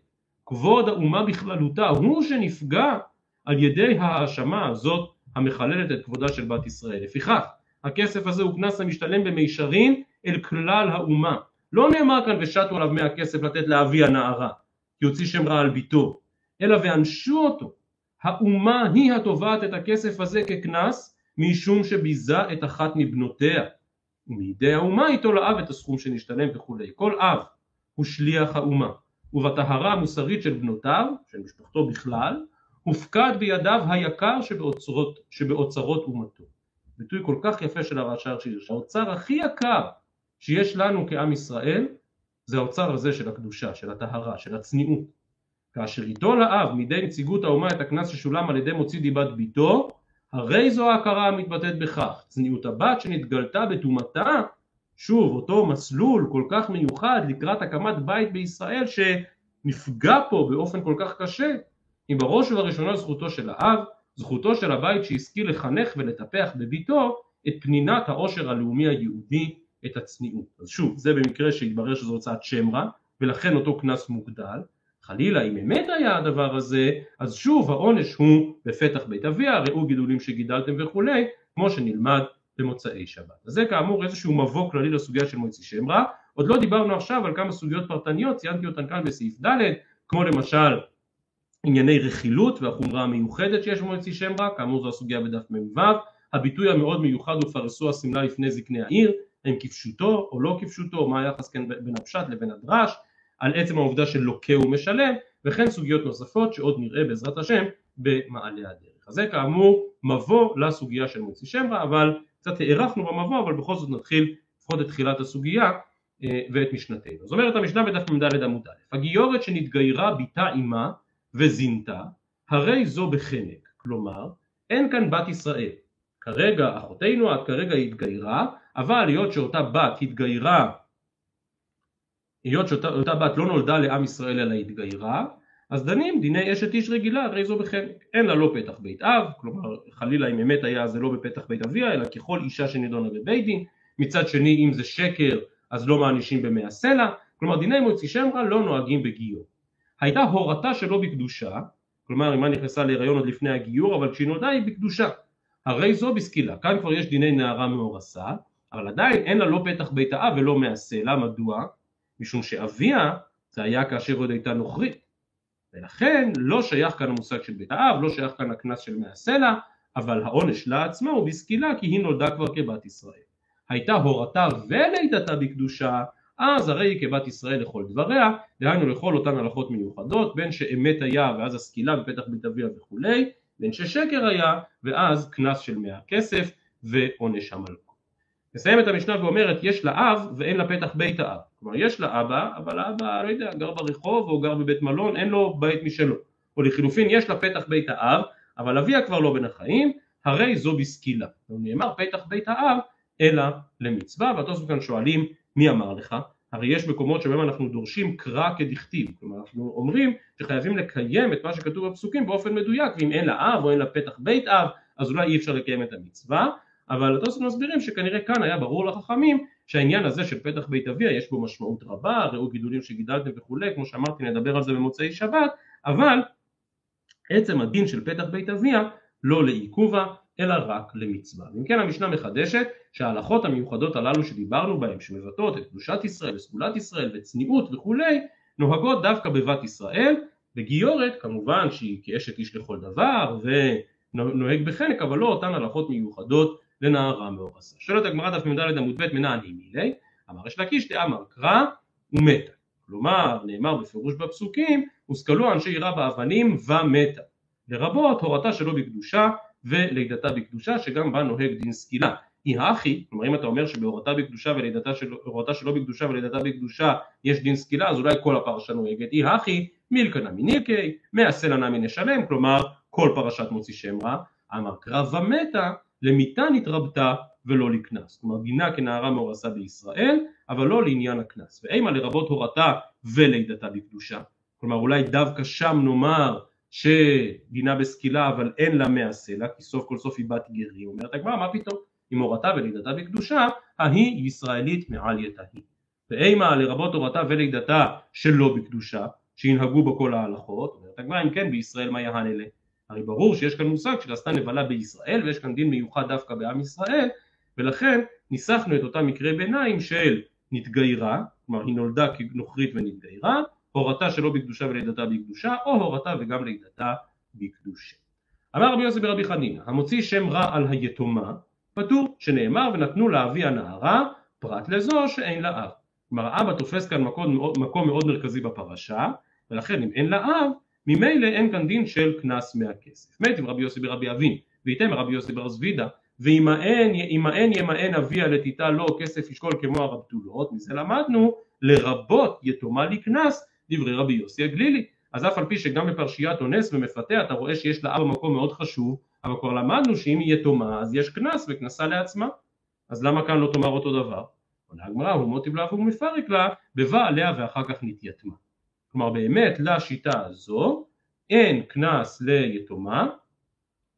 כבוד 0.45 0.89
האומה 0.89 1.23
בכללותה 1.23 1.87
הוא 1.87 2.23
שנפגע 2.23 2.97
על 3.45 3.63
ידי 3.63 3.97
ההאשמה 3.99 4.67
הזאת 4.67 5.09
המחללת 5.35 5.91
את 5.91 6.05
כבודה 6.05 6.27
של 6.27 6.45
בת 6.45 6.65
ישראל. 6.65 7.03
לפיכך, 7.03 7.45
הכסף 7.83 8.27
הזה 8.27 8.43
הוא 8.43 8.55
קנס 8.55 8.81
המשתלם 8.81 9.23
במישרין 9.23 10.03
אל 10.25 10.39
כלל 10.39 10.89
האומה. 10.89 11.37
לא 11.73 11.89
נאמר 11.91 12.25
כאן 12.25 12.37
ושתו 12.41 12.75
עליו 12.75 12.89
מאה 12.89 13.09
כסף 13.09 13.43
לתת 13.43 13.67
לאבי 13.67 14.03
הנערה, 14.03 14.49
כי 14.99 15.05
הוציא 15.05 15.25
שם 15.25 15.47
רע 15.47 15.59
על 15.59 15.69
ביתו, 15.69 16.19
אלא 16.61 16.77
וענשו 16.83 17.37
אותו. 17.37 17.73
האומה 18.23 18.89
היא 18.93 19.13
התובעת 19.13 19.63
את 19.63 19.73
הכסף 19.73 20.19
הזה 20.19 20.43
כקנס, 20.43 21.17
משום 21.37 21.83
שביזה 21.83 22.53
את 22.53 22.63
אחת 22.63 22.91
מבנותיה. 22.95 23.63
ומידי 24.27 24.73
האומה 24.73 25.09
ייטול 25.09 25.35
לאב 25.35 25.57
את 25.57 25.69
הסכום 25.69 25.97
שנשתלם 25.97 26.49
וכולי. 26.55 26.91
כל 26.95 27.19
אב 27.19 27.39
הוא 27.95 28.05
שליח 28.05 28.55
האומה, 28.55 28.91
ובטהרה 29.33 29.93
המוסרית 29.93 30.43
של 30.43 30.53
בנותיו, 30.53 31.13
של 31.27 31.37
משפחתו 31.37 31.87
בכלל, 31.87 32.45
הופקד 32.83 33.31
בידיו 33.39 33.81
היקר 33.89 34.41
שבאוצרות, 34.41 35.19
שבאוצרות 35.29 36.03
אומתו. 36.03 36.43
ביטוי 36.97 37.19
כל 37.25 37.39
כך 37.43 37.61
יפה 37.61 37.83
של 37.83 37.97
הרש"ר 37.97 38.39
שהרשה. 38.39 38.73
האוצר 38.73 39.11
הכי 39.11 39.33
יקר 39.33 39.81
שיש 40.39 40.75
לנו 40.75 41.05
כעם 41.09 41.31
ישראל 41.31 41.87
זה 42.45 42.57
האוצר 42.57 42.93
הזה 42.93 43.13
של 43.13 43.29
הקדושה, 43.29 43.75
של 43.75 43.91
הטהרה, 43.91 44.37
של 44.37 44.55
הצניעות. 44.55 45.05
כאשר 45.73 46.03
ייטול 46.03 46.43
האב 46.43 46.73
מידי 46.73 47.01
נציגות 47.01 47.43
האומה 47.43 47.67
את 47.67 47.81
הקנס 47.81 48.07
ששולם 48.07 48.49
על 48.49 48.57
ידי 48.57 48.71
מוציא 48.71 49.01
דיבת 49.01 49.31
ביתו, 49.31 49.94
הרי 50.33 50.71
זו 50.71 50.89
ההכרה 50.89 51.27
המתבטאת 51.27 51.79
בכך. 51.79 52.25
צניעות 52.27 52.65
הבת 52.65 53.01
שנתגלתה 53.01 53.65
בטומאתה, 53.65 54.41
שוב 54.95 55.35
אותו 55.35 55.65
מסלול 55.65 56.29
כל 56.31 56.43
כך 56.49 56.69
מיוחד 56.69 57.21
לקראת 57.29 57.61
הקמת 57.61 58.05
בית 58.05 58.33
בישראל 58.33 58.83
שנפגע 58.87 60.19
פה 60.29 60.47
באופן 60.51 60.83
כל 60.83 60.95
כך 60.99 61.21
קשה, 61.21 61.55
היא 62.07 62.19
בראש 62.19 62.51
ובראשונה 62.51 62.95
זכותו 62.95 63.29
של 63.29 63.49
האב, 63.49 63.79
זכותו 64.15 64.55
של 64.55 64.71
הבית 64.71 65.05
שהשכיל 65.05 65.49
לחנך 65.49 65.93
ולטפח 65.97 66.49
בביתו 66.55 67.17
את 67.47 67.53
פנינת 67.61 68.09
העושר 68.09 68.49
הלאומי 68.49 68.87
היהודי, 68.87 69.55
את 69.85 69.97
הצניעות. 69.97 70.45
אז 70.61 70.67
שוב, 70.67 70.97
זה 70.97 71.13
במקרה 71.13 71.51
שהתברר 71.51 71.95
שזו 71.95 72.13
הוצאת 72.13 72.43
שם 72.43 72.75
רע, 72.75 72.89
ולכן 73.21 73.55
אותו 73.55 73.77
קנס 73.77 74.09
מוגדל. 74.09 74.59
חלילה 75.05 75.41
אם 75.41 75.57
אמת 75.57 75.85
היה 75.97 76.17
הדבר 76.17 76.55
הזה, 76.55 76.91
אז 77.19 77.33
שוב 77.33 77.71
העונש 77.71 78.13
הוא 78.13 78.55
בפתח 78.65 79.03
בית 79.07 79.25
אביה, 79.25 79.59
ראו 79.59 79.85
גידולים 79.85 80.19
שגידלתם 80.19 80.75
וכולי, 80.79 81.25
כמו 81.55 81.69
שנלמד 81.69 82.21
במוצאי 82.57 83.07
שבת. 83.07 83.45
אז 83.47 83.53
זה 83.53 83.65
כאמור 83.65 84.03
איזשהו 84.03 84.33
מבוא 84.33 84.71
כללי 84.71 84.89
לסוגיה 84.89 85.25
של 85.25 85.37
מוציא 85.37 85.63
שם 85.63 85.89
רע. 85.91 86.03
עוד 86.33 86.47
לא 86.47 86.57
דיברנו 86.57 86.95
עכשיו 86.95 87.25
על 87.25 87.35
כמה 87.35 87.51
סוגיות 87.51 87.87
פרטניות, 87.87 88.35
ציינתי 88.35 88.67
אותן 88.67 88.87
כאן 88.87 89.03
בסעיף 89.03 89.33
ד', 89.45 89.57
כמו 90.07 90.23
למשל 90.23 90.79
ענייני 91.65 91.99
רכילות 91.99 92.61
והחומרה 92.61 93.03
המיוחדת 93.03 93.63
שיש 93.63 93.81
במועצי 93.81 94.13
שם 94.13 94.33
רע, 94.39 94.49
כאמור 94.57 94.81
זו 94.81 94.89
הסוגיה 94.89 95.21
בדף 95.21 95.43
מ"ו, 95.49 95.81
הביטוי 96.33 96.71
המאוד 96.71 97.01
מיוחד 97.01 97.33
הוא 97.43 97.53
פרסו 97.53 97.89
השמלה 97.89 98.23
לפני 98.23 98.51
זקני 98.51 98.81
העיר, 98.81 99.11
האם 99.45 99.55
כפשוטו 99.59 100.29
או 100.31 100.41
לא 100.41 100.57
כפשוטו, 100.61 101.07
מה 101.07 101.21
היחס 101.21 101.49
כן 101.49 101.67
בין 101.67 101.93
הפשט 101.97 102.29
לבין 102.29 102.51
הדרש, 102.51 102.91
על 103.39 103.53
עצם 103.55 103.77
העובדה 103.77 104.05
של 104.05 104.19
לוקה 104.19 104.59
ומשלם, 104.59 105.13
וכן 105.45 105.69
סוגיות 105.69 106.05
נוספות 106.05 106.53
שעוד 106.53 106.75
נראה 106.79 107.03
בעזרת 107.03 107.37
השם 107.37 107.63
במעלה 107.97 108.69
הדרך. 108.69 109.07
אז 109.07 109.13
זה 109.13 109.27
כאמור 109.27 109.87
מבוא 110.03 110.59
לסוגיה 110.59 111.07
של 111.07 111.21
מוציא 111.21 111.47
שם 111.47 111.67
רע, 111.71 111.83
אבל 111.83 112.17
קצת 112.41 112.61
הארכנו 112.61 113.03
במבוא, 113.05 113.39
אבל 113.39 113.53
בכל 113.53 113.75
זאת 113.75 113.89
נתחיל 113.89 114.35
לפחות 114.59 114.81
את 114.81 114.87
תחילת 114.87 115.19
הסוגיה 115.19 115.71
אה, 116.23 116.41
ואת 116.53 116.73
משנתנו. 116.73 117.17
זאת 117.21 117.31
אומרת 117.31 117.55
המשנה 117.55 117.83
בדף 117.83 118.09
מ"ד 118.09 118.43
עמוד 118.43 118.67
א', 118.67 118.95
הגיורת 118.95 119.43
שנתגיירה 119.43 120.15
ביתה 120.15 120.47
עמה 120.47 120.91
וזינתה, 121.33 122.01
הרי 122.49 122.85
זו 122.85 123.09
בחנק, 123.09 123.69
כלומר 123.77 124.29
אין 124.69 124.91
כאן 124.91 125.09
בת 125.09 125.27
ישראל, 125.27 125.71
כרגע 126.21 126.77
אחותנו 126.77 127.35
את 127.35 127.47
כרגע 127.47 127.75
התגיירה, 127.75 128.47
אבל 128.75 129.07
היות 129.07 129.33
שאותה 129.33 129.61
בת 129.61 130.01
התגיירה, 130.01 130.71
היות 132.45 132.67
שאותה 132.67 133.15
בת 133.15 133.37
לא 133.37 133.45
נולדה 133.45 133.77
לעם 133.77 134.03
ישראל 134.03 134.39
אלא 134.39 134.53
התגיירה, 134.53 135.25
אז 135.69 135.85
דנים 135.85 136.21
דיני 136.21 136.53
אשת 136.53 136.73
איש 136.73 136.89
רגילה, 136.89 137.23
הרי 137.25 137.45
זו 137.45 137.57
בחנק, 137.57 137.91
אין 138.13 138.25
לה 138.25 138.35
לא 138.35 138.51
פתח 138.53 138.73
בית 138.79 139.01
אב, 139.01 139.23
כלומר 139.37 139.75
חלילה 139.91 140.27
אם 140.27 140.39
אמת 140.39 140.63
היה 140.63 140.87
זה 140.87 140.99
לא 140.99 141.09
בפתח 141.09 141.41
בית 141.49 141.65
אביה, 141.65 141.93
אלא 141.93 142.05
ככל 142.05 142.39
אישה 142.43 142.67
שנידונה 142.67 143.09
בבית 143.09 143.45
דין, 143.45 143.63
מצד 143.99 144.27
שני 144.27 144.65
אם 144.65 144.73
זה 144.73 144.83
שקר 144.83 145.39
אז 145.69 145.87
לא 145.87 145.97
מענישים 145.97 146.41
במאה 146.41 146.69
סלע, 146.69 147.07
כלומר 147.39 147.59
דיני 147.59 147.79
מוציא 147.79 148.07
שם 148.07 148.29
רע 148.33 148.43
לא 148.43 148.63
נוהגים 148.63 149.03
בגיור. 149.03 149.45
הייתה 150.01 150.21
הורתה 150.21 150.73
שלא 150.73 151.01
בקדושה, 151.01 151.59
כלומר 152.07 152.33
אמה 152.33 152.49
נכנסה 152.49 152.83
להיריון 152.83 153.17
עוד 153.17 153.27
לפני 153.27 153.49
הגיור, 153.49 153.95
אבל 153.95 154.13
כשהיא 154.13 154.27
נולדה 154.27 154.47
היא 154.47 154.61
בקדושה. 154.65 155.09
הרי 155.65 155.93
זו 155.93 156.13
בסקילה, 156.13 156.57
כאן 156.57 156.79
כבר 156.79 156.93
יש 156.93 157.05
דיני 157.05 157.31
נערה 157.31 157.67
מאורסה, 157.67 158.25
אבל 158.73 158.87
עדיין 158.87 159.23
אין 159.23 159.37
לה 159.37 159.45
לא 159.45 159.63
פתח 159.65 159.89
בית 159.91 160.13
האב 160.13 160.33
ולא 160.37 160.59
מהסלע, 160.59 161.15
מדוע? 161.15 161.65
משום 162.19 162.43
שאביה 162.43 163.13
זה 163.51 163.63
היה 163.63 163.85
כאשר 163.85 164.17
עוד 164.17 164.31
הייתה 164.31 164.53
נוכרית, 164.53 164.97
ולכן 165.73 166.31
לא 166.37 166.61
שייך 166.61 166.93
כאן 166.93 167.07
המושג 167.07 167.43
של 167.43 167.53
בית 167.53 167.71
האב, 167.71 168.01
לא 168.01 168.09
שייך 168.09 168.31
כאן 168.37 168.51
הקנס 168.51 168.79
של 168.79 168.97
מהסלע, 168.97 169.53
אבל 169.95 170.23
העונש 170.23 170.67
לה 170.67 170.85
עצמה 170.85 171.11
הוא 171.11 171.27
בסקילה 171.27 171.79
כי 171.79 171.85
היא 171.87 172.03
נולדה 172.03 172.35
כבר 172.35 172.55
כבת 172.55 172.85
ישראל. 172.85 173.25
הייתה 173.69 173.93
הורתה 173.93 174.47
ולידתה 174.69 175.35
בקדושה, 175.35 176.03
אז 176.37 176.69
הרי 176.69 176.87
היא 176.87 177.01
כבת 177.01 177.27
ישראל 177.27 177.61
לכל 177.61 177.85
דבריה, 177.89 178.31
דהיינו 178.61 178.85
לכל 178.85 179.17
אותן 179.17 179.37
הלכות 179.37 179.71
מיוחדות, 179.71 180.35
בין 180.35 180.51
שאמת 180.51 181.01
היה 181.01 181.35
ואז 181.39 181.55
הסקילה 181.55 181.95
בפתח 181.95 182.23
בית 182.27 182.45
אביה 182.45 182.67
וכולי, 182.77 183.31
בין 183.59 183.73
ששקר 183.73 184.25
היה 184.25 184.59
ואז 184.83 185.29
קנס 185.29 185.59
של 185.59 185.77
מאה 185.77 185.99
כסף 186.07 186.51
ועונש 186.83 187.53
המלכות. 187.53 187.84
מסיים 188.55 188.79
את 188.79 188.87
המשנה 188.87 189.23
ואומרת 189.23 189.57
יש 189.63 189.85
לה 189.85 190.11
אב 190.11 190.27
ואין 190.37 190.57
לה 190.57 190.67
פתח 190.67 190.91
בית 190.95 191.19
האב. 191.19 191.39
כלומר 191.59 191.75
יש 191.75 191.99
לה 191.99 192.21
אבא, 192.21 192.49
אבל 192.57 192.79
האבא 192.79 193.23
לא 193.23 193.29
יודע, 193.29 193.51
גר 193.53 193.71
ברחוב 193.71 194.29
או 194.29 194.41
גר 194.41 194.55
בבית 194.55 194.81
מלון, 194.81 195.17
אין 195.17 195.29
לו 195.29 195.53
בית 195.53 195.83
משלו. 195.83 196.15
או 196.57 196.61
לחילופין 196.61 197.07
יש 197.09 197.29
לה 197.29 197.35
פתח 197.35 197.65
בית 197.67 197.85
האב, 197.89 198.21
אבל 198.57 198.77
אביה 198.77 199.01
כבר 199.01 199.19
לא 199.19 199.33
בין 199.33 199.45
החיים, 199.45 199.91
הרי 200.25 200.55
זו 200.55 200.77
בסקילה. 200.77 201.27
נאמר 201.49 201.93
פתח 201.97 202.19
בית 202.27 202.47
האב 202.47 202.77
אלא 203.21 203.43
למצווה, 203.81 204.33
והתוספות 204.37 204.67
כאן 204.67 204.81
שואלים 204.81 205.25
מי 205.55 205.69
אמר 205.69 205.93
לך? 205.93 206.15
הרי 206.53 206.67
יש 206.67 206.87
מקומות 206.87 207.21
שבהם 207.21 207.41
אנחנו 207.41 207.69
דורשים 207.69 208.17
קרא 208.17 208.49
כדכתיב, 208.57 209.07
כלומר 209.19 209.37
אנחנו 209.41 209.73
אומרים 209.75 210.13
שחייבים 210.39 210.77
לקיים 210.77 211.33
את 211.33 211.43
מה 211.43 211.53
שכתוב 211.53 211.87
בפסוקים 211.87 212.25
באופן 212.25 212.53
מדויק, 212.53 212.93
ואם 212.99 213.11
אין 213.11 213.25
לה 213.25 213.53
אב 213.53 213.63
או 213.63 213.71
אין 213.71 213.79
לה 213.79 213.85
פתח 213.85 214.11
בית 214.19 214.47
אב, 214.47 214.67
אז 214.97 215.11
אולי 215.11 215.27
אי 215.27 215.37
אפשר 215.37 215.53
לקיים 215.53 215.83
את 215.83 215.93
המצווה, 215.93 216.49
אבל 216.89 217.17
התוספות 217.17 217.47
מסבירים 217.47 217.81
שכנראה 217.81 218.19
כאן 218.19 218.43
היה 218.43 218.57
ברור 218.57 218.85
לחכמים 218.85 219.45
שהעניין 219.67 220.05
הזה 220.05 220.23
של 220.23 220.39
פתח 220.39 220.67
בית 220.67 220.87
אביה 220.87 221.11
יש 221.17 221.29
בו 221.29 221.41
משמעות 221.41 221.83
רבה, 221.83 222.25
ראו 222.25 222.47
גידולים 222.47 222.81
שגידלתם 222.81 223.29
וכולי, 223.35 223.75
כמו 223.75 223.85
שאמרתי 223.85 224.23
נדבר 224.23 224.55
על 224.55 224.63
זה 224.63 224.73
במוצאי 224.73 225.11
שבת, 225.11 225.51
אבל 225.85 226.19
עצם 227.29 227.61
הדין 227.61 227.87
של 227.87 228.05
פתח 228.05 228.23
בית 228.31 228.49
אביה 228.49 228.89
לא 229.23 229.45
לעיכובה 229.45 230.05
אלא 230.39 230.55
רק 230.67 230.91
למצווה. 230.95 231.47
אם 231.57 231.63
כן 231.63 231.79
המשנה 231.79 232.07
מחדשת 232.07 232.67
שההלכות 232.91 233.45
המיוחדות 233.45 233.95
הללו 233.95 234.23
שדיברנו 234.23 234.79
בהן 234.79 234.99
שמבטאות 234.99 235.57
את 235.57 235.65
קדושת 235.65 235.99
ישראל 236.03 236.35
וסגולת 236.35 236.75
ישראל 236.75 237.11
וצניעות 237.13 237.73
וכולי 237.73 238.21
נוהגות 238.59 239.01
דווקא 239.01 239.29
בבת 239.29 239.63
ישראל 239.63 240.15
בגיורת 240.55 241.21
כמובן 241.21 241.71
שהיא 241.71 241.99
כאשת 242.03 242.39
איש 242.39 242.55
לכל 242.55 242.79
דבר 242.79 243.39
ונוהג 244.13 244.65
בחנק 244.65 245.01
אבל 245.01 245.17
לא 245.17 245.27
אותן 245.27 245.53
הלכות 245.53 245.89
מיוחדות 245.89 246.64
לנערה 246.81 247.31
מאורסה. 247.31 247.75
שואלת 247.79 248.05
הגמרא 248.05 248.37
דף 248.37 248.45
מ"ד 248.45 248.59
עמוד 248.59 249.01
ב' 249.01 249.13
מנעני 249.13 249.51
מילי 249.51 249.93
אמר 250.29 250.47
יש 250.47 250.59
להקיש 250.59 250.89
דאמר 250.89 251.23
קרא 251.29 251.65
ומתה. 252.13 252.51
כלומר 252.85 253.39
נאמר 253.45 253.77
בפירוש 253.77 254.15
בפסוקים 254.15 254.85
הושכלו 255.05 255.53
אנשי 255.53 255.69
עירה 255.69 255.91
באבנים 255.91 256.57
ומתה. 256.67 257.21
לרבות 257.69 258.21
הורתה 258.21 258.53
שלא 258.53 258.73
בקדושה 258.73 259.29
ולידתה 259.63 260.31
בקדושה 260.31 260.79
שגם 260.79 261.11
בה 261.11 261.23
נוהג 261.23 261.51
דין 261.61 261.73
סקילה. 261.73 262.15
אי 262.45 262.57
הכי, 262.57 263.03
כלומר 263.09 263.27
אם 263.27 263.35
אתה 263.35 263.47
אומר 263.47 263.67
שבהורתה 263.67 264.13
בקדושה 264.13 264.51
ולידתה 264.51 264.95
של, 264.95 265.13
שלא 265.53 265.71
בקדושה 265.71 266.05
ולידתה 266.05 266.39
בקדושה 266.39 266.93
יש 267.23 267.39
דין 267.39 267.55
סקילה 267.55 267.89
אז 267.89 267.97
אולי 267.97 268.15
כל 268.23 268.35
הפרשה 268.35 268.73
נוהגת, 268.73 269.11
אי 269.11 269.23
הכי 269.23 269.69
מילקנה 269.91 270.31
מנילקי, 270.31 270.97
מעשה 271.13 271.47
לנה 271.47 271.69
מנשלם, 271.69 272.25
כלומר 272.25 272.63
כל 272.89 273.11
פרשת 273.15 273.51
מוציא 273.51 273.73
שם 273.73 273.97
רע, 274.03 274.17
אמר 274.53 274.75
קרבה 274.75 275.19
מתה 275.19 275.71
למיתה 276.01 276.43
נתרבתה 276.53 277.15
ולא 277.45 277.71
לקנס, 277.71 278.17
כלומר 278.21 278.37
דינה 278.37 278.75
כנערה 278.75 279.11
מאורסה 279.11 279.49
בישראל 279.49 280.19
אבל 280.49 280.67
לא 280.67 280.83
לעניין 280.83 281.19
הקנס, 281.19 281.61
ואימה 281.63 281.91
לרבות 281.91 282.29
הורתה 282.29 282.73
ולידתה 283.15 283.69
בקדושה, 283.69 284.21
כלומר 284.57 284.75
אולי 284.75 285.03
דווקא 285.03 285.43
שם 285.43 285.81
נאמר 285.83 286.39
שדינה 286.71 287.75
בסקילה 287.75 288.29
אבל 288.29 288.51
אין 288.57 288.77
לה 288.77 288.87
מעשה 288.87 289.33
כי 289.57 289.63
סוף 289.63 289.85
כל 289.87 289.97
סוף 289.97 290.15
היא 290.17 290.25
בת 290.29 290.49
גרי, 290.49 290.85
אומרת 290.85 291.13
הגמרא 291.13 291.37
מה 291.37 291.53
פתאום, 291.53 291.79
אם 292.13 292.19
הורתה 292.19 292.51
ולידתה 292.55 292.93
בקדושה, 292.93 293.47
ההיא 293.79 294.27
ישראלית 294.27 294.89
מעל 294.89 295.25
יתהי. 295.25 295.61
ואימה 296.11 296.55
לרבות 296.55 296.93
הורתה 296.93 297.21
ולידתה 297.29 297.97
שלא 298.13 298.55
בקדושה, 298.55 299.07
שינהגו 299.35 299.83
בו 299.83 299.97
כל 299.97 300.13
ההלכות, 300.13 300.75
אומרת 300.79 300.99
הגמרא 300.99 301.23
אם 301.23 301.29
כן 301.29 301.51
בישראל 301.51 301.89
מה 301.89 302.01
יהן 302.01 302.27
אלה? 302.27 302.43
הרי 302.89 303.03
ברור 303.03 303.35
שיש 303.35 303.55
כאן 303.55 303.67
מושג 303.67 303.95
של 304.01 304.13
עשתה 304.13 304.31
נבלה 304.31 304.63
בישראל 304.63 305.21
ויש 305.25 305.39
כאן 305.39 305.55
דין 305.55 305.69
מיוחד 305.69 306.07
דווקא 306.07 306.35
בעם 306.35 306.59
ישראל 306.59 307.09
ולכן 307.57 308.01
ניסחנו 308.31 308.75
את 308.75 308.83
אותם 308.83 309.07
מקרי 309.07 309.33
ביניים 309.33 309.79
של 309.79 310.21
נתגיירה, 310.51 311.23
כלומר 311.45 311.65
היא 311.65 311.75
נולדה 311.75 312.07
כנוכרית 312.15 312.71
ונתגיירה, 312.75 313.41
הורתה 313.71 314.11
שלא 314.11 314.33
בקדושה 314.33 314.65
ולידתה 314.65 315.05
בקדושה, 315.05 315.55
או 315.65 315.71
הורתה 315.71 316.13
וגם 316.19 316.45
לידתה 316.45 316.93
בקדושה. 317.35 317.95
אמר 318.55 318.73
רבי 318.73 318.83
יוסי 318.83 318.99
ברבי 318.99 319.23
חנינא, 319.23 319.61
המוציא 319.65 320.01
שם 320.01 320.29
רע 320.29 320.55
על 320.55 320.67
היתומה, 320.67 321.33
פטור, 321.73 322.15
שנאמר 322.19 322.69
ונתנו 322.73 323.09
לאבי 323.09 323.43
הנערה, 323.43 324.09
פרט 324.39 324.69
לזו 324.69 325.07
שאין 325.07 325.41
לה 325.41 325.63
אב. 325.63 325.69
כלומר 326.09 326.25
האבא 326.25 326.53
תופס 326.53 326.87
כאן 326.87 327.03
מקום, 327.03 327.53
מקום 327.57 327.87
מאוד 327.87 328.07
מרכזי 328.07 328.41
בפרשה, 328.41 329.11
ולכן 329.51 329.83
אם 329.83 329.89
אין 329.95 330.09
לה 330.09 330.25
אב, 330.25 330.51
ממילא 330.87 331.27
אין 331.27 331.51
כאן 331.51 331.67
דין 331.67 331.85
של 331.85 332.13
קנס 332.21 332.55
מהכסף. 332.55 333.21
מת 333.21 333.39
עם 333.39 333.47
רבי 333.47 333.61
יוסי 333.61 333.79
ברבי 333.79 334.11
אבין, 334.11 334.37
וייתם 334.65 334.93
רבי 334.93 335.13
יוסי 335.13 335.33
בר 335.33 335.47
זבידה, 335.47 335.87
ואימהן 336.19 336.91
ימאן 337.53 337.93
אביה 337.93 338.27
לתיתה 338.27 338.69
לו 338.69 338.85
כסף 338.99 339.31
ישקול 339.31 339.51
כמו 339.61 339.83
הרבתולות, 339.83 340.51
מזה 340.51 340.73
למדנו 340.73 341.35
לרבות 341.61 342.39
יתומה 342.43 342.85
לקנס 342.85 343.47
דברי 343.69 343.93
רבי 343.93 344.13
יוסי 344.13 344.43
הגלילי. 344.43 344.85
אז 345.13 345.25
אף 345.25 345.37
על 345.37 345.45
פי 345.45 345.57
שגם 345.57 345.87
בפרשיית 345.87 346.41
אונס 346.41 346.73
ומפתה 346.73 347.21
אתה 347.21 347.33
רואה 347.33 347.55
שיש 347.55 347.83
לאבא 347.83 348.03
מקום 348.03 348.33
מאוד 348.33 348.51
חשוב, 348.51 348.99
אבל 349.23 349.33
כבר 349.39 349.53
למדנו 349.53 349.95
שאם 349.95 350.19
היא 350.19 350.33
יתומה 350.33 350.79
אז 350.81 350.95
יש 350.95 351.09
קנס 351.09 351.45
וקנסה 351.49 351.87
לעצמה. 351.87 352.27
אז 352.89 353.03
למה 353.03 353.27
כאן 353.27 353.37
לא 353.37 353.49
תאמר 353.53 353.67
אותו 353.67 354.03
דבר? 354.03 354.23
עונה 354.67 354.85
הגמרא, 354.85 355.11
הוא 355.11 355.29
מוטיב 355.29 355.55
לך 355.55 355.73
ומפרק 355.73 356.29
לה, 356.29 356.49
בבא 356.75 357.07
עליה 357.07 357.33
ואחר 357.37 357.63
כך 357.67 357.75
נתייתמה. 357.81 358.33
כלומר 358.95 359.09
באמת 359.09 359.59
לשיטה 359.59 360.25
הזו 360.25 360.85
אין 361.29 361.63
קנס 361.63 362.21
ליתומה 362.21 363.07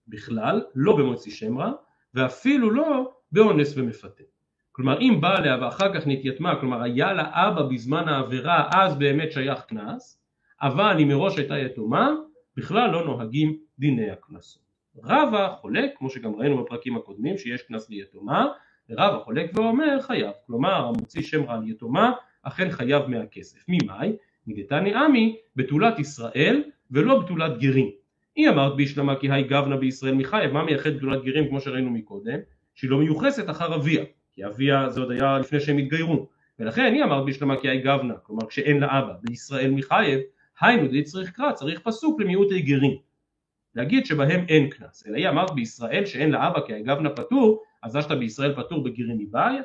בכלל, 0.08 0.62
לא 0.76 0.98
במוציא 0.98 1.32
שם 1.32 1.58
רע, 1.58 1.72
ואפילו 2.14 2.72
לא 2.72 3.12
באונס 3.32 3.78
ומפתה. 3.78 4.24
כלומר 4.72 5.02
אם 5.02 5.18
בא 5.22 5.38
עליה 5.38 5.58
ואחר 5.62 5.93
כך 5.93 6.08
נתייתמה, 6.08 6.60
כלומר 6.60 6.82
היה 6.82 7.14
לה 7.14 7.30
אבא 7.34 7.62
בזמן 7.62 8.08
העבירה 8.08 8.70
אז 8.74 8.95
באמת 8.95 9.32
שייך 9.32 9.62
קנס, 9.62 10.22
אבל 10.62 10.98
אם 11.02 11.08
מראש 11.08 11.38
הייתה 11.38 11.58
יתומה, 11.58 12.12
בכלל 12.56 12.91
לא 12.91 13.06
נוהגים 13.06 13.58
דיני 13.80 14.12
הקנסות. 14.12 14.64
רבא 15.04 15.56
חולק, 15.62 15.91
כמו 15.98 16.10
שגם 16.10 16.36
ראינו 16.36 16.64
בפרקים 16.64 16.98
הקודמים 16.98 17.38
שיש 17.38 17.62
קנס 17.62 17.89
ליתומה, 17.89 18.48
ורבא 18.89 19.20
חולק 19.20 19.52
ואומר 19.54 20.02
חייב, 20.02 20.34
כלומר 20.45 20.88
המוציא 20.88 21.22
שם 21.22 21.43
רע 21.43 21.54
על 21.54 21.70
יתומה 21.70 22.12
אכן 22.43 22.70
חייב 22.72 23.08
מהכסף. 23.08 23.66
ממאי? 23.68 24.18
מדתני 24.48 24.93
עמי 24.93 25.38
בתולת 25.56 26.00
ישראל 26.00 26.64
ולא 26.91 27.20
בתולת 27.20 27.60
גרים. 27.60 27.89
היא 28.36 28.50
אמרת 28.50 28.76
בישלמה 28.76 29.16
כי 29.16 29.32
היי 29.32 29.43
גבנה 29.43 29.78
בישראל 29.78 30.14
מחייב, 30.14 30.52
מה 30.52 30.64
מייחד 30.64 30.89
בתולת 30.98 31.24
גרים 31.24 31.48
כמו 31.50 31.62
שראינו 31.62 31.89
מקודם? 31.89 32.39
שהיא 32.76 32.89
לא 32.89 32.98
מיוחסת 32.98 33.50
אחר 33.50 33.76
אביה, 33.76 34.04
כי 34.34 34.45
אביה 34.45 34.89
זה 34.89 35.02
עוד 35.02 35.12
היה 35.12 35.39
לפני 35.39 35.60
שהם 35.60 35.78
התגיירו, 35.78 36.28
ולכן 36.60 36.93
היא 36.93 37.04
אמרת 37.04 37.26
בישלמה 37.26 37.58
כי 37.58 37.70
היי 37.70 37.82
גבנה, 37.82 38.14
כלומר 38.24 38.48
כשאין 38.48 38.80
לה 38.80 39.00
אבא, 39.00 39.14
בישראל 39.22 39.72
מחייב, 39.72 40.20
היינו 40.62 40.88
די 40.88 41.04
צריך 41.04 41.32
קרא, 41.32 41.52
צריך 41.52 41.80
פסוק 41.80 42.22
למיעוטי 42.22 42.62
גרים. 42.62 42.98
להגיד 43.76 44.06
שבהם 44.06 44.45
אין 44.50 44.70
קנס, 44.70 45.08
אלא 45.08 45.16
היא 45.16 45.30
אמרת 45.30 45.52
בישראל 45.52 46.06
שאין 46.06 46.32
לה 46.32 46.48
אבא 46.48 46.60
כי 46.68 46.74
הגבנה 46.74 47.10
פטור, 47.10 47.64
אז 47.84 47.98
שאתה 48.02 48.16
בישראל 48.16 48.56
פטור 48.56 48.84
בגירים 48.84 49.18
מבעיה, 49.18 49.62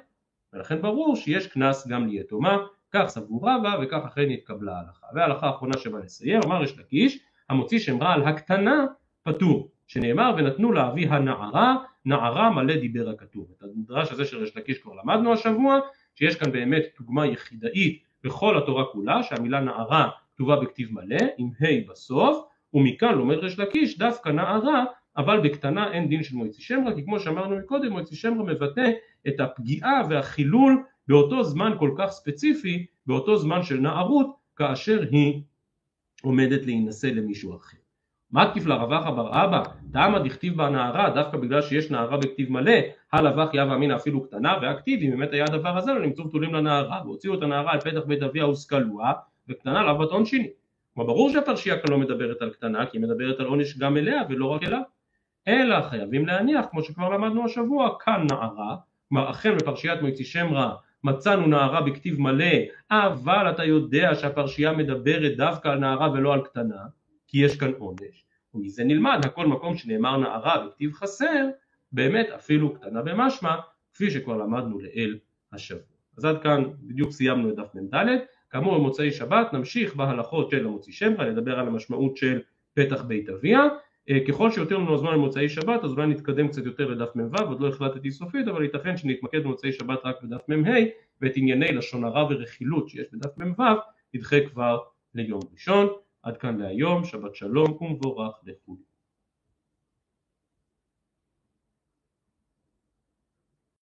ולכן 0.53 0.83
ברור 0.83 1.16
שיש 1.16 1.47
קנס 1.47 1.87
גם 1.87 2.09
ליתומה, 2.09 2.59
כך 2.93 3.09
סבור 3.09 3.51
רבא 3.51 3.76
וכך 3.82 4.01
אכן 4.07 4.30
התקבלה 4.30 4.76
ההלכה. 4.76 5.07
וההלכה 5.14 5.47
האחרונה 5.47 5.78
שבא 5.78 5.99
לסייר, 5.99 6.40
אמר 6.45 6.62
יש 6.62 6.78
לקיש, 6.78 7.18
המוציא 7.49 7.78
שם 7.78 8.03
רע 8.03 8.12
על 8.12 8.22
הקטנה 8.22 8.86
פטור, 9.22 9.68
שנאמר 9.86 10.34
ונתנו 10.38 10.72
לאבי 10.72 11.07
הנערה, 11.07 11.76
נערה 12.05 12.51
מלא 12.51 12.76
דיבר 12.76 13.09
הכתוב. 13.11 13.47
את 13.59 13.62
המדרש 13.62 14.12
הזה 14.12 14.24
של 14.24 14.43
יש 14.43 14.57
לקיש 14.57 14.78
כבר 14.78 14.93
למדנו 15.05 15.32
השבוע, 15.32 15.80
שיש 16.14 16.36
כאן 16.36 16.53
באמת 16.53 16.82
דוגמה 16.99 17.26
יחידאית 17.26 18.03
בכל 18.24 18.59
התורה 18.59 18.84
כולה, 18.84 19.22
שהמילה 19.22 19.61
נערה 19.61 20.09
כתובה 20.34 20.57
בכתיב 20.57 20.93
מלא, 20.93 21.20
עם 21.38 21.51
ה' 21.61 21.90
בסוף, 21.90 22.45
ומכאן 22.74 23.14
לומד 23.14 23.36
ריש 23.36 23.59
לקיש 23.59 23.99
דווקא 23.99 24.28
נערה 24.28 24.84
אבל 25.16 25.40
בקטנה 25.40 25.93
אין 25.93 26.09
דין 26.09 26.22
של 26.22 26.36
מועצי 26.36 26.62
שמרה 26.62 26.95
כי 26.95 27.05
כמו 27.05 27.20
שאמרנו 27.20 27.57
מקודם 27.57 27.93
מועצי 27.93 28.16
שמרה 28.16 28.45
מבטא 28.45 28.90
את 29.28 29.40
הפגיעה 29.40 30.03
והחילול 30.11 30.82
באותו 31.09 31.44
זמן 31.44 31.72
כל 31.78 31.90
כך 31.98 32.11
ספציפי 32.11 32.86
באותו 33.07 33.36
זמן 33.36 33.62
של 33.62 33.80
נערות 33.80 34.36
כאשר 34.57 35.00
היא 35.11 35.42
עומדת 36.22 36.66
להינשא 36.66 37.07
למישהו 37.07 37.57
אחר. 37.57 37.76
כתיב 38.50 38.66
לרווח 38.66 39.07
בר 39.07 39.44
אבא? 39.44 39.62
דמה 39.82 40.18
דכתיב 40.18 40.57
בה 40.57 40.68
נערה 40.68 41.11
דווקא 41.11 41.36
בגלל 41.36 41.62
שיש 41.62 41.90
נערה 41.90 42.16
בכתיב 42.16 42.53
מלא 42.53 42.72
הלבח 43.12 43.48
יב 43.53 43.68
אמינא 43.68 43.96
אפילו 43.96 44.22
קטנה 44.22 44.59
והכתיב 44.62 45.00
אם 45.03 45.11
באמת 45.11 45.32
היה 45.32 45.44
הדבר 45.44 45.78
הזה 45.78 45.92
לא 45.92 46.00
נמצאו 46.00 46.24
בתולים 46.24 46.55
לנערה 46.55 47.00
והוציאו 47.05 47.34
את 47.34 47.42
הנערה 47.42 47.72
על 47.72 47.80
פתח 47.80 48.00
בית 48.07 48.22
אביה 48.22 48.48
וסקלוה 48.48 49.12
וקטנה 49.48 49.82
לאו 49.82 49.98
בת 49.98 50.11
עונשיני 50.11 50.50
כלומר 50.94 51.12
ברור 51.12 51.30
שהפרשייה 51.30 51.78
כאן 51.78 51.90
לא 51.90 51.98
מדברת 51.98 52.42
על 52.42 52.50
קטנה 52.50 52.86
כי 52.86 52.98
היא 52.98 53.03
מדברת 53.03 53.40
על 53.40 53.46
עונש 53.46 53.78
גם 53.78 53.96
אליה 53.96 54.22
ולא 54.28 54.46
רק 54.46 54.62
אליו 54.62 54.82
אלא 55.48 55.80
חייבים 55.80 56.26
להניח 56.26 56.66
כמו 56.70 56.82
שכבר 56.82 57.09
למדנו 57.09 57.44
השבוע 57.44 57.90
כאן 58.05 58.26
נערה 58.30 58.76
כלומר 59.09 59.30
אכן 59.30 59.57
בפרשיית 59.57 60.03
מועצי 60.03 60.24
שם 60.24 60.55
רע 60.55 60.74
מצאנו 61.05 61.46
נערה 61.46 61.82
בכתיב 61.82 62.20
מלא 62.20 62.55
אבל 62.90 63.50
אתה 63.50 63.64
יודע 63.64 64.14
שהפרשייה 64.14 64.72
מדברת 64.72 65.36
דווקא 65.36 65.68
על 65.68 65.78
נערה 65.78 66.12
ולא 66.12 66.34
על 66.34 66.40
קטנה 66.40 66.82
כי 67.26 67.38
יש 67.38 67.57
כאן 67.57 67.72
עונש. 67.78 68.24
ומזה 68.55 68.84
נלמד 68.84 69.20
הכל 69.24 69.46
מקום 69.46 69.76
שנאמר 69.76 70.16
נערה 70.16 70.66
בכתיב 70.66 70.92
חסר 70.92 71.48
באמת 71.92 72.26
אפילו 72.30 72.74
קטנה 72.74 73.03
במשמע 73.03 73.57
כפי 73.94 74.11
שכבר 74.11 74.36
למדנו 74.36 74.80
לאל 74.80 75.18
השבוע. 75.53 75.82
אז 76.18 76.24
עד 76.24 76.42
כאן 76.42 76.64
בדיוק 76.80 77.11
סיימנו 77.11 77.50
את 77.50 77.57
דף 77.57 77.74
מ"ד. 77.74 77.94
כאמור 78.50 78.78
במוצאי 78.78 79.11
שבת 79.11 79.53
נמשיך 79.53 79.96
בהלכות 79.96 80.50
של 80.50 80.66
המוציא 80.66 80.92
שם 80.92 81.12
רע, 81.18 81.30
נדבר 81.30 81.59
על 81.59 81.66
המשמעות 81.66 82.16
של 82.16 82.40
פתח 82.74 83.03
בית 83.03 83.28
אביה 83.28 83.61
ככל 84.28 84.50
שיותר 84.50 84.76
לנו 84.78 84.94
הזמן 84.94 85.12
למוצאי 85.12 85.48
שבת 85.48 85.84
אז 85.84 85.92
אולי 85.92 86.07
נתקדם 86.07 86.48
קצת 86.48 86.66
יותר 86.66 86.88
לדף 86.88 87.16
מ"ו 87.16 87.42
עוד 87.48 87.61
לא 87.61 87.68
החלטתי 87.68 88.11
סופית 88.11 88.48
אבל 88.48 88.62
ייתכן 88.62 88.96
שנתמקד 88.96 89.44
במוצאי 89.44 89.72
שבת 89.72 89.98
רק 90.05 90.22
בדף 90.22 90.48
מ"ה 90.48 90.78
ואת 91.20 91.32
ענייני 91.36 91.72
לשון 91.72 92.05
הרע 92.05 92.24
ורכילות 92.30 92.88
שיש 92.88 93.07
בדף 93.12 93.38
מ"ו 93.38 93.62
נדחה 94.14 94.36
כבר 94.46 94.78
ליום 95.14 95.40
ראשון. 95.53 95.88
עד 96.22 96.36
כאן 96.36 96.59
להיום 96.59 97.05
שבת 97.05 97.34
שלום 97.34 97.82
ומבורך 97.82 98.34
לכולם 98.44 98.91